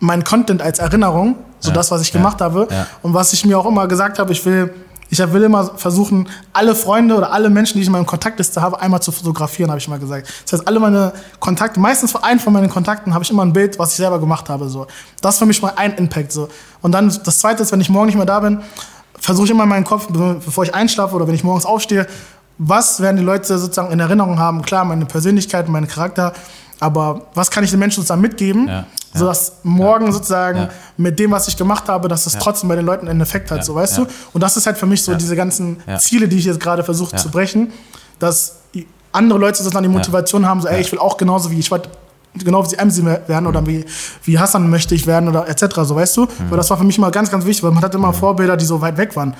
meinen 0.01 0.25
Content 0.25 0.61
als 0.61 0.79
Erinnerung, 0.79 1.37
so 1.59 1.69
ja, 1.69 1.75
das, 1.75 1.91
was 1.91 2.01
ich 2.01 2.09
ja, 2.09 2.19
gemacht 2.19 2.41
habe. 2.41 2.67
Ja. 2.69 2.87
Und 3.01 3.13
was 3.13 3.31
ich 3.31 3.45
mir 3.45 3.57
auch 3.57 3.65
immer 3.65 3.87
gesagt 3.87 4.19
habe, 4.19 4.33
ich 4.33 4.45
will 4.45 4.73
ich 5.09 5.33
will 5.33 5.43
immer 5.43 5.65
versuchen, 5.77 6.29
alle 6.53 6.75
Freunde 6.75 7.15
oder 7.15 7.31
alle 7.31 7.49
Menschen, 7.49 7.75
die 7.75 7.81
ich 7.81 7.87
in 7.87 7.91
meinem 7.91 8.05
Kontaktliste 8.05 8.61
habe, 8.61 8.79
einmal 8.79 9.01
zu 9.01 9.11
fotografieren, 9.11 9.71
habe 9.71 9.79
ich 9.79 9.87
mal 9.87 9.99
gesagt. 9.99 10.31
Das 10.43 10.53
heißt, 10.53 10.67
alle 10.67 10.79
meine 10.79 11.13
Kontakte, 11.39 11.79
meistens 11.79 12.11
für 12.11 12.23
einen 12.23 12.39
von 12.39 12.53
meinen 12.53 12.69
Kontakten 12.69 13.13
habe 13.13 13.23
ich 13.23 13.31
immer 13.31 13.43
ein 13.43 13.53
Bild, 13.53 13.79
was 13.79 13.91
ich 13.91 13.97
selber 13.97 14.19
gemacht 14.19 14.49
habe. 14.49 14.69
So. 14.69 14.85
Das 15.21 15.35
ist 15.35 15.39
für 15.39 15.45
mich 15.45 15.61
mal 15.61 15.73
ein 15.75 15.93
Impact. 15.95 16.31
So. 16.31 16.49
Und 16.81 16.91
dann 16.91 17.07
das 17.07 17.39
Zweite 17.39 17.63
ist, 17.63 17.71
wenn 17.71 17.81
ich 17.81 17.89
morgen 17.89 18.07
nicht 18.07 18.17
mehr 18.17 18.25
da 18.25 18.39
bin, 18.39 18.61
versuche 19.19 19.45
ich 19.45 19.51
immer 19.51 19.63
in 19.63 19.69
meinen 19.69 19.85
Kopf, 19.85 20.07
bevor 20.09 20.63
ich 20.63 20.73
einschlafe 20.73 21.15
oder 21.15 21.27
wenn 21.27 21.35
ich 21.35 21.43
morgens 21.43 21.65
aufstehe, 21.65 22.07
was 22.59 22.99
werden 22.99 23.17
die 23.17 23.23
Leute 23.23 23.57
sozusagen 23.57 23.91
in 23.91 23.99
Erinnerung 23.99 24.37
haben? 24.37 24.61
Klar, 24.61 24.85
meine 24.85 25.05
Persönlichkeit, 25.05 25.69
mein 25.69 25.87
Charakter, 25.87 26.33
aber 26.79 27.27
was 27.33 27.51
kann 27.51 27.63
ich 27.63 27.71
den 27.71 27.79
Menschen 27.79 27.97
sozusagen 27.97 28.21
mitgeben, 28.21 28.67
ja, 28.67 28.73
ja. 28.73 28.85
sodass 29.13 29.53
morgen 29.63 30.05
ja, 30.05 30.11
sozusagen 30.11 30.69
mit 30.97 31.19
dem, 31.19 31.31
was 31.31 31.47
ich 31.47 31.57
gemacht 31.57 31.87
habe, 31.87 32.07
dass 32.07 32.25
es 32.25 32.33
trotzdem 32.33 32.69
bei 32.69 32.75
den 32.75 32.85
Leuten 32.85 33.07
einen 33.07 33.21
Effekt 33.21 33.51
hat, 33.51 33.65
so 33.65 33.75
weißt 33.75 33.97
du? 33.97 34.07
Und 34.33 34.41
das 34.41 34.57
ist 34.57 34.65
halt 34.65 34.77
für 34.77 34.85
mich 34.85 35.03
so 35.03 35.13
diese 35.15 35.35
ganzen 35.35 35.77
Ziele, 35.97 36.27
die 36.27 36.37
ich 36.37 36.45
jetzt 36.45 36.59
gerade 36.59 36.83
versuche 36.83 37.15
zu 37.15 37.29
brechen, 37.29 37.71
dass 38.19 38.57
andere 39.11 39.39
Leute 39.39 39.57
sozusagen 39.57 39.83
die 39.83 39.89
Motivation 39.89 40.45
haben, 40.45 40.61
so 40.61 40.67
ey, 40.67 40.81
ich 40.81 40.91
will 40.91 40.99
auch 40.99 41.17
genauso 41.17 41.49
wie 41.51 41.59
ich 41.59 41.71
wollte 41.71 41.89
genau 42.35 42.63
wie 42.63 42.69
sie 42.69 42.75
MC 42.75 43.27
werden 43.27 43.47
oder 43.47 43.65
wie, 43.65 43.85
wie 44.23 44.37
Hassan 44.37 44.69
möchte 44.69 44.95
ich 44.95 45.07
werden 45.07 45.29
oder 45.29 45.47
etc. 45.47 45.75
So 45.81 45.95
weißt 45.95 46.17
du? 46.17 46.21
Mhm. 46.21 46.29
Aber 46.47 46.57
das 46.57 46.69
war 46.69 46.77
für 46.77 46.83
mich 46.83 46.97
immer 46.97 47.11
ganz, 47.11 47.31
ganz 47.31 47.45
wichtig, 47.45 47.63
weil 47.63 47.71
man 47.71 47.83
hatte 47.83 47.97
immer 47.97 48.09
mhm. 48.09 48.15
Vorbilder, 48.15 48.57
die 48.57 48.65
so 48.65 48.79
weit 48.81 48.97
weg 48.97 49.15
waren. 49.15 49.35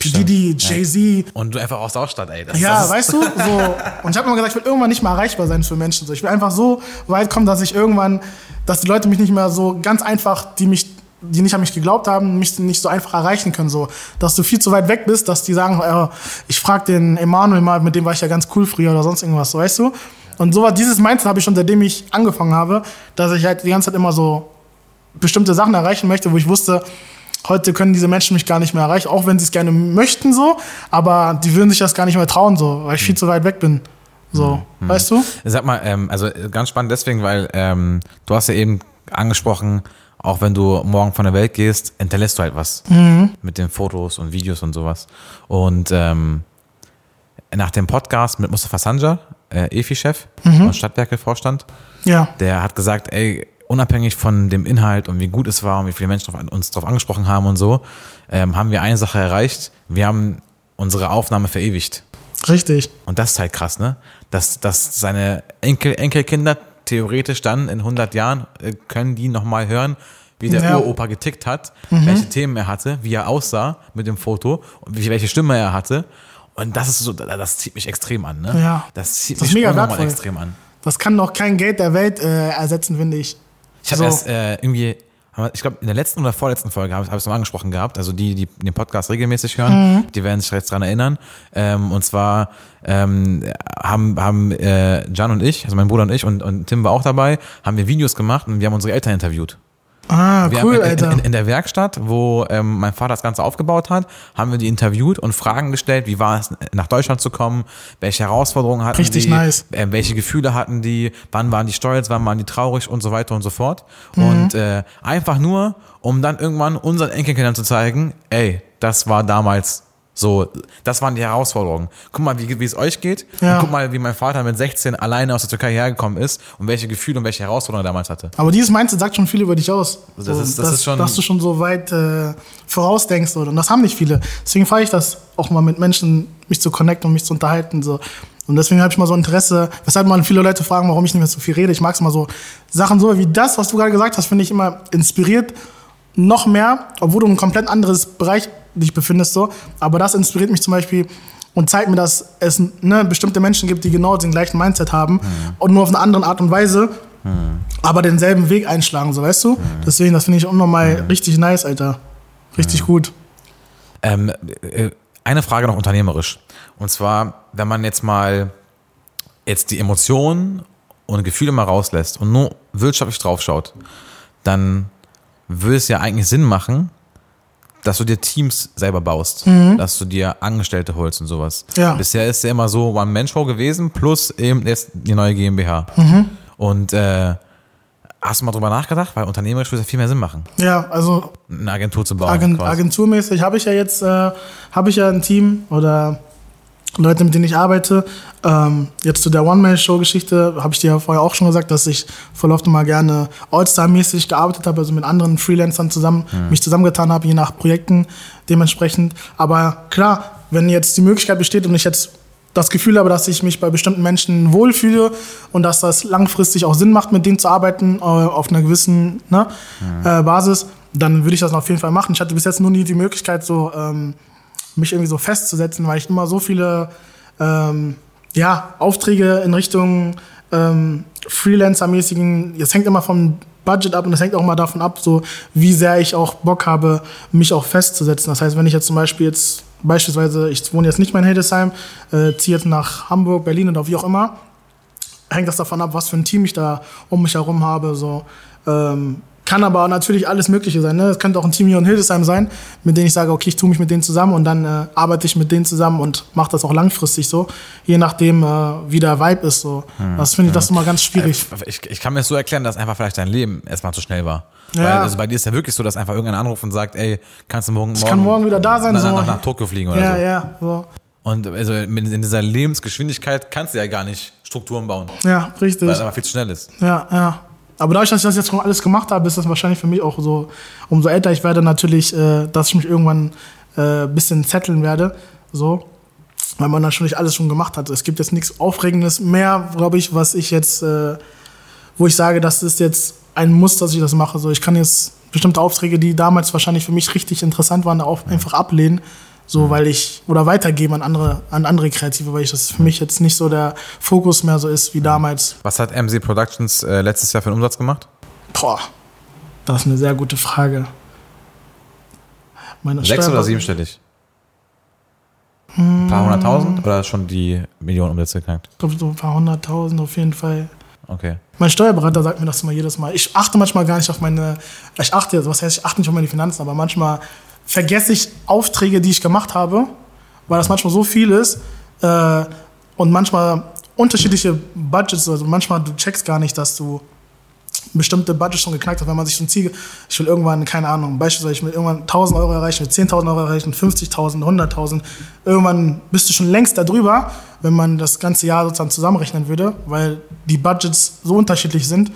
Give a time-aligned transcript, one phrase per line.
[0.00, 0.08] P.
[0.08, 1.26] Diddy, Jay-Z.
[1.34, 2.44] Und du einfach aus der Ausstadt, ey.
[2.44, 3.22] Das, ja, das weißt du?
[3.22, 3.74] So.
[4.02, 6.06] Und ich habe immer gesagt, ich will irgendwann nicht mehr erreichbar sein für Menschen.
[6.06, 6.12] So.
[6.14, 8.20] Ich will einfach so weit kommen, dass ich irgendwann,
[8.64, 10.86] dass die Leute mich nicht mehr so ganz einfach, die mich
[11.22, 13.68] die nicht an mich geglaubt haben, mich nicht so einfach erreichen können.
[13.68, 13.88] So,
[14.18, 16.08] dass du viel zu weit weg bist, dass die sagen, äh,
[16.48, 19.22] ich frage den Emanuel mal, mit dem war ich ja ganz cool früher oder sonst
[19.22, 19.92] irgendwas, so, weißt du?
[20.38, 22.82] Und so dieses Mindset habe ich schon seitdem ich angefangen habe,
[23.16, 24.48] dass ich halt die ganze Zeit immer so
[25.12, 26.82] bestimmte Sachen erreichen möchte, wo ich wusste,
[27.48, 30.32] Heute können diese Menschen mich gar nicht mehr erreichen, auch wenn sie es gerne möchten
[30.32, 30.58] so,
[30.90, 33.44] aber die würden sich das gar nicht mehr trauen so, weil ich viel zu weit
[33.44, 33.80] weg bin.
[34.32, 34.88] So, mhm.
[34.88, 35.24] weißt du?
[35.44, 38.80] Sag mal, ähm, also ganz spannend deswegen, weil ähm, du hast ja eben
[39.10, 39.82] angesprochen,
[40.18, 43.30] auch wenn du morgen von der Welt gehst, hinterlässt du halt was mhm.
[43.42, 45.06] mit den Fotos und Videos und sowas.
[45.48, 46.42] Und ähm,
[47.54, 49.18] nach dem Podcast mit Mustafa Sanja,
[49.48, 50.66] äh, EFI-Chef mhm.
[50.66, 51.64] und Stadtwerke-Vorstand,
[52.04, 52.28] ja.
[52.38, 55.92] der hat gesagt, ey, unabhängig von dem Inhalt und wie gut es war und wie
[55.92, 57.82] viele Menschen uns darauf angesprochen haben und so,
[58.28, 59.70] ähm, haben wir eine Sache erreicht.
[59.88, 60.42] Wir haben
[60.74, 62.02] unsere Aufnahme verewigt.
[62.48, 62.90] Richtig.
[63.06, 63.96] Und das ist halt krass, ne?
[64.30, 69.96] Dass, dass seine Enkel, Enkelkinder theoretisch dann in 100 Jahren äh, können die nochmal hören,
[70.40, 70.76] wie der ja.
[70.76, 72.06] Uropa getickt hat, mhm.
[72.06, 76.06] welche Themen er hatte, wie er aussah mit dem Foto und welche Stimme er hatte.
[76.54, 78.52] Und das ist so, das zieht mich extrem an, ne?
[78.60, 78.84] Ja.
[78.94, 80.56] Das zieht das mich mega nochmal extrem an.
[80.82, 83.36] Das kann noch kein Geld der Welt äh, ersetzen, finde ich.
[83.82, 84.04] Ich habe so.
[84.04, 84.96] erst äh, irgendwie,
[85.52, 87.98] ich glaube, in der letzten oder vorletzten Folge habe hab ich es noch angesprochen gehabt.
[87.98, 90.12] Also die, die den Podcast regelmäßig hören, mhm.
[90.12, 91.18] die werden sich jetzt dran erinnern.
[91.54, 92.50] Ähm, und zwar
[92.84, 93.44] ähm,
[93.82, 96.92] haben, haben äh, Jan und ich, also mein Bruder und ich und, und Tim war
[96.92, 99.58] auch dabei, haben wir Videos gemacht und wir haben unsere Eltern interviewt.
[100.10, 101.12] Ah, Wir cool, in, Alter.
[101.12, 104.68] In, in der Werkstatt, wo ähm, mein Vater das Ganze aufgebaut hat, haben wir die
[104.68, 107.64] interviewt und Fragen gestellt, wie war es, nach Deutschland zu kommen,
[108.00, 109.66] welche Herausforderungen hatten Richtig die, nice.
[109.70, 113.12] äh, welche Gefühle hatten die, wann waren die stolz, wann waren die traurig und so
[113.12, 113.84] weiter und so fort.
[114.16, 114.24] Mhm.
[114.24, 119.84] Und äh, einfach nur, um dann irgendwann unseren Enkelkindern zu zeigen, ey, das war damals
[120.20, 120.48] so,
[120.84, 121.88] das waren die Herausforderungen.
[122.12, 123.24] Guck mal, wie, wie es euch geht.
[123.40, 123.54] Ja.
[123.54, 126.68] Und guck mal, wie mein Vater mit 16 alleine aus der Türkei hergekommen ist und
[126.68, 128.30] welche Gefühle und welche Herausforderungen er damals hatte.
[128.36, 129.98] Aber dieses Mindset sagt schon viel über dich aus.
[130.16, 132.34] Das ist- das dass, ist schon- dass du schon so weit äh,
[132.66, 133.36] vorausdenkst.
[133.36, 133.50] Oder?
[133.50, 134.20] Und das haben nicht viele.
[134.44, 137.82] Deswegen feiere ich das auch mal mit Menschen, mich zu connecten und mich zu unterhalten.
[137.82, 137.98] So.
[138.46, 141.20] Und deswegen habe ich mal so Interesse, weshalb mal viele Leute fragen, warum ich nicht
[141.20, 141.72] mehr so viel rede.
[141.72, 142.26] Ich mag es mal so.
[142.70, 145.54] Sachen so wie das, was du gerade gesagt hast, finde ich immer inspiriert.
[146.16, 149.32] Noch mehr, obwohl du in einem komplett anderes Bereich dich befindest.
[149.32, 149.50] So.
[149.78, 151.06] Aber das inspiriert mich zum Beispiel
[151.54, 155.20] und zeigt mir, dass es ne, bestimmte Menschen gibt, die genau den gleichen Mindset haben
[155.58, 156.90] und nur auf eine andere Art und Weise
[157.82, 159.58] aber denselben Weg einschlagen, so weißt du?
[159.86, 161.98] Deswegen, das finde ich unnormal richtig nice, Alter.
[162.56, 163.12] Richtig gut.
[164.02, 164.90] Ähm, äh,
[165.24, 166.38] eine Frage noch unternehmerisch.
[166.78, 168.50] Und zwar, wenn man jetzt mal
[169.46, 170.62] jetzt die Emotionen
[171.06, 173.74] und Gefühle mal rauslässt und nur wirtschaftlich draufschaut,
[174.44, 174.86] dann
[175.48, 176.90] würde es ja eigentlich Sinn machen,
[177.84, 181.64] dass du dir Teams selber baust, dass du dir Angestellte holst und sowas.
[181.76, 181.94] Ja.
[181.94, 185.86] Bisher ist ja immer so One-Man-Show gewesen, plus eben jetzt die neue GmbH.
[186.56, 187.34] Und äh,
[188.20, 189.10] hast du mal drüber nachgedacht?
[189.14, 192.28] Weil unternehmerisch würde es ja viel mehr Sinn machen, Ja, also eine Agentur zu bauen.
[192.28, 194.30] Agent, agenturmäßig habe ich ja jetzt äh,
[194.72, 196.20] habe ich ja ein Team oder
[197.04, 198.04] Leute, mit denen ich arbeite.
[198.44, 202.06] Ähm, jetzt zu der One-Man-Show-Geschichte habe ich dir ja vorher auch schon gesagt, dass ich
[202.32, 207.26] voll oft mal gerne All-Star-mäßig gearbeitet habe, also mit anderen Freelancern zusammen, mich zusammengetan habe,
[207.26, 208.06] je nach Projekten
[208.48, 209.14] dementsprechend.
[209.36, 212.10] Aber klar, wenn jetzt die Möglichkeit besteht und ich jetzt
[212.54, 215.12] das Gefühl habe, dass ich mich bei bestimmten Menschen wohlfühle
[215.52, 219.22] und dass das langfristig auch Sinn macht, mit denen zu arbeiten, äh, auf einer gewissen
[219.30, 219.46] ne,
[220.04, 222.12] äh, Basis, dann würde ich das auf jeden Fall machen.
[222.12, 224.14] Ich hatte bis jetzt nur nie die Möglichkeit, so ähm,
[224.76, 226.90] mich irgendwie so festzusetzen, weil ich immer so viele
[227.38, 227.96] ähm,
[228.34, 230.16] ja, Aufträge in Richtung
[230.52, 234.98] ähm, Freelancer-mäßigen, das hängt immer vom Budget ab und das hängt auch mal davon ab,
[235.00, 235.22] so
[235.54, 238.30] wie sehr ich auch Bock habe, mich auch festzusetzen.
[238.30, 241.26] Das heißt, wenn ich jetzt zum Beispiel jetzt beispielsweise, ich wohne jetzt nicht mehr in
[241.26, 241.72] Hildesheim,
[242.12, 244.38] äh, ziehe jetzt nach Hamburg, Berlin oder wie auch immer,
[245.30, 247.94] hängt das davon ab, was für ein Team ich da um mich herum habe.
[247.94, 248.24] So.
[248.66, 250.94] Ähm, kann aber natürlich alles Mögliche sein.
[250.94, 251.06] Ne?
[251.08, 252.48] Es könnte auch ein Team hier in Hildesheim sein,
[252.84, 255.26] mit denen ich sage, okay, ich tue mich mit denen zusammen und dann äh, arbeite
[255.26, 257.48] ich mit denen zusammen und mache das auch langfristig so,
[257.84, 258.46] je nachdem, äh,
[258.86, 259.62] wie der Vibe ist.
[259.62, 259.82] So.
[260.16, 261.44] Das finde ich das immer ganz schwierig.
[261.66, 264.24] Ich, ich kann mir das so erklären, dass einfach vielleicht dein Leben erstmal zu schnell
[264.24, 264.44] war.
[264.76, 264.84] Ja.
[264.84, 267.18] Weil, also bei dir ist ja wirklich so, dass einfach irgendein anruft und sagt, ey,
[267.48, 269.08] kannst du morgen, morgen, kann morgen wieder da sein, nach, so.
[269.08, 270.22] nach, nach Tokio fliegen oder Ja, so.
[270.22, 270.84] ja, so.
[271.24, 275.88] Und also in dieser Lebensgeschwindigkeit kannst du ja gar nicht Strukturen bauen, Ja, richtig.
[275.88, 276.70] weil es einfach viel zu schnell ist.
[276.80, 277.40] Ja, ja.
[277.80, 280.02] Aber dadurch, dass ich das jetzt schon alles gemacht habe, ist das wahrscheinlich für mich
[280.02, 280.50] auch so,
[280.90, 283.32] umso älter ich werde, natürlich, äh, dass ich mich irgendwann
[283.74, 285.16] äh, ein bisschen zetteln werde.
[285.50, 285.88] So.
[286.58, 287.88] Weil man natürlich alles schon gemacht hat.
[287.88, 291.16] Es gibt jetzt nichts Aufregendes mehr, glaube ich, was ich jetzt, äh,
[291.96, 294.38] wo ich sage, das ist jetzt ein Muss, dass ich das mache.
[294.38, 298.52] So, ich kann jetzt bestimmte Aufträge, die damals wahrscheinlich für mich richtig interessant waren, einfach
[298.52, 299.00] ablehnen.
[299.50, 303.00] So, weil ich, oder weitergeben an andere, an andere Kreative, weil ich das für mich
[303.00, 305.56] jetzt nicht so der Fokus mehr so ist wie damals.
[305.64, 308.06] Was hat MC Productions äh, letztes Jahr für einen Umsatz gemacht?
[308.52, 308.78] Boah,
[309.64, 310.86] das ist eine sehr gute Frage.
[312.84, 313.98] Meine Sechs Steuer- oder siebenstellig?
[315.76, 318.68] Ein paar hunderttausend oder schon die Millionen Umsätze geknackt?
[318.70, 320.68] Ich glaube, so ein paar hunderttausend auf jeden Fall.
[321.08, 321.38] Okay.
[321.58, 323.16] Mein Steuerberater sagt mir das immer jedes Mal.
[323.16, 324.58] Ich achte manchmal gar nicht auf meine,
[324.96, 327.18] ich achte, was heißt, ich achte nicht auf meine Finanzen, aber manchmal
[327.66, 329.86] vergesse ich Aufträge, die ich gemacht habe,
[330.48, 331.60] weil das manchmal so viel ist
[332.02, 332.44] äh,
[332.96, 333.62] und manchmal
[333.96, 337.00] unterschiedliche Budgets, also manchmal du checkst gar nicht, dass du
[337.92, 339.72] bestimmte Budgets schon geknackt hast, wenn man sich so ein Ziel,
[340.08, 343.26] ich will irgendwann, keine Ahnung, beispielsweise ich will irgendwann 1000 Euro erreichen, ich will 10.000
[343.28, 345.00] Euro erreichen, 50.000, 100.000,
[345.44, 347.30] irgendwann bist du schon längst darüber,
[347.62, 352.10] wenn man das ganze Jahr sozusagen zusammenrechnen würde, weil die Budgets so unterschiedlich sind,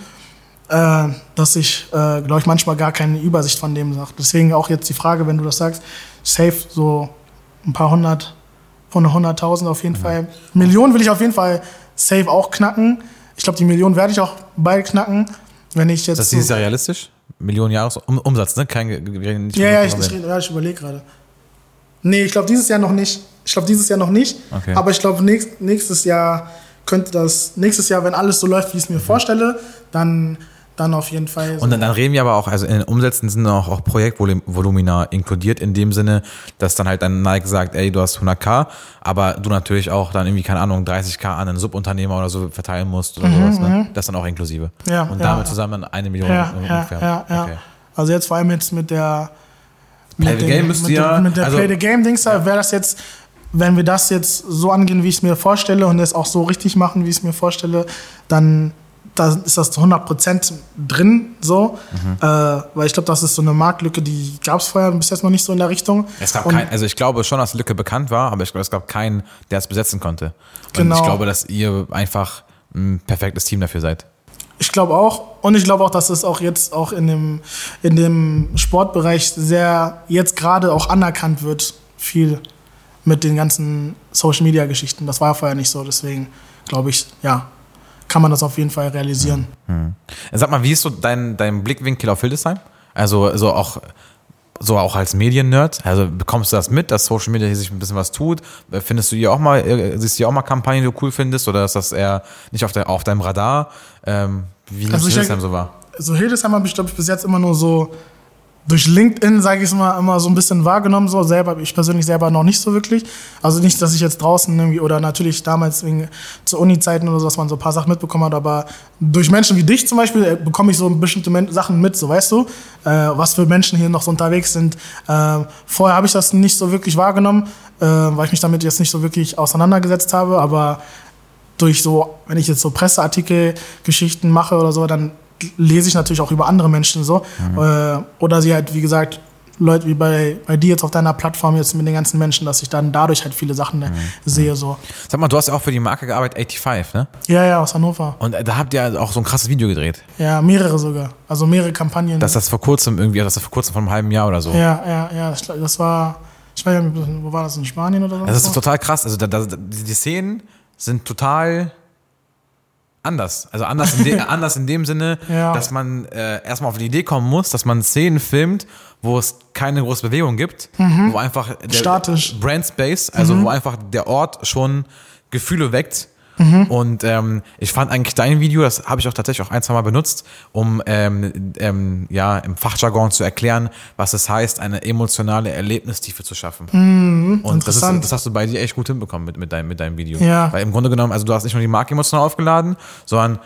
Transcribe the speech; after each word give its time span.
äh, 0.69 1.07
dass 1.35 1.55
ich, 1.55 1.85
äh, 1.91 2.21
glaube 2.21 2.39
ich, 2.39 2.45
manchmal 2.45 2.75
gar 2.75 2.91
keine 2.91 3.19
Übersicht 3.19 3.59
von 3.59 3.75
dem 3.75 3.93
sage. 3.93 4.11
Deswegen 4.17 4.53
auch 4.53 4.69
jetzt 4.69 4.89
die 4.89 4.93
Frage, 4.93 5.27
wenn 5.27 5.37
du 5.37 5.43
das 5.43 5.57
sagst, 5.57 5.81
safe 6.23 6.55
so 6.69 7.09
ein 7.65 7.73
paar 7.73 7.91
hundert, 7.91 8.35
von 8.89 9.05
100.000 9.05 9.67
auf 9.67 9.83
jeden 9.83 9.95
Fall. 9.95 10.27
Millionen 10.53 10.93
will 10.93 11.01
ich 11.01 11.09
auf 11.09 11.19
jeden 11.19 11.33
Fall 11.33 11.61
safe 11.95 12.29
auch 12.29 12.49
knacken. 12.49 13.03
Ich 13.35 13.43
glaube, 13.43 13.57
die 13.57 13.65
Millionen 13.65 13.95
werde 13.95 14.13
ich 14.13 14.19
auch 14.19 14.33
bald 14.55 14.85
knacken, 14.87 15.25
wenn 15.73 15.89
ich 15.89 16.07
jetzt. 16.07 16.13
Ist 16.13 16.19
das 16.19 16.29
so- 16.29 16.35
dieses 16.37 16.49
Jahr 16.49 16.59
realistisch? 16.59 17.09
Millionen 17.39 17.71
Jahres 17.73 17.97
um, 17.97 18.17
Umsatz, 18.19 18.55
ne? 18.55 18.65
Kein, 18.65 18.87
nicht 18.87 19.57
ja, 19.57 19.69
ja, 19.69 19.83
ich, 19.83 19.93
ich, 19.93 20.11
ja, 20.11 20.37
ich 20.37 20.49
überlege 20.49 20.79
gerade. 20.79 21.01
Nee, 22.01 22.23
ich 22.23 22.31
glaube 22.31 22.47
dieses 22.47 22.67
Jahr 22.69 22.79
noch 22.79 22.91
nicht. 22.91 23.19
Ich 23.43 23.51
glaube 23.51 23.67
dieses 23.67 23.89
Jahr 23.89 23.99
noch 23.99 24.09
nicht. 24.09 24.37
Okay. 24.51 24.73
Aber 24.75 24.91
ich 24.91 24.99
glaube 24.99 25.23
nächst, 25.23 25.59
nächstes 25.59 26.05
Jahr 26.05 26.49
könnte 26.85 27.11
das, 27.11 27.57
nächstes 27.57 27.89
Jahr, 27.89 28.03
wenn 28.03 28.13
alles 28.13 28.39
so 28.39 28.47
läuft, 28.47 28.73
wie 28.73 28.77
ich 28.77 28.83
es 28.83 28.89
mir 28.89 28.99
vorstelle, 28.99 29.59
dann, 29.91 30.37
dann 30.75 30.93
auf 30.93 31.09
jeden 31.09 31.27
Fall. 31.27 31.57
Und 31.59 31.69
dann, 31.69 31.81
dann 31.81 31.91
reden 31.91 32.13
wir 32.13 32.21
aber 32.21 32.35
auch, 32.35 32.47
also 32.47 32.65
in 32.65 32.73
den 32.73 32.83
Umsätzen 32.83 33.29
sind 33.29 33.47
auch, 33.47 33.67
auch 33.67 33.83
Projektvolumina 33.83 35.03
inkludiert, 35.05 35.59
in 35.59 35.73
dem 35.73 35.93
Sinne, 35.93 36.21
dass 36.57 36.75
dann 36.75 36.87
halt 36.87 37.01
dann 37.01 37.21
Nike 37.21 37.47
sagt, 37.47 37.75
ey, 37.75 37.91
du 37.91 38.01
hast 38.01 38.19
100k, 38.19 38.67
aber 39.01 39.33
du 39.33 39.49
natürlich 39.49 39.89
auch 39.89 40.11
dann 40.11 40.27
irgendwie, 40.27 40.43
keine 40.43 40.59
Ahnung, 40.59 40.83
30k 40.83 41.25
an 41.25 41.49
einen 41.49 41.57
Subunternehmer 41.57 42.17
oder 42.17 42.29
so 42.29 42.49
verteilen 42.49 42.89
musst 42.89 43.17
oder 43.17 43.29
sowas, 43.29 43.59
ne? 43.59 43.87
Das 43.93 44.05
dann 44.07 44.15
auch 44.15 44.25
inklusive. 44.25 44.71
Mhm, 44.85 44.91
Ja, 44.91 45.03
Und 45.03 45.19
ja, 45.19 45.25
damit 45.25 45.45
ja. 45.45 45.49
zusammen 45.49 45.83
eine 45.83 46.09
Million 46.09 46.29
ja, 46.29 46.53
ungefähr. 46.55 46.99
ja, 46.99 47.25
ja. 47.29 47.43
Okay. 47.43 47.57
Also 47.95 48.11
jetzt 48.11 48.27
vor 48.27 48.37
allem 48.37 48.51
jetzt 48.51 48.73
mit 48.73 48.91
der 48.91 49.31
Play 50.17 50.31
mit 50.31 50.39
the 50.41 50.45
Game 50.47 50.67
müsst 50.67 50.89
ihr 50.89 50.95
ja, 50.95 51.21
mit 51.21 51.37
der 51.37 51.45
also, 51.45 51.57
Play 51.57 51.67
the 51.67 51.77
Game 51.77 52.03
Dings 52.03 52.25
ja. 52.25 52.45
wäre 52.45 52.57
das 52.57 52.71
jetzt 52.71 52.97
wenn 53.57 53.77
wir 53.77 53.83
das 53.83 54.09
jetzt 54.09 54.43
so 54.49 54.71
angehen, 54.71 55.03
wie 55.03 55.07
ich 55.07 55.15
es 55.15 55.21
mir 55.21 55.35
vorstelle 55.35 55.87
und 55.87 55.99
es 55.99 56.13
auch 56.13 56.25
so 56.25 56.43
richtig 56.43 56.75
machen, 56.75 57.05
wie 57.05 57.09
ich 57.09 57.17
es 57.17 57.23
mir 57.23 57.31
vorstelle, 57.31 57.85
dann 58.27 58.73
da 59.15 59.29
ist 59.45 59.57
das 59.57 59.71
zu 59.71 59.81
100% 59.81 60.53
drin, 60.87 61.35
so. 61.41 61.79
Mhm. 61.91 62.17
Äh, 62.21 62.27
weil 62.73 62.85
ich 62.85 62.93
glaube, 62.93 63.07
das 63.07 63.23
ist 63.23 63.35
so 63.35 63.41
eine 63.41 63.53
Marktlücke, 63.53 64.01
die 64.01 64.37
gab 64.43 64.59
es 64.59 64.67
vorher 64.67 64.91
bis 64.91 65.09
jetzt 65.09 65.23
noch 65.23 65.29
nicht 65.29 65.43
so 65.43 65.53
in 65.53 65.59
der 65.59 65.69
Richtung. 65.69 66.05
Es 66.19 66.33
gab 66.33 66.47
kein, 66.49 66.69
also 66.69 66.85
ich 66.85 66.95
glaube 66.95 67.23
schon, 67.23 67.39
dass 67.39 67.53
die 67.53 67.57
Lücke 67.57 67.73
bekannt 67.73 68.11
war, 68.11 68.31
aber 68.31 68.43
ich 68.43 68.51
glaube, 68.51 68.61
es 68.61 68.69
gab 68.69 68.87
keinen, 68.87 69.23
der 69.51 69.59
es 69.59 69.67
besetzen 69.67 69.99
konnte. 69.99 70.33
Und 70.67 70.73
genau. 70.73 70.97
ich 70.97 71.03
glaube, 71.03 71.25
dass 71.25 71.45
ihr 71.45 71.87
einfach 71.91 72.43
ein 72.73 73.01
perfektes 73.07 73.45
Team 73.45 73.61
dafür 73.61 73.81
seid. 73.81 74.05
Ich 74.57 74.71
glaube 74.71 74.93
auch. 74.93 75.41
Und 75.41 75.55
ich 75.55 75.63
glaube 75.63 75.83
auch, 75.83 75.89
dass 75.89 76.09
es 76.09 76.23
auch 76.23 76.41
jetzt 76.41 76.73
auch 76.73 76.91
in 76.91 77.07
dem, 77.07 77.41
in 77.83 77.95
dem 77.95 78.49
Sportbereich 78.55 79.31
sehr, 79.31 80.03
jetzt 80.07 80.35
gerade 80.35 80.71
auch 80.71 80.89
anerkannt 80.89 81.43
wird, 81.43 81.73
viel 81.97 82.39
mit 83.03 83.23
den 83.23 83.35
ganzen 83.35 83.95
Social-Media-Geschichten. 84.11 85.05
Das 85.05 85.21
war 85.21 85.35
vorher 85.35 85.55
nicht 85.55 85.69
so. 85.69 85.83
Deswegen 85.83 86.27
glaube 86.67 86.89
ich, 86.89 87.05
ja, 87.21 87.47
kann 88.07 88.21
man 88.21 88.31
das 88.31 88.43
auf 88.43 88.57
jeden 88.57 88.69
Fall 88.69 88.89
realisieren. 88.89 89.47
Mhm. 89.67 89.93
Sag 90.31 90.49
mal, 90.49 90.63
wie 90.63 90.71
ist 90.71 90.81
so 90.81 90.89
dein, 90.89 91.37
dein 91.37 91.63
Blickwinkel 91.63 92.09
auf 92.09 92.21
Hildesheim? 92.21 92.59
Also 92.93 93.35
so 93.35 93.51
auch 93.51 93.81
so 94.59 94.77
auch 94.77 94.95
als 94.95 95.13
Medien-Nerd? 95.13 95.85
Also 95.85 96.07
bekommst 96.09 96.51
du 96.51 96.55
das 96.55 96.69
mit, 96.69 96.91
dass 96.91 97.05
Social 97.05 97.31
Media 97.31 97.47
hier 97.47 97.57
sich 97.57 97.71
ein 97.71 97.79
bisschen 97.79 97.95
was 97.95 98.11
tut? 98.11 98.41
Findest 98.71 99.11
du 99.11 99.15
hier 99.15 99.31
auch 99.31 99.39
mal, 99.39 99.59
äh, 99.59 99.97
siehst 99.97 100.15
du 100.15 100.17
hier 100.17 100.29
auch 100.29 100.31
mal 100.31 100.43
Kampagnen, 100.43 100.83
die 100.83 100.89
du 100.89 100.97
cool 101.01 101.11
findest, 101.11 101.47
oder 101.47 101.65
ist 101.65 101.75
das 101.75 101.91
eher 101.91 102.23
nicht 102.51 102.63
auf, 102.63 102.71
der, 102.71 102.89
auf 102.89 103.03
deinem 103.03 103.21
Radar? 103.21 103.69
Ähm, 104.05 104.45
wie 104.69 104.91
also 104.91 105.09
Hildesheim 105.09 105.41
so 105.41 105.51
war? 105.51 105.73
So 105.97 106.15
Hildesheim 106.15 106.53
habe 106.53 106.67
ich, 106.67 106.73
glaube 106.73 106.89
ich, 106.89 106.95
bis 106.95 107.07
jetzt 107.07 107.25
immer 107.25 107.39
nur 107.39 107.53
so 107.53 107.93
durch 108.67 108.87
LinkedIn, 108.87 109.41
sage 109.41 109.61
ich 109.61 109.69
es 109.69 109.75
mal, 109.75 109.99
immer 109.99 110.19
so 110.19 110.27
ein 110.27 110.33
bisschen 110.33 110.65
wahrgenommen, 110.65 111.07
so 111.07 111.21
selber, 111.21 111.57
ich 111.59 111.75
persönlich 111.75 112.05
selber 112.05 112.31
noch 112.31 112.43
nicht 112.43 112.59
so 112.59 112.73
wirklich. 112.73 113.03
Also 113.41 113.59
nicht, 113.59 113.79
dass 113.79 113.93
ich 113.93 114.01
jetzt 114.01 114.19
draußen 114.19 114.57
irgendwie, 114.57 114.79
oder 114.79 114.99
natürlich 114.99 115.43
damals 115.43 115.85
wegen 115.85 116.07
zu 116.45 116.59
Uni-Zeiten 116.59 117.07
oder 117.07 117.19
so, 117.19 117.25
dass 117.25 117.37
man 117.37 117.47
so 117.47 117.55
ein 117.55 117.59
paar 117.59 117.71
Sachen 117.71 117.89
mitbekommen 117.89 118.23
hat, 118.23 118.33
aber 118.33 118.65
durch 118.99 119.29
Menschen 119.29 119.55
wie 119.55 119.63
dich 119.63 119.87
zum 119.87 119.99
Beispiel 119.99 120.23
äh, 120.23 120.35
bekomme 120.35 120.71
ich 120.71 120.77
so 120.77 120.89
bestimmte 120.89 121.53
Sachen 121.53 121.79
mit, 121.79 121.95
so 121.95 122.09
weißt 122.09 122.31
du, 122.31 122.47
äh, 122.85 122.89
was 122.89 123.35
für 123.35 123.45
Menschen 123.45 123.77
hier 123.77 123.89
noch 123.89 124.01
so 124.01 124.09
unterwegs 124.09 124.53
sind. 124.53 124.75
Äh, 125.07 125.39
vorher 125.67 125.95
habe 125.95 126.07
ich 126.07 126.13
das 126.13 126.33
nicht 126.33 126.57
so 126.57 126.71
wirklich 126.71 126.97
wahrgenommen, 126.97 127.43
äh, 127.79 127.85
weil 127.85 128.25
ich 128.25 128.31
mich 128.31 128.41
damit 128.41 128.63
jetzt 128.63 128.79
nicht 128.79 128.89
so 128.89 129.03
wirklich 129.03 129.37
auseinandergesetzt 129.37 130.11
habe, 130.11 130.39
aber 130.41 130.81
durch 131.57 131.83
so, 131.83 132.15
wenn 132.25 132.37
ich 132.37 132.47
jetzt 132.47 132.61
so 132.61 132.71
Presseartikel, 132.71 133.53
Geschichten 133.83 134.29
mache 134.29 134.57
oder 134.57 134.71
so, 134.71 134.87
dann 134.87 135.11
lese 135.57 135.87
ich 135.87 135.93
natürlich 135.93 136.21
auch 136.21 136.31
über 136.31 136.47
andere 136.47 136.69
Menschen 136.69 137.03
so. 137.03 137.25
Mhm. 137.51 137.59
Äh, 137.59 138.03
oder 138.19 138.41
sie 138.41 138.53
halt, 138.53 138.73
wie 138.73 138.81
gesagt, 138.81 139.19
Leute 139.59 139.87
wie 139.87 139.93
bei, 139.93 140.37
bei 140.45 140.57
dir 140.57 140.71
jetzt 140.71 140.83
auf 140.83 140.91
deiner 140.91 141.13
Plattform 141.13 141.55
jetzt 141.55 141.73
mit 141.75 141.87
den 141.87 141.93
ganzen 141.93 142.17
Menschen, 142.17 142.45
dass 142.45 142.61
ich 142.61 142.69
dann 142.69 142.91
dadurch 142.91 143.23
halt 143.23 143.33
viele 143.33 143.53
Sachen 143.53 143.79
mhm. 143.79 143.91
sehe. 144.25 144.55
So. 144.55 144.77
Sag 145.07 145.19
mal, 145.19 145.27
du 145.27 145.37
hast 145.37 145.47
ja 145.47 145.53
auch 145.53 145.61
für 145.61 145.71
die 145.71 145.79
Marke 145.79 146.05
gearbeitet, 146.05 146.51
85, 146.51 146.93
ne? 146.93 147.07
Ja, 147.27 147.45
ja, 147.45 147.61
aus 147.61 147.73
Hannover. 147.73 148.15
Und 148.19 148.35
da 148.43 148.57
habt 148.57 148.73
ihr 148.73 149.01
auch 149.01 149.11
so 149.11 149.19
ein 149.19 149.23
krasses 149.23 149.49
Video 149.49 149.67
gedreht. 149.67 150.03
Ja, 150.17 150.41
mehrere 150.41 150.77
sogar. 150.77 151.11
Also 151.27 151.45
mehrere 151.45 151.71
Kampagnen. 151.71 152.19
Das 152.19 152.35
ist 152.35 152.49
vor 152.49 152.59
kurzem 152.59 152.97
irgendwie, 152.97 153.19
das 153.19 153.37
ist 153.37 153.43
vor 153.43 153.51
kurzem 153.51 153.73
vor 153.73 153.81
einem 153.81 153.91
halben 153.91 154.11
Jahr 154.11 154.27
oder 154.27 154.41
so. 154.41 154.51
Ja, 154.51 154.83
ja, 154.85 155.09
ja. 155.15 155.31
Das 155.31 155.79
war, 155.79 156.19
ich 156.55 156.65
weiß 156.65 156.83
nicht, 156.83 157.23
wo 157.23 157.31
war 157.31 157.43
das, 157.43 157.57
in 157.57 157.65
Spanien 157.65 158.03
oder 158.03 158.19
so? 158.19 158.25
Das 158.25 158.37
ist 158.37 158.53
total 158.53 158.77
krass. 158.77 159.05
Also 159.05 159.17
da, 159.17 159.27
da, 159.27 159.45
die 159.45 159.93
Szenen 159.93 160.43
sind 160.77 161.05
total 161.05 161.71
anders. 163.05 163.47
Also 163.51 163.65
anders 163.65 163.93
in, 163.97 164.03
de, 164.03 164.19
anders 164.27 164.55
in 164.55 164.67
dem 164.67 164.85
Sinne, 164.85 165.19
ja. 165.29 165.53
dass 165.53 165.71
man 165.71 166.05
äh, 166.05 166.43
erstmal 166.45 166.69
auf 166.69 166.77
die 166.77 166.85
Idee 166.85 167.03
kommen 167.03 167.29
muss, 167.29 167.49
dass 167.49 167.65
man 167.65 167.83
Szenen 167.83 168.19
filmt, 168.19 168.67
wo 169.01 169.17
es 169.17 169.35
keine 169.53 169.81
große 169.81 170.09
Bewegung 170.09 170.37
gibt, 170.37 170.69
mhm. 170.77 171.13
wo 171.13 171.17
einfach 171.17 171.55
der 171.55 171.77
Statisch. 171.77 172.39
Brand 172.39 172.65
Space, 172.65 173.09
also 173.09 173.35
mhm. 173.35 173.43
wo 173.43 173.49
einfach 173.49 173.77
der 173.91 174.07
Ort 174.07 174.47
schon 174.47 174.85
Gefühle 175.31 175.71
weckt 175.71 176.07
Mhm. 176.37 176.65
Und 176.65 177.03
ähm, 177.03 177.41
ich 177.57 177.71
fand 177.71 177.91
eigentlich 177.91 178.15
dein 178.15 178.39
Video, 178.39 178.61
das 178.61 178.83
habe 178.85 179.01
ich 179.01 179.07
auch 179.07 179.13
tatsächlich 179.13 179.45
auch 179.45 179.51
ein, 179.51 179.61
zwei 179.61 179.73
Mal 179.73 179.81
benutzt, 179.81 180.25
um 180.51 180.81
ähm, 180.85 181.53
ähm, 181.59 182.07
ja, 182.09 182.37
im 182.39 182.57
Fachjargon 182.57 183.11
zu 183.11 183.23
erklären, 183.23 183.69
was 183.95 184.13
es 184.13 184.29
heißt, 184.29 184.59
eine 184.59 184.83
emotionale 184.83 185.51
Erlebnistiefe 185.51 186.23
zu 186.23 186.35
schaffen. 186.35 186.67
Mhm, 187.37 187.45
und 187.45 187.67
das, 187.67 187.77
ist, 187.77 187.83
das 187.83 188.11
hast 188.11 188.25
du 188.25 188.31
bei 188.31 188.45
dir 188.45 188.61
echt 188.61 188.75
gut 188.75 188.87
hinbekommen 188.87 189.25
mit, 189.25 189.37
mit, 189.37 189.51
deinem, 189.51 189.67
mit 189.67 189.79
deinem 189.79 189.97
Video. 189.97 190.19
Ja. 190.19 190.51
Weil 190.51 190.63
im 190.63 190.71
Grunde 190.71 190.89
genommen, 190.89 191.13
also 191.13 191.25
du 191.25 191.33
hast 191.33 191.43
nicht 191.43 191.53
nur 191.53 191.61
die 191.61 191.67
Marke 191.67 191.93
emotional 191.93 192.25
aufgeladen, 192.25 192.75
sondern 193.05 193.39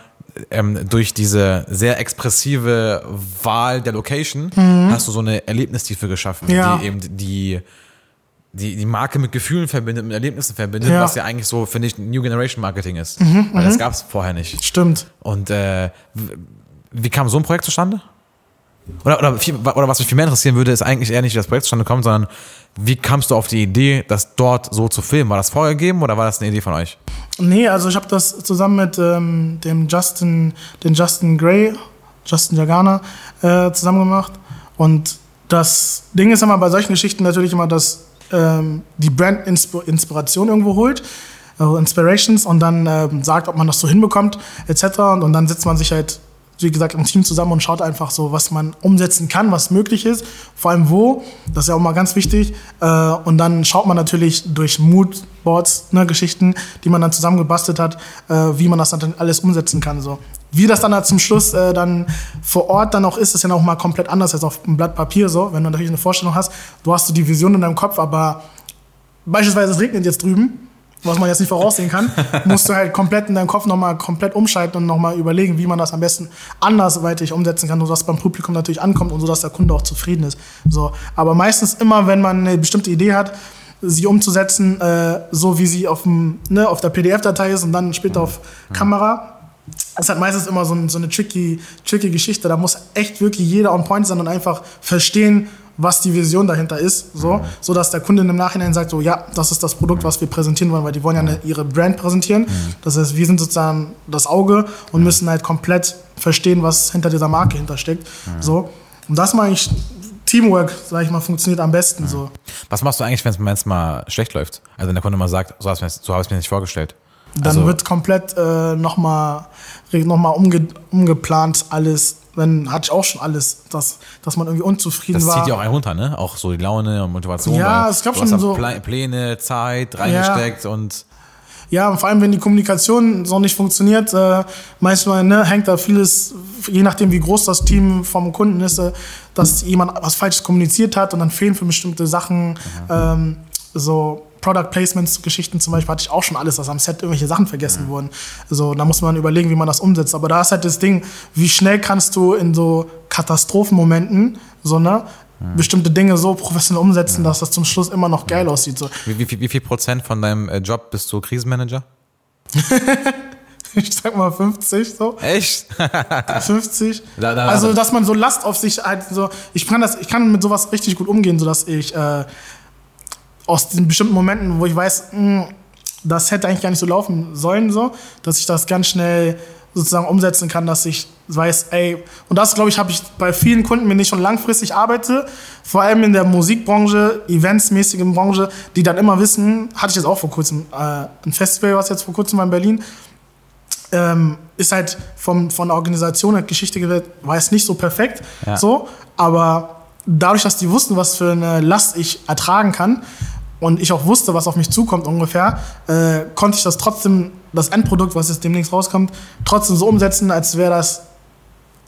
ähm, 0.51 0.87
durch 0.89 1.13
diese 1.13 1.65
sehr 1.69 1.99
expressive 1.99 3.03
Wahl 3.43 3.81
der 3.81 3.93
Location 3.93 4.51
mhm. 4.55 4.89
hast 4.91 5.07
du 5.07 5.11
so 5.11 5.19
eine 5.19 5.47
Erlebnistiefe 5.47 6.07
geschaffen, 6.07 6.49
ja. 6.49 6.77
die 6.77 6.85
eben 6.85 7.17
die 7.17 7.61
die, 8.51 8.75
die 8.75 8.85
Marke 8.85 9.19
mit 9.19 9.31
Gefühlen 9.31 9.67
verbindet, 9.67 10.05
mit 10.05 10.13
Erlebnissen 10.13 10.55
verbindet, 10.55 10.89
ja. 10.89 11.01
was 11.01 11.15
ja 11.15 11.23
eigentlich 11.23 11.47
so, 11.47 11.65
finde 11.65 11.87
ich, 11.87 11.97
New 11.97 12.21
Generation 12.21 12.61
Marketing 12.61 12.95
ist. 12.95 13.21
Mhm, 13.21 13.49
Weil 13.53 13.63
das 13.63 13.75
mhm. 13.75 13.79
gab 13.79 13.93
es 13.93 14.01
vorher 14.01 14.33
nicht. 14.33 14.63
Stimmt. 14.63 15.07
Und 15.19 15.49
äh, 15.49 15.91
wie 16.91 17.09
kam 17.09 17.29
so 17.29 17.37
ein 17.37 17.43
Projekt 17.43 17.65
zustande? 17.65 18.01
Oder, 19.05 19.19
oder, 19.19 19.37
viel, 19.37 19.55
oder 19.55 19.87
was 19.87 19.99
mich 19.99 20.07
viel 20.07 20.15
mehr 20.15 20.25
interessieren 20.25 20.55
würde, 20.55 20.71
ist 20.71 20.81
eigentlich 20.81 21.11
eher 21.11 21.21
nicht, 21.21 21.33
wie 21.33 21.37
das 21.37 21.47
Projekt 21.47 21.65
zustande 21.65 21.85
kommt, 21.85 22.03
sondern 22.03 22.27
wie 22.75 22.95
kamst 22.95 23.31
du 23.31 23.35
auf 23.35 23.47
die 23.47 23.63
Idee, 23.63 24.05
das 24.07 24.35
dort 24.35 24.73
so 24.73 24.87
zu 24.87 25.01
filmen? 25.01 25.29
War 25.29 25.37
das 25.37 25.49
vorgegeben 25.49 26.01
oder 26.01 26.17
war 26.17 26.25
das 26.25 26.39
eine 26.39 26.49
Idee 26.49 26.61
von 26.61 26.73
euch? 26.73 26.97
Nee, 27.37 27.67
also 27.67 27.89
ich 27.89 27.95
habe 27.95 28.07
das 28.07 28.39
zusammen 28.43 28.75
mit 28.75 28.97
ähm, 28.97 29.59
dem 29.63 29.87
Justin, 29.87 30.53
den 30.83 30.93
Justin 30.93 31.37
Gray, 31.37 31.73
Justin 32.25 32.57
Jagana, 32.57 33.01
äh, 33.41 33.71
zusammen 33.71 33.99
gemacht. 33.99 34.33
Und 34.77 35.17
das 35.47 36.03
Ding 36.13 36.31
ist 36.31 36.43
immer 36.43 36.57
bei 36.57 36.69
solchen 36.69 36.93
Geschichten 36.93 37.23
natürlich 37.23 37.53
immer, 37.53 37.67
dass 37.67 38.05
ähm, 38.31 38.83
die 38.97 39.09
Brand 39.09 39.47
Inspiration 39.47 40.47
irgendwo 40.47 40.75
holt, 40.75 41.01
also 41.57 41.77
Inspirations 41.77 42.45
und 42.45 42.59
dann 42.59 42.87
ähm, 42.87 43.23
sagt, 43.23 43.47
ob 43.47 43.57
man 43.57 43.67
das 43.67 43.79
so 43.79 43.87
hinbekommt, 43.87 44.37
etc. 44.67 44.99
Und, 44.99 45.23
und 45.23 45.33
dann 45.33 45.47
setzt 45.47 45.65
man 45.65 45.75
sich 45.75 45.91
halt 45.91 46.19
wie 46.59 46.71
gesagt, 46.71 46.93
im 46.93 47.03
Team 47.03 47.23
zusammen 47.23 47.51
und 47.51 47.63
schaut 47.63 47.81
einfach 47.81 48.11
so, 48.11 48.31
was 48.31 48.51
man 48.51 48.75
umsetzen 48.81 49.27
kann, 49.27 49.51
was 49.51 49.71
möglich 49.71 50.05
ist, 50.05 50.25
vor 50.55 50.71
allem 50.71 50.89
wo, 50.89 51.23
das 51.53 51.65
ist 51.65 51.69
ja 51.69 51.75
auch 51.75 51.79
mal 51.79 51.93
ganz 51.93 52.15
wichtig. 52.15 52.53
Äh, 52.81 52.85
und 52.85 53.37
dann 53.37 53.63
schaut 53.65 53.85
man 53.85 53.95
natürlich 53.95 54.53
durch 54.53 54.79
Moodboards, 54.79 55.87
ne, 55.91 56.05
Geschichten, 56.05 56.55
die 56.83 56.89
man 56.89 57.01
dann 57.01 57.11
zusammengebastelt 57.11 57.79
hat, 57.79 57.97
äh, 58.29 58.33
wie 58.33 58.67
man 58.67 58.79
das 58.79 58.89
dann 58.89 59.13
alles 59.17 59.39
umsetzen 59.39 59.79
kann. 59.79 60.01
So. 60.01 60.19
Wie 60.51 60.67
das 60.67 60.81
dann 60.81 60.93
halt 60.93 61.05
zum 61.05 61.19
Schluss 61.19 61.53
äh, 61.53 61.73
dann 61.73 62.07
vor 62.41 62.69
Ort 62.69 62.93
dann 62.93 63.05
auch 63.05 63.17
ist, 63.17 63.35
ist 63.35 63.43
ja 63.43 63.49
noch 63.49 63.61
mal 63.61 63.75
komplett 63.75 64.09
anders 64.09 64.33
als 64.33 64.43
auf 64.43 64.65
einem 64.65 64.77
Blatt 64.77 64.95
Papier 64.95 65.29
so. 65.29 65.53
Wenn 65.53 65.63
du 65.63 65.69
natürlich 65.69 65.89
eine 65.89 65.97
Vorstellung 65.97 66.35
hast, 66.35 66.51
du 66.83 66.93
hast 66.93 67.07
so 67.07 67.13
die 67.13 67.27
Vision 67.27 67.55
in 67.55 67.61
deinem 67.61 67.75
Kopf, 67.75 67.99
aber 67.99 68.43
beispielsweise 69.25 69.71
es 69.73 69.79
regnet 69.79 70.05
jetzt 70.05 70.23
drüben, 70.23 70.68
was 71.03 71.17
man 71.17 71.29
jetzt 71.29 71.39
nicht 71.39 71.49
voraussehen 71.49 71.89
kann, 71.89 72.11
musst 72.45 72.67
du 72.67 72.73
halt 72.73 72.93
komplett 72.93 73.29
in 73.29 73.35
deinem 73.35 73.47
Kopf 73.47 73.65
nochmal 73.65 73.97
komplett 73.97 74.35
umschalten 74.35 74.77
und 74.77 74.85
nochmal 74.85 75.15
überlegen, 75.15 75.57
wie 75.57 75.67
man 75.67 75.77
das 75.77 75.93
am 75.93 75.99
besten 75.99 76.29
andersweitig 76.59 77.31
umsetzen 77.31 77.69
kann, 77.69 77.79
sodass 77.79 78.03
beim 78.03 78.17
Publikum 78.17 78.53
natürlich 78.53 78.81
ankommt 78.81 79.11
und 79.11 79.21
sodass 79.21 79.41
der 79.41 79.49
Kunde 79.49 79.73
auch 79.73 79.81
zufrieden 79.81 80.23
ist. 80.23 80.37
So. 80.67 80.91
Aber 81.15 81.35
meistens 81.35 81.75
immer, 81.75 82.07
wenn 82.07 82.21
man 82.21 82.47
eine 82.47 82.57
bestimmte 82.57 82.89
Idee 82.89 83.13
hat, 83.13 83.33
sie 83.81 84.05
umzusetzen, 84.05 84.79
äh, 84.81 85.21
so 85.31 85.57
wie 85.57 85.65
sie 85.65 85.87
auf, 85.87 86.03
dem, 86.03 86.39
ne, 86.49 86.67
auf 86.67 86.81
der 86.81 86.89
PDF-Datei 86.89 87.51
ist 87.51 87.63
und 87.63 87.71
dann 87.71 87.93
später 87.93 88.21
auf 88.21 88.39
Kamera 88.73 89.35
es 89.95 90.05
ist 90.05 90.09
halt 90.09 90.19
meistens 90.19 90.47
immer 90.47 90.65
so, 90.65 90.75
so 90.87 90.97
eine 90.97 91.09
tricky, 91.09 91.59
tricky 91.85 92.09
Geschichte. 92.09 92.47
Da 92.47 92.57
muss 92.57 92.77
echt 92.93 93.21
wirklich 93.21 93.47
jeder 93.47 93.73
on 93.73 93.83
point 93.83 94.07
sein 94.07 94.19
und 94.19 94.27
einfach 94.27 94.63
verstehen, 94.81 95.49
was 95.79 96.01
die 96.01 96.13
Vision 96.13 96.45
dahinter 96.45 96.77
ist, 96.77 97.17
so, 97.17 97.35
mhm. 97.35 97.41
so 97.61 97.73
dass 97.73 97.89
der 97.89 98.01
Kunde 98.01 98.21
im 98.21 98.35
Nachhinein 98.35 98.73
sagt, 98.73 98.91
so, 98.91 98.99
ja, 98.99 99.25
das 99.33 99.51
ist 99.51 99.63
das 99.63 99.73
Produkt, 99.73 100.03
was 100.03 100.19
wir 100.19 100.27
präsentieren 100.27 100.71
wollen, 100.71 100.83
weil 100.83 100.91
die 100.91 101.01
wollen 101.01 101.15
ja 101.15 101.21
eine, 101.21 101.39
ihre 101.43 101.63
Brand 101.63 101.97
präsentieren. 101.97 102.43
Mhm. 102.43 102.75
Das 102.81 102.97
heißt, 102.97 103.15
wir 103.15 103.25
sind 103.25 103.39
sozusagen 103.39 103.95
das 104.05 104.27
Auge 104.27 104.65
und 104.91 104.99
mhm. 104.99 105.05
müssen 105.05 105.29
halt 105.29 105.41
komplett 105.41 105.95
verstehen, 106.17 106.61
was 106.61 106.91
hinter 106.91 107.09
dieser 107.09 107.29
Marke 107.29 107.57
hintersteckt, 107.57 108.05
mhm. 108.25 108.41
so. 108.41 108.69
Und 109.07 109.17
das 109.17 109.33
meine 109.33 109.53
ich, 109.53 109.69
Teamwork, 110.25 110.71
sag 110.87 111.03
ich 111.03 111.09
mal, 111.09 111.21
funktioniert 111.21 111.59
am 111.61 111.71
besten, 111.71 112.07
so. 112.07 112.29
Was 112.69 112.83
machst 112.83 112.99
du 112.99 113.05
eigentlich, 113.05 113.23
wenn 113.25 113.47
es 113.47 113.65
mal 113.65 114.03
schlecht 114.09 114.33
läuft? 114.33 114.61
Also 114.77 114.89
wenn 114.89 114.95
der 114.95 115.01
Kunde 115.01 115.17
mal 115.17 115.29
sagt, 115.29 115.55
so, 115.63 115.73
so 115.73 116.13
habe 116.13 116.23
ich 116.23 116.29
mir 116.29 116.37
nicht 116.37 116.49
vorgestellt. 116.49 116.93
Dann 117.35 117.47
also, 117.47 117.65
wird 117.65 117.85
komplett 117.85 118.35
äh, 118.37 118.75
nochmal 118.75 119.45
noch 119.91 120.17
mal 120.17 120.29
umge 120.29 120.67
umgeplant 120.91 121.65
alles. 121.69 122.17
Dann 122.35 122.71
hatte 122.71 122.85
ich 122.85 122.91
auch 122.91 123.03
schon 123.03 123.21
alles, 123.21 123.63
dass, 123.69 123.99
dass 124.23 124.37
man 124.37 124.47
irgendwie 124.47 124.63
unzufrieden 124.63 125.19
das 125.19 125.27
war. 125.27 125.35
Das 125.35 125.43
zieht 125.43 125.49
ja 125.49 125.55
auch 125.55 125.59
einen 125.59 125.71
runter, 125.71 125.93
ne? 125.93 126.17
Auch 126.17 126.37
so 126.37 126.51
die 126.51 126.63
Laune 126.63 127.03
und 127.03 127.11
Motivation. 127.11 127.55
Ja, 127.55 127.89
es 127.89 128.03
gab 128.03 128.15
schon 128.15 128.27
so 128.27 128.57
Pläne, 128.83 129.37
Zeit 129.37 129.97
reingesteckt 129.97 130.63
ja. 130.63 130.69
und 130.69 131.05
ja, 131.71 131.89
und 131.89 131.99
vor 131.99 132.09
allem, 132.09 132.19
wenn 132.21 132.31
die 132.31 132.39
Kommunikation 132.39 133.25
so 133.25 133.39
nicht 133.39 133.55
funktioniert, 133.55 134.11
äh, 134.13 134.43
manchmal 134.79 135.23
ne, 135.23 135.45
hängt 135.45 135.67
da 135.67 135.77
vieles, 135.77 136.33
je 136.67 136.81
nachdem, 136.81 137.11
wie 137.11 137.19
groß 137.19 137.45
das 137.45 137.63
Team 137.63 138.03
vom 138.03 138.31
Kunden 138.31 138.59
ist, 138.61 138.79
äh, 138.79 138.91
dass 139.35 139.61
jemand 139.61 139.91
was 140.01 140.15
Falsches 140.15 140.43
kommuniziert 140.43 140.97
hat 140.97 141.13
und 141.13 141.19
dann 141.19 141.29
fehlen 141.29 141.53
für 141.53 141.65
bestimmte 141.65 142.07
Sachen 142.07 142.49
mhm. 142.49 142.57
ähm, 142.89 143.37
so 143.73 144.25
Product 144.41 144.69
Placements 144.71 145.21
Geschichten 145.21 145.59
zum 145.59 145.71
Beispiel 145.71 145.89
hatte 145.89 146.01
ich 146.03 146.09
auch 146.09 146.23
schon 146.23 146.37
alles, 146.37 146.55
dass 146.55 146.69
am 146.69 146.79
Set 146.79 147.01
irgendwelche 147.01 147.27
Sachen 147.27 147.47
vergessen 147.47 147.85
mhm. 147.85 147.89
wurden. 147.89 148.09
So, 148.49 148.73
da 148.73 148.85
muss 148.85 149.01
man 149.01 149.15
überlegen, 149.15 149.49
wie 149.49 149.55
man 149.55 149.67
das 149.67 149.79
umsetzt. 149.79 150.15
Aber 150.15 150.27
da 150.27 150.41
ist 150.41 150.51
halt 150.51 150.65
das 150.65 150.79
Ding, 150.79 151.03
wie 151.35 151.49
schnell 151.49 151.79
kannst 151.79 152.15
du 152.15 152.33
in 152.33 152.53
so 152.53 152.89
Katastrophenmomenten, 153.09 154.37
so, 154.63 154.79
ne? 154.79 155.03
Mhm. 155.39 155.55
Bestimmte 155.55 155.91
Dinge 155.91 156.17
so 156.17 156.33
professionell 156.33 156.81
umsetzen, 156.81 157.23
ja. 157.23 157.29
dass 157.29 157.39
das 157.39 157.51
zum 157.51 157.63
Schluss 157.63 157.89
immer 157.89 158.09
noch 158.09 158.27
geil 158.27 158.47
aussieht. 158.49 158.77
So. 158.77 158.89
Wie, 159.05 159.17
wie, 159.17 159.39
wie 159.39 159.47
viel 159.47 159.61
Prozent 159.61 160.05
von 160.05 160.21
deinem 160.21 160.49
äh, 160.49 160.57
Job 160.57 160.91
bist 160.91 161.11
du 161.11 161.21
Krisenmanager? 161.21 161.83
ich 163.73 163.93
sag 163.95 164.15
mal 164.17 164.31
50 164.31 164.95
so. 164.95 165.17
Echt? 165.19 165.67
50. 166.41 167.03
Da, 167.17 167.35
da, 167.35 167.47
also, 167.47 167.73
dass 167.73 167.91
man 167.91 168.05
so 168.05 168.13
Last 168.13 168.45
auf 168.45 168.57
sich 168.57 168.83
halt 168.83 169.03
so. 169.09 169.29
Ich 169.53 169.67
kann 169.67 169.81
das, 169.81 169.95
ich 169.95 170.07
kann 170.07 170.31
mit 170.31 170.41
sowas 170.41 170.71
richtig 170.71 170.95
gut 170.95 171.07
umgehen, 171.07 171.39
sodass 171.39 171.67
ich 171.67 171.95
äh, 171.95 172.25
aus 173.49 173.69
den 173.69 173.87
bestimmten 173.87 174.13
Momenten, 174.13 174.59
wo 174.59 174.65
ich 174.65 174.75
weiß, 174.75 175.05
mh, 175.11 175.17
hm, 175.17 175.55
das 176.03 176.31
hätte 176.31 176.47
eigentlich 176.47 176.61
gar 176.61 176.69
nicht 176.69 176.79
so 176.79 176.85
laufen 176.85 177.35
sollen, 177.35 177.71
so, 177.71 177.91
dass 178.23 178.37
ich 178.37 178.45
das 178.45 178.67
ganz 178.67 178.87
schnell 178.87 179.37
sozusagen 179.73 180.07
umsetzen 180.07 180.47
kann, 180.47 180.65
dass 180.65 180.85
ich 180.85 181.07
weiß, 181.27 181.67
ey, 181.71 182.03
und 182.27 182.37
das 182.37 182.55
glaube 182.55 182.69
ich, 182.69 182.79
habe 182.79 182.89
ich 182.91 183.01
bei 183.17 183.33
vielen 183.33 183.63
Kunden, 183.63 183.85
mit 183.85 183.91
denen 183.91 183.99
ich 184.01 184.07
schon 184.07 184.21
langfristig 184.21 184.73
arbeite, 184.73 185.25
vor 185.63 185.81
allem 185.81 186.03
in 186.03 186.13
der 186.13 186.23
Musikbranche, 186.23 187.21
eventsmäßigen 187.27 188.13
Branche, 188.13 188.49
die 188.75 188.83
dann 188.83 188.97
immer 188.97 189.19
wissen, 189.19 189.69
hatte 189.75 189.91
ich 189.91 189.95
jetzt 189.97 190.05
auch 190.05 190.17
vor 190.17 190.29
kurzem, 190.29 190.65
äh, 190.71 191.07
ein 191.25 191.33
Festival, 191.33 191.75
was 191.75 191.89
jetzt 191.89 192.03
vor 192.03 192.13
kurzem 192.13 192.37
war 192.37 192.45
in 192.45 192.51
Berlin, 192.51 192.83
ähm, 193.91 194.37
ist 194.57 194.71
halt 194.71 194.97
vom, 195.15 195.51
von 195.51 195.67
der 195.67 195.75
Organisation 195.75 196.35
der 196.35 196.43
Geschichte 196.43 196.79
gewählt, 196.79 197.05
war 197.21 197.35
es 197.35 197.51
nicht 197.51 197.65
so 197.65 197.73
perfekt, 197.73 198.23
ja. 198.45 198.57
so, 198.57 198.87
aber 199.17 199.79
dadurch, 200.05 200.43
dass 200.43 200.57
die 200.57 200.69
wussten, 200.69 200.95
was 200.95 201.15
für 201.15 201.31
eine 201.31 201.59
Last 201.61 201.97
ich 201.97 202.21
ertragen 202.27 202.71
kann, 202.71 203.03
und 203.59 203.81
ich 203.81 203.91
auch 203.91 204.05
wusste, 204.05 204.33
was 204.33 204.47
auf 204.47 204.55
mich 204.55 204.69
zukommt 204.69 205.05
ungefähr, 205.07 205.59
äh, 205.87 206.21
konnte 206.35 206.57
ich 206.57 206.63
das 206.63 206.77
trotzdem, 206.77 207.31
das 207.53 207.69
Endprodukt, 207.69 208.15
was 208.15 208.29
jetzt 208.29 208.43
demnächst 208.43 208.71
rauskommt, 208.71 209.11
trotzdem 209.45 209.75
so 209.75 209.87
umsetzen, 209.87 210.31
als 210.31 210.57
wäre 210.57 210.71
das 210.71 211.03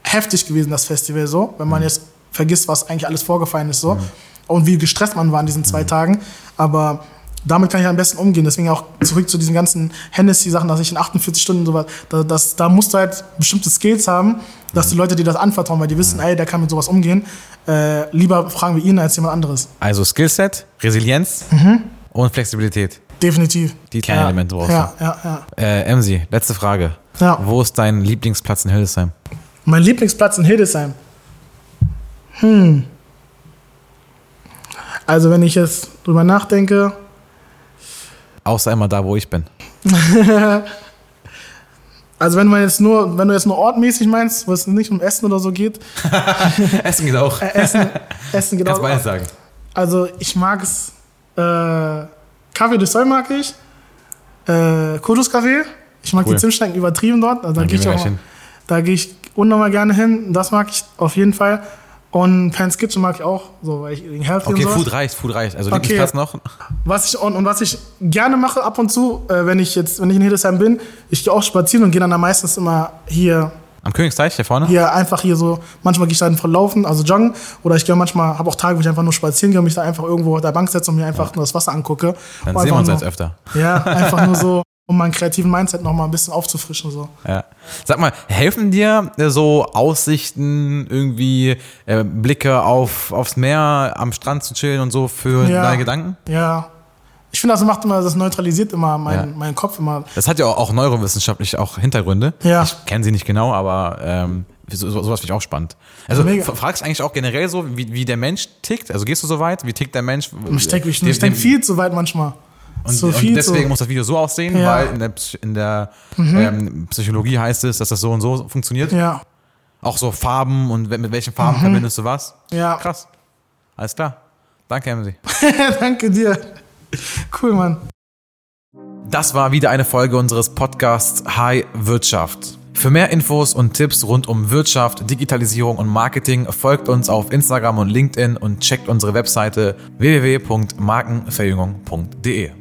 heftig 0.04 0.46
gewesen, 0.46 0.70
das 0.70 0.86
Festival 0.86 1.28
so, 1.28 1.54
wenn 1.58 1.68
man 1.68 1.80
mhm. 1.80 1.86
jetzt 1.86 2.02
vergisst, 2.32 2.68
was 2.68 2.90
eigentlich 2.90 3.08
alles 3.08 3.24
vorgefallen 3.24 3.70
ist 3.70 3.82
so 3.82 3.96
mhm. 3.96 4.00
und 4.48 4.66
wie 4.66 4.78
gestresst 4.78 5.16
man 5.16 5.32
war 5.32 5.40
in 5.40 5.46
diesen 5.46 5.64
zwei 5.64 5.84
mhm. 5.84 5.88
Tagen. 5.88 6.22
Aber 6.58 7.04
damit 7.46 7.72
kann 7.72 7.82
ich 7.82 7.88
am 7.88 7.96
besten 7.96 8.18
umgehen. 8.18 8.44
Deswegen 8.44 8.70
auch 8.70 8.86
zurück 9.04 9.30
zu 9.30 9.38
diesen 9.38 9.54
ganzen 9.54 9.92
Hennessy-Sachen, 10.12 10.68
dass 10.68 10.80
ich 10.80 10.92
in 10.92 10.98
48 10.98 11.42
Stunden 11.42 11.66
sowas, 11.66 11.86
da, 12.10 12.24
das, 12.24 12.56
da 12.56 12.70
musst 12.70 12.94
du 12.94 12.98
halt 12.98 13.24
bestimmte 13.38 13.70
Skills 13.70 14.08
haben, 14.08 14.42
dass 14.74 14.90
die 14.90 14.96
Leute 14.96 15.16
dir 15.16 15.24
das 15.24 15.36
anvertrauen, 15.36 15.80
weil 15.80 15.88
die 15.88 15.98
wissen, 15.98 16.20
ey, 16.20 16.36
der 16.36 16.46
kann 16.46 16.62
mit 16.62 16.70
sowas 16.70 16.88
umgehen. 16.88 17.26
Äh, 17.68 18.10
lieber 18.16 18.50
fragen 18.50 18.76
wir 18.76 18.84
ihn 18.84 19.00
als 19.00 19.16
jemand 19.16 19.34
anderes. 19.34 19.70
Also 19.80 20.04
Skillset, 20.04 20.66
Resilienz 20.82 21.46
mhm. 21.52 21.84
und 22.12 22.34
Flexibilität. 22.34 23.02
Definitiv. 23.22 23.76
Die 23.94 24.02
kleinen 24.02 24.22
ja, 24.22 24.26
Elemente 24.26 24.56
brauchst 24.56 24.72
ja, 24.72 24.94
du. 24.98 25.04
Ja, 25.04 25.18
ja, 25.24 25.46
äh, 25.58 25.84
Emsi, 25.84 26.24
letzte 26.32 26.54
Frage. 26.54 26.96
Ja. 27.20 27.40
Wo 27.44 27.62
ist 27.62 27.78
dein 27.78 28.02
Lieblingsplatz 28.02 28.66
in 28.66 28.72
Hildesheim? 28.72 29.12
Mein 29.66 29.84
Lieblingsplatz 29.84 30.40
in 30.40 30.46
Hildesheim? 30.46 30.94
Hm. 32.40 32.86
Also 35.06 35.30
wenn 35.30 35.44
ich 35.44 35.56
jetzt 35.56 35.90
drüber 36.04 36.24
nachdenke, 36.24 36.94
Außer 38.44 38.72
immer 38.72 38.88
da, 38.88 39.04
wo 39.04 39.16
ich 39.16 39.30
bin. 39.30 39.44
also 42.20 42.38
wenn 42.38 42.48
man 42.48 42.62
jetzt 42.62 42.82
nur, 42.82 43.18
wenn 43.18 43.28
du 43.28 43.34
jetzt 43.34 43.46
nur 43.46 43.58
ortmäßig 43.58 44.08
meinst, 44.08 44.48
wo 44.48 44.54
es 44.54 44.66
nicht 44.68 44.90
um 44.92 45.00
Essen 45.00 45.26
oder 45.26 45.40
so 45.40 45.52
geht. 45.52 45.80
Essen 46.84 47.06
geht 47.06 47.16
auch. 47.16 47.42
Äh, 47.42 47.54
Essen, 47.54 47.90
Essen 48.32 48.58
geht 48.58 48.68
Kannst 48.68 48.82
auch. 48.82 48.88
Kannst 48.88 49.04
sagen. 49.04 49.26
Also 49.74 50.08
ich 50.20 50.36
mag 50.36 50.64
es, 50.64 50.92
äh, 51.36 51.42
Kaffee 52.54 52.78
de 52.78 52.86
Sol 52.86 53.06
mag 53.06 53.30
ich, 53.30 53.54
äh, 54.48 54.98
Kudus 55.00 55.30
Kaffee. 55.30 55.64
Ich 56.04 56.14
mag 56.14 56.26
cool. 56.26 56.34
die 56.34 56.40
Zimtschnecken 56.40 56.76
übertrieben 56.76 57.22
dort. 57.22 57.46
Also 57.46 57.62
da 57.62 57.68
gehe 57.68 57.80
ich 57.80 57.88
auch, 57.88 58.08
da 58.66 58.82
gehe 58.82 58.96
ich 58.96 59.16
unnormal 59.36 59.70
gerne 59.70 59.94
hin. 59.94 60.34
Das 60.34 60.52
mag 60.52 60.68
ich 60.70 60.84
auf 60.98 61.16
jeden 61.16 61.34
Fall. 61.34 61.62
Und 62.12 62.52
Pan's 62.52 62.78
Kitchen 62.78 63.02
mag 63.02 63.16
ich 63.16 63.24
auch, 63.24 63.44
so, 63.62 63.84
weil 63.84 63.94
ich 63.94 64.04
healthy 64.04 64.50
Okay, 64.50 64.64
so. 64.64 64.70
Food 64.70 64.92
reicht, 64.92 65.16
Food 65.16 65.34
reicht. 65.34 65.56
Also 65.56 65.72
okay. 65.72 65.96
Platz 65.96 66.14
noch. 66.14 66.36
Was 66.84 67.08
ich, 67.08 67.18
und, 67.18 67.36
und, 67.36 67.46
was 67.46 67.62
ich 67.62 67.78
gerne 68.02 68.36
mache 68.36 68.62
ab 68.62 68.78
und 68.80 68.92
zu, 68.92 69.26
äh, 69.30 69.46
wenn 69.46 69.60
ich 69.60 69.76
jetzt, 69.76 70.02
wenn 70.02 70.10
ich 70.10 70.18
in 70.18 70.22
Hildesheim 70.22 70.58
bin, 70.60 70.82
ich 71.10 71.24
gehe 71.24 71.32
auch 71.32 71.42
spazieren 71.42 71.86
und 71.86 71.92
gehe 71.92 72.02
dann 72.02 72.10
da 72.10 72.18
meistens 72.18 72.58
immer 72.58 72.92
hier. 73.06 73.54
Am 73.84 73.94
Königsteich, 73.94 74.36
hier 74.36 74.44
vorne? 74.44 74.68
Hier 74.68 74.94
einfach 74.94 75.22
hier 75.22 75.38
so, 75.38 75.60
manchmal 75.84 76.08
gehe 76.08 76.14
ich 76.14 76.20
da 76.20 76.28
einfach 76.28 76.50
laufen, 76.50 76.86
also 76.86 77.02
joggen. 77.02 77.34
Oder 77.64 77.78
ich 77.78 77.86
gehe 77.86 77.96
manchmal, 77.96 78.38
habe 78.38 78.50
auch 78.50 78.56
Tage, 78.56 78.76
wo 78.76 78.82
ich 78.82 78.90
einfach 78.90 79.04
nur 79.04 79.14
spazieren 79.14 79.52
gehe 79.52 79.60
und 79.60 79.66
mich 79.66 79.76
da 79.76 79.82
einfach 79.82 80.04
irgendwo 80.04 80.36
auf 80.36 80.42
der 80.42 80.52
Bank 80.52 80.70
setze 80.70 80.92
und 80.92 80.98
mir 80.98 81.06
einfach 81.06 81.30
ja. 81.30 81.36
nur 81.38 81.44
das 81.44 81.56
Wasser 81.56 81.72
angucke. 81.72 82.14
Dann 82.44 82.58
sehen 82.58 82.72
wir 82.72 82.76
uns 82.76 82.90
jetzt 82.90 83.04
öfter. 83.04 83.38
Ja, 83.54 83.78
einfach 83.84 84.26
nur 84.26 84.36
so 84.36 84.64
um 84.92 84.98
meinen 84.98 85.12
kreativen 85.14 85.50
Mindset 85.50 85.82
noch 85.82 85.94
mal 85.94 86.06
ein 86.06 86.12
bisschen 86.12 86.34
aufzufrischen. 86.34 86.92
So. 86.92 87.08
Ja. 87.26 87.46
Sag 87.86 87.98
mal, 87.98 88.12
helfen 88.28 88.72
dir 88.72 89.12
äh, 89.18 89.30
so 89.30 89.66
Aussichten, 89.66 90.86
irgendwie 90.90 91.58
äh, 91.86 92.04
Blicke 92.04 92.62
auf, 92.62 93.12
aufs 93.14 93.38
Meer, 93.38 93.94
am 93.96 94.12
Strand 94.12 94.44
zu 94.44 94.54
chillen 94.54 94.82
und 94.82 94.92
so 94.92 95.08
für 95.08 95.48
ja. 95.48 95.64
deine 95.64 95.78
Gedanken? 95.78 96.18
Ja. 96.28 96.68
Ich 97.32 97.40
finde, 97.40 97.54
das 97.54 97.64
macht 97.64 97.86
immer, 97.86 98.02
das 98.02 98.16
neutralisiert 98.16 98.74
immer 98.74 98.98
meinen, 98.98 99.32
ja. 99.32 99.38
meinen 99.38 99.56
Kopf 99.56 99.80
immer. 99.80 100.04
Das 100.16 100.28
hat 100.28 100.38
ja 100.38 100.46
auch, 100.46 100.58
auch 100.58 100.74
neurowissenschaftlich 100.74 101.58
auch 101.58 101.78
Hintergründe. 101.78 102.34
Ja. 102.44 102.64
Ich 102.64 102.86
kenne 102.86 103.06
sie 103.06 103.12
nicht 103.12 103.26
genau, 103.26 103.54
aber 103.54 104.00
ähm, 104.04 104.46
so, 104.70 104.90
sowas 104.90 105.22
finde 105.22 105.32
ich 105.32 105.38
auch 105.38 105.42
spannend. 105.42 105.78
Also 106.10 106.24
ja, 106.24 106.44
fragst 106.44 106.82
du 106.82 106.86
eigentlich 106.86 107.02
auch 107.02 107.14
generell 107.14 107.48
so, 107.48 107.78
wie, 107.78 107.94
wie 107.94 108.04
der 108.04 108.18
Mensch 108.18 108.50
tickt? 108.62 108.92
Also 108.92 109.06
gehst 109.06 109.24
du 109.24 109.28
so 109.28 109.40
weit? 109.40 109.66
Wie 109.66 109.72
tickt 109.72 109.96
der 109.96 110.02
Mensch? 110.02 110.30
Ich 110.58 110.68
denke 110.68 110.90
ich, 110.90 111.02
ich 111.02 111.20
denk 111.20 111.38
viel 111.38 111.62
zu 111.62 111.78
weit 111.78 111.94
manchmal. 111.94 112.34
Und, 112.84 112.94
so 112.94 113.08
und 113.08 113.36
deswegen 113.36 113.64
so. 113.64 113.70
muss 113.70 113.80
das 113.80 113.90
Video 113.90 114.04
so 114.04 114.18
aussehen, 114.18 114.58
ja. 114.58 114.66
weil 114.66 114.88
in 114.88 115.00
der, 115.00 115.14
in 115.42 115.54
der 115.54 115.92
mhm. 116.18 116.38
ähm, 116.38 116.88
Psychologie 116.90 117.38
heißt 117.38 117.64
es, 117.66 117.78
dass 117.78 117.90
das 117.90 118.02
so 118.02 118.12
und 118.12 118.22
so 118.22 118.48
funktioniert. 118.48 118.92
Ja. 118.92 119.22
Auch 119.82 119.98
so 119.98 120.12
Farben 120.12 120.72
und 120.72 120.90
mit 120.90 121.12
welchen 121.12 121.34
Farben 121.34 121.58
mhm. 121.58 121.62
verbindest 121.62 121.98
du 121.98 122.04
was? 122.04 122.34
Ja. 122.52 122.78
Krass. 122.78 123.08
Alles 123.76 123.96
klar. 123.96 124.18
Danke, 124.68 124.90
Emily. 124.90 125.16
Danke 125.80 126.10
dir. 126.10 126.40
Cool, 127.42 127.54
Mann. 127.54 127.78
Das 129.10 129.34
war 129.34 129.52
wieder 129.52 129.70
eine 129.70 129.84
Folge 129.84 130.18
unseres 130.18 130.56
Podcasts 130.56 131.24
High 131.36 131.66
Wirtschaft. 131.74 132.58
Für 132.74 132.90
mehr 132.90 133.10
Infos 133.10 133.54
und 133.54 133.74
Tipps 133.74 134.06
rund 134.06 134.28
um 134.28 134.50
Wirtschaft, 134.50 135.10
Digitalisierung 135.10 135.78
und 135.78 135.88
Marketing 135.88 136.52
folgt 136.52 136.90
uns 136.90 137.10
auf 137.10 137.32
Instagram 137.32 137.80
und 137.80 137.90
LinkedIn 137.90 138.38
und 138.38 138.62
checkt 138.62 138.88
unsere 138.88 139.14
Webseite 139.14 139.76
www.markenverjüngung.de. 139.98 142.61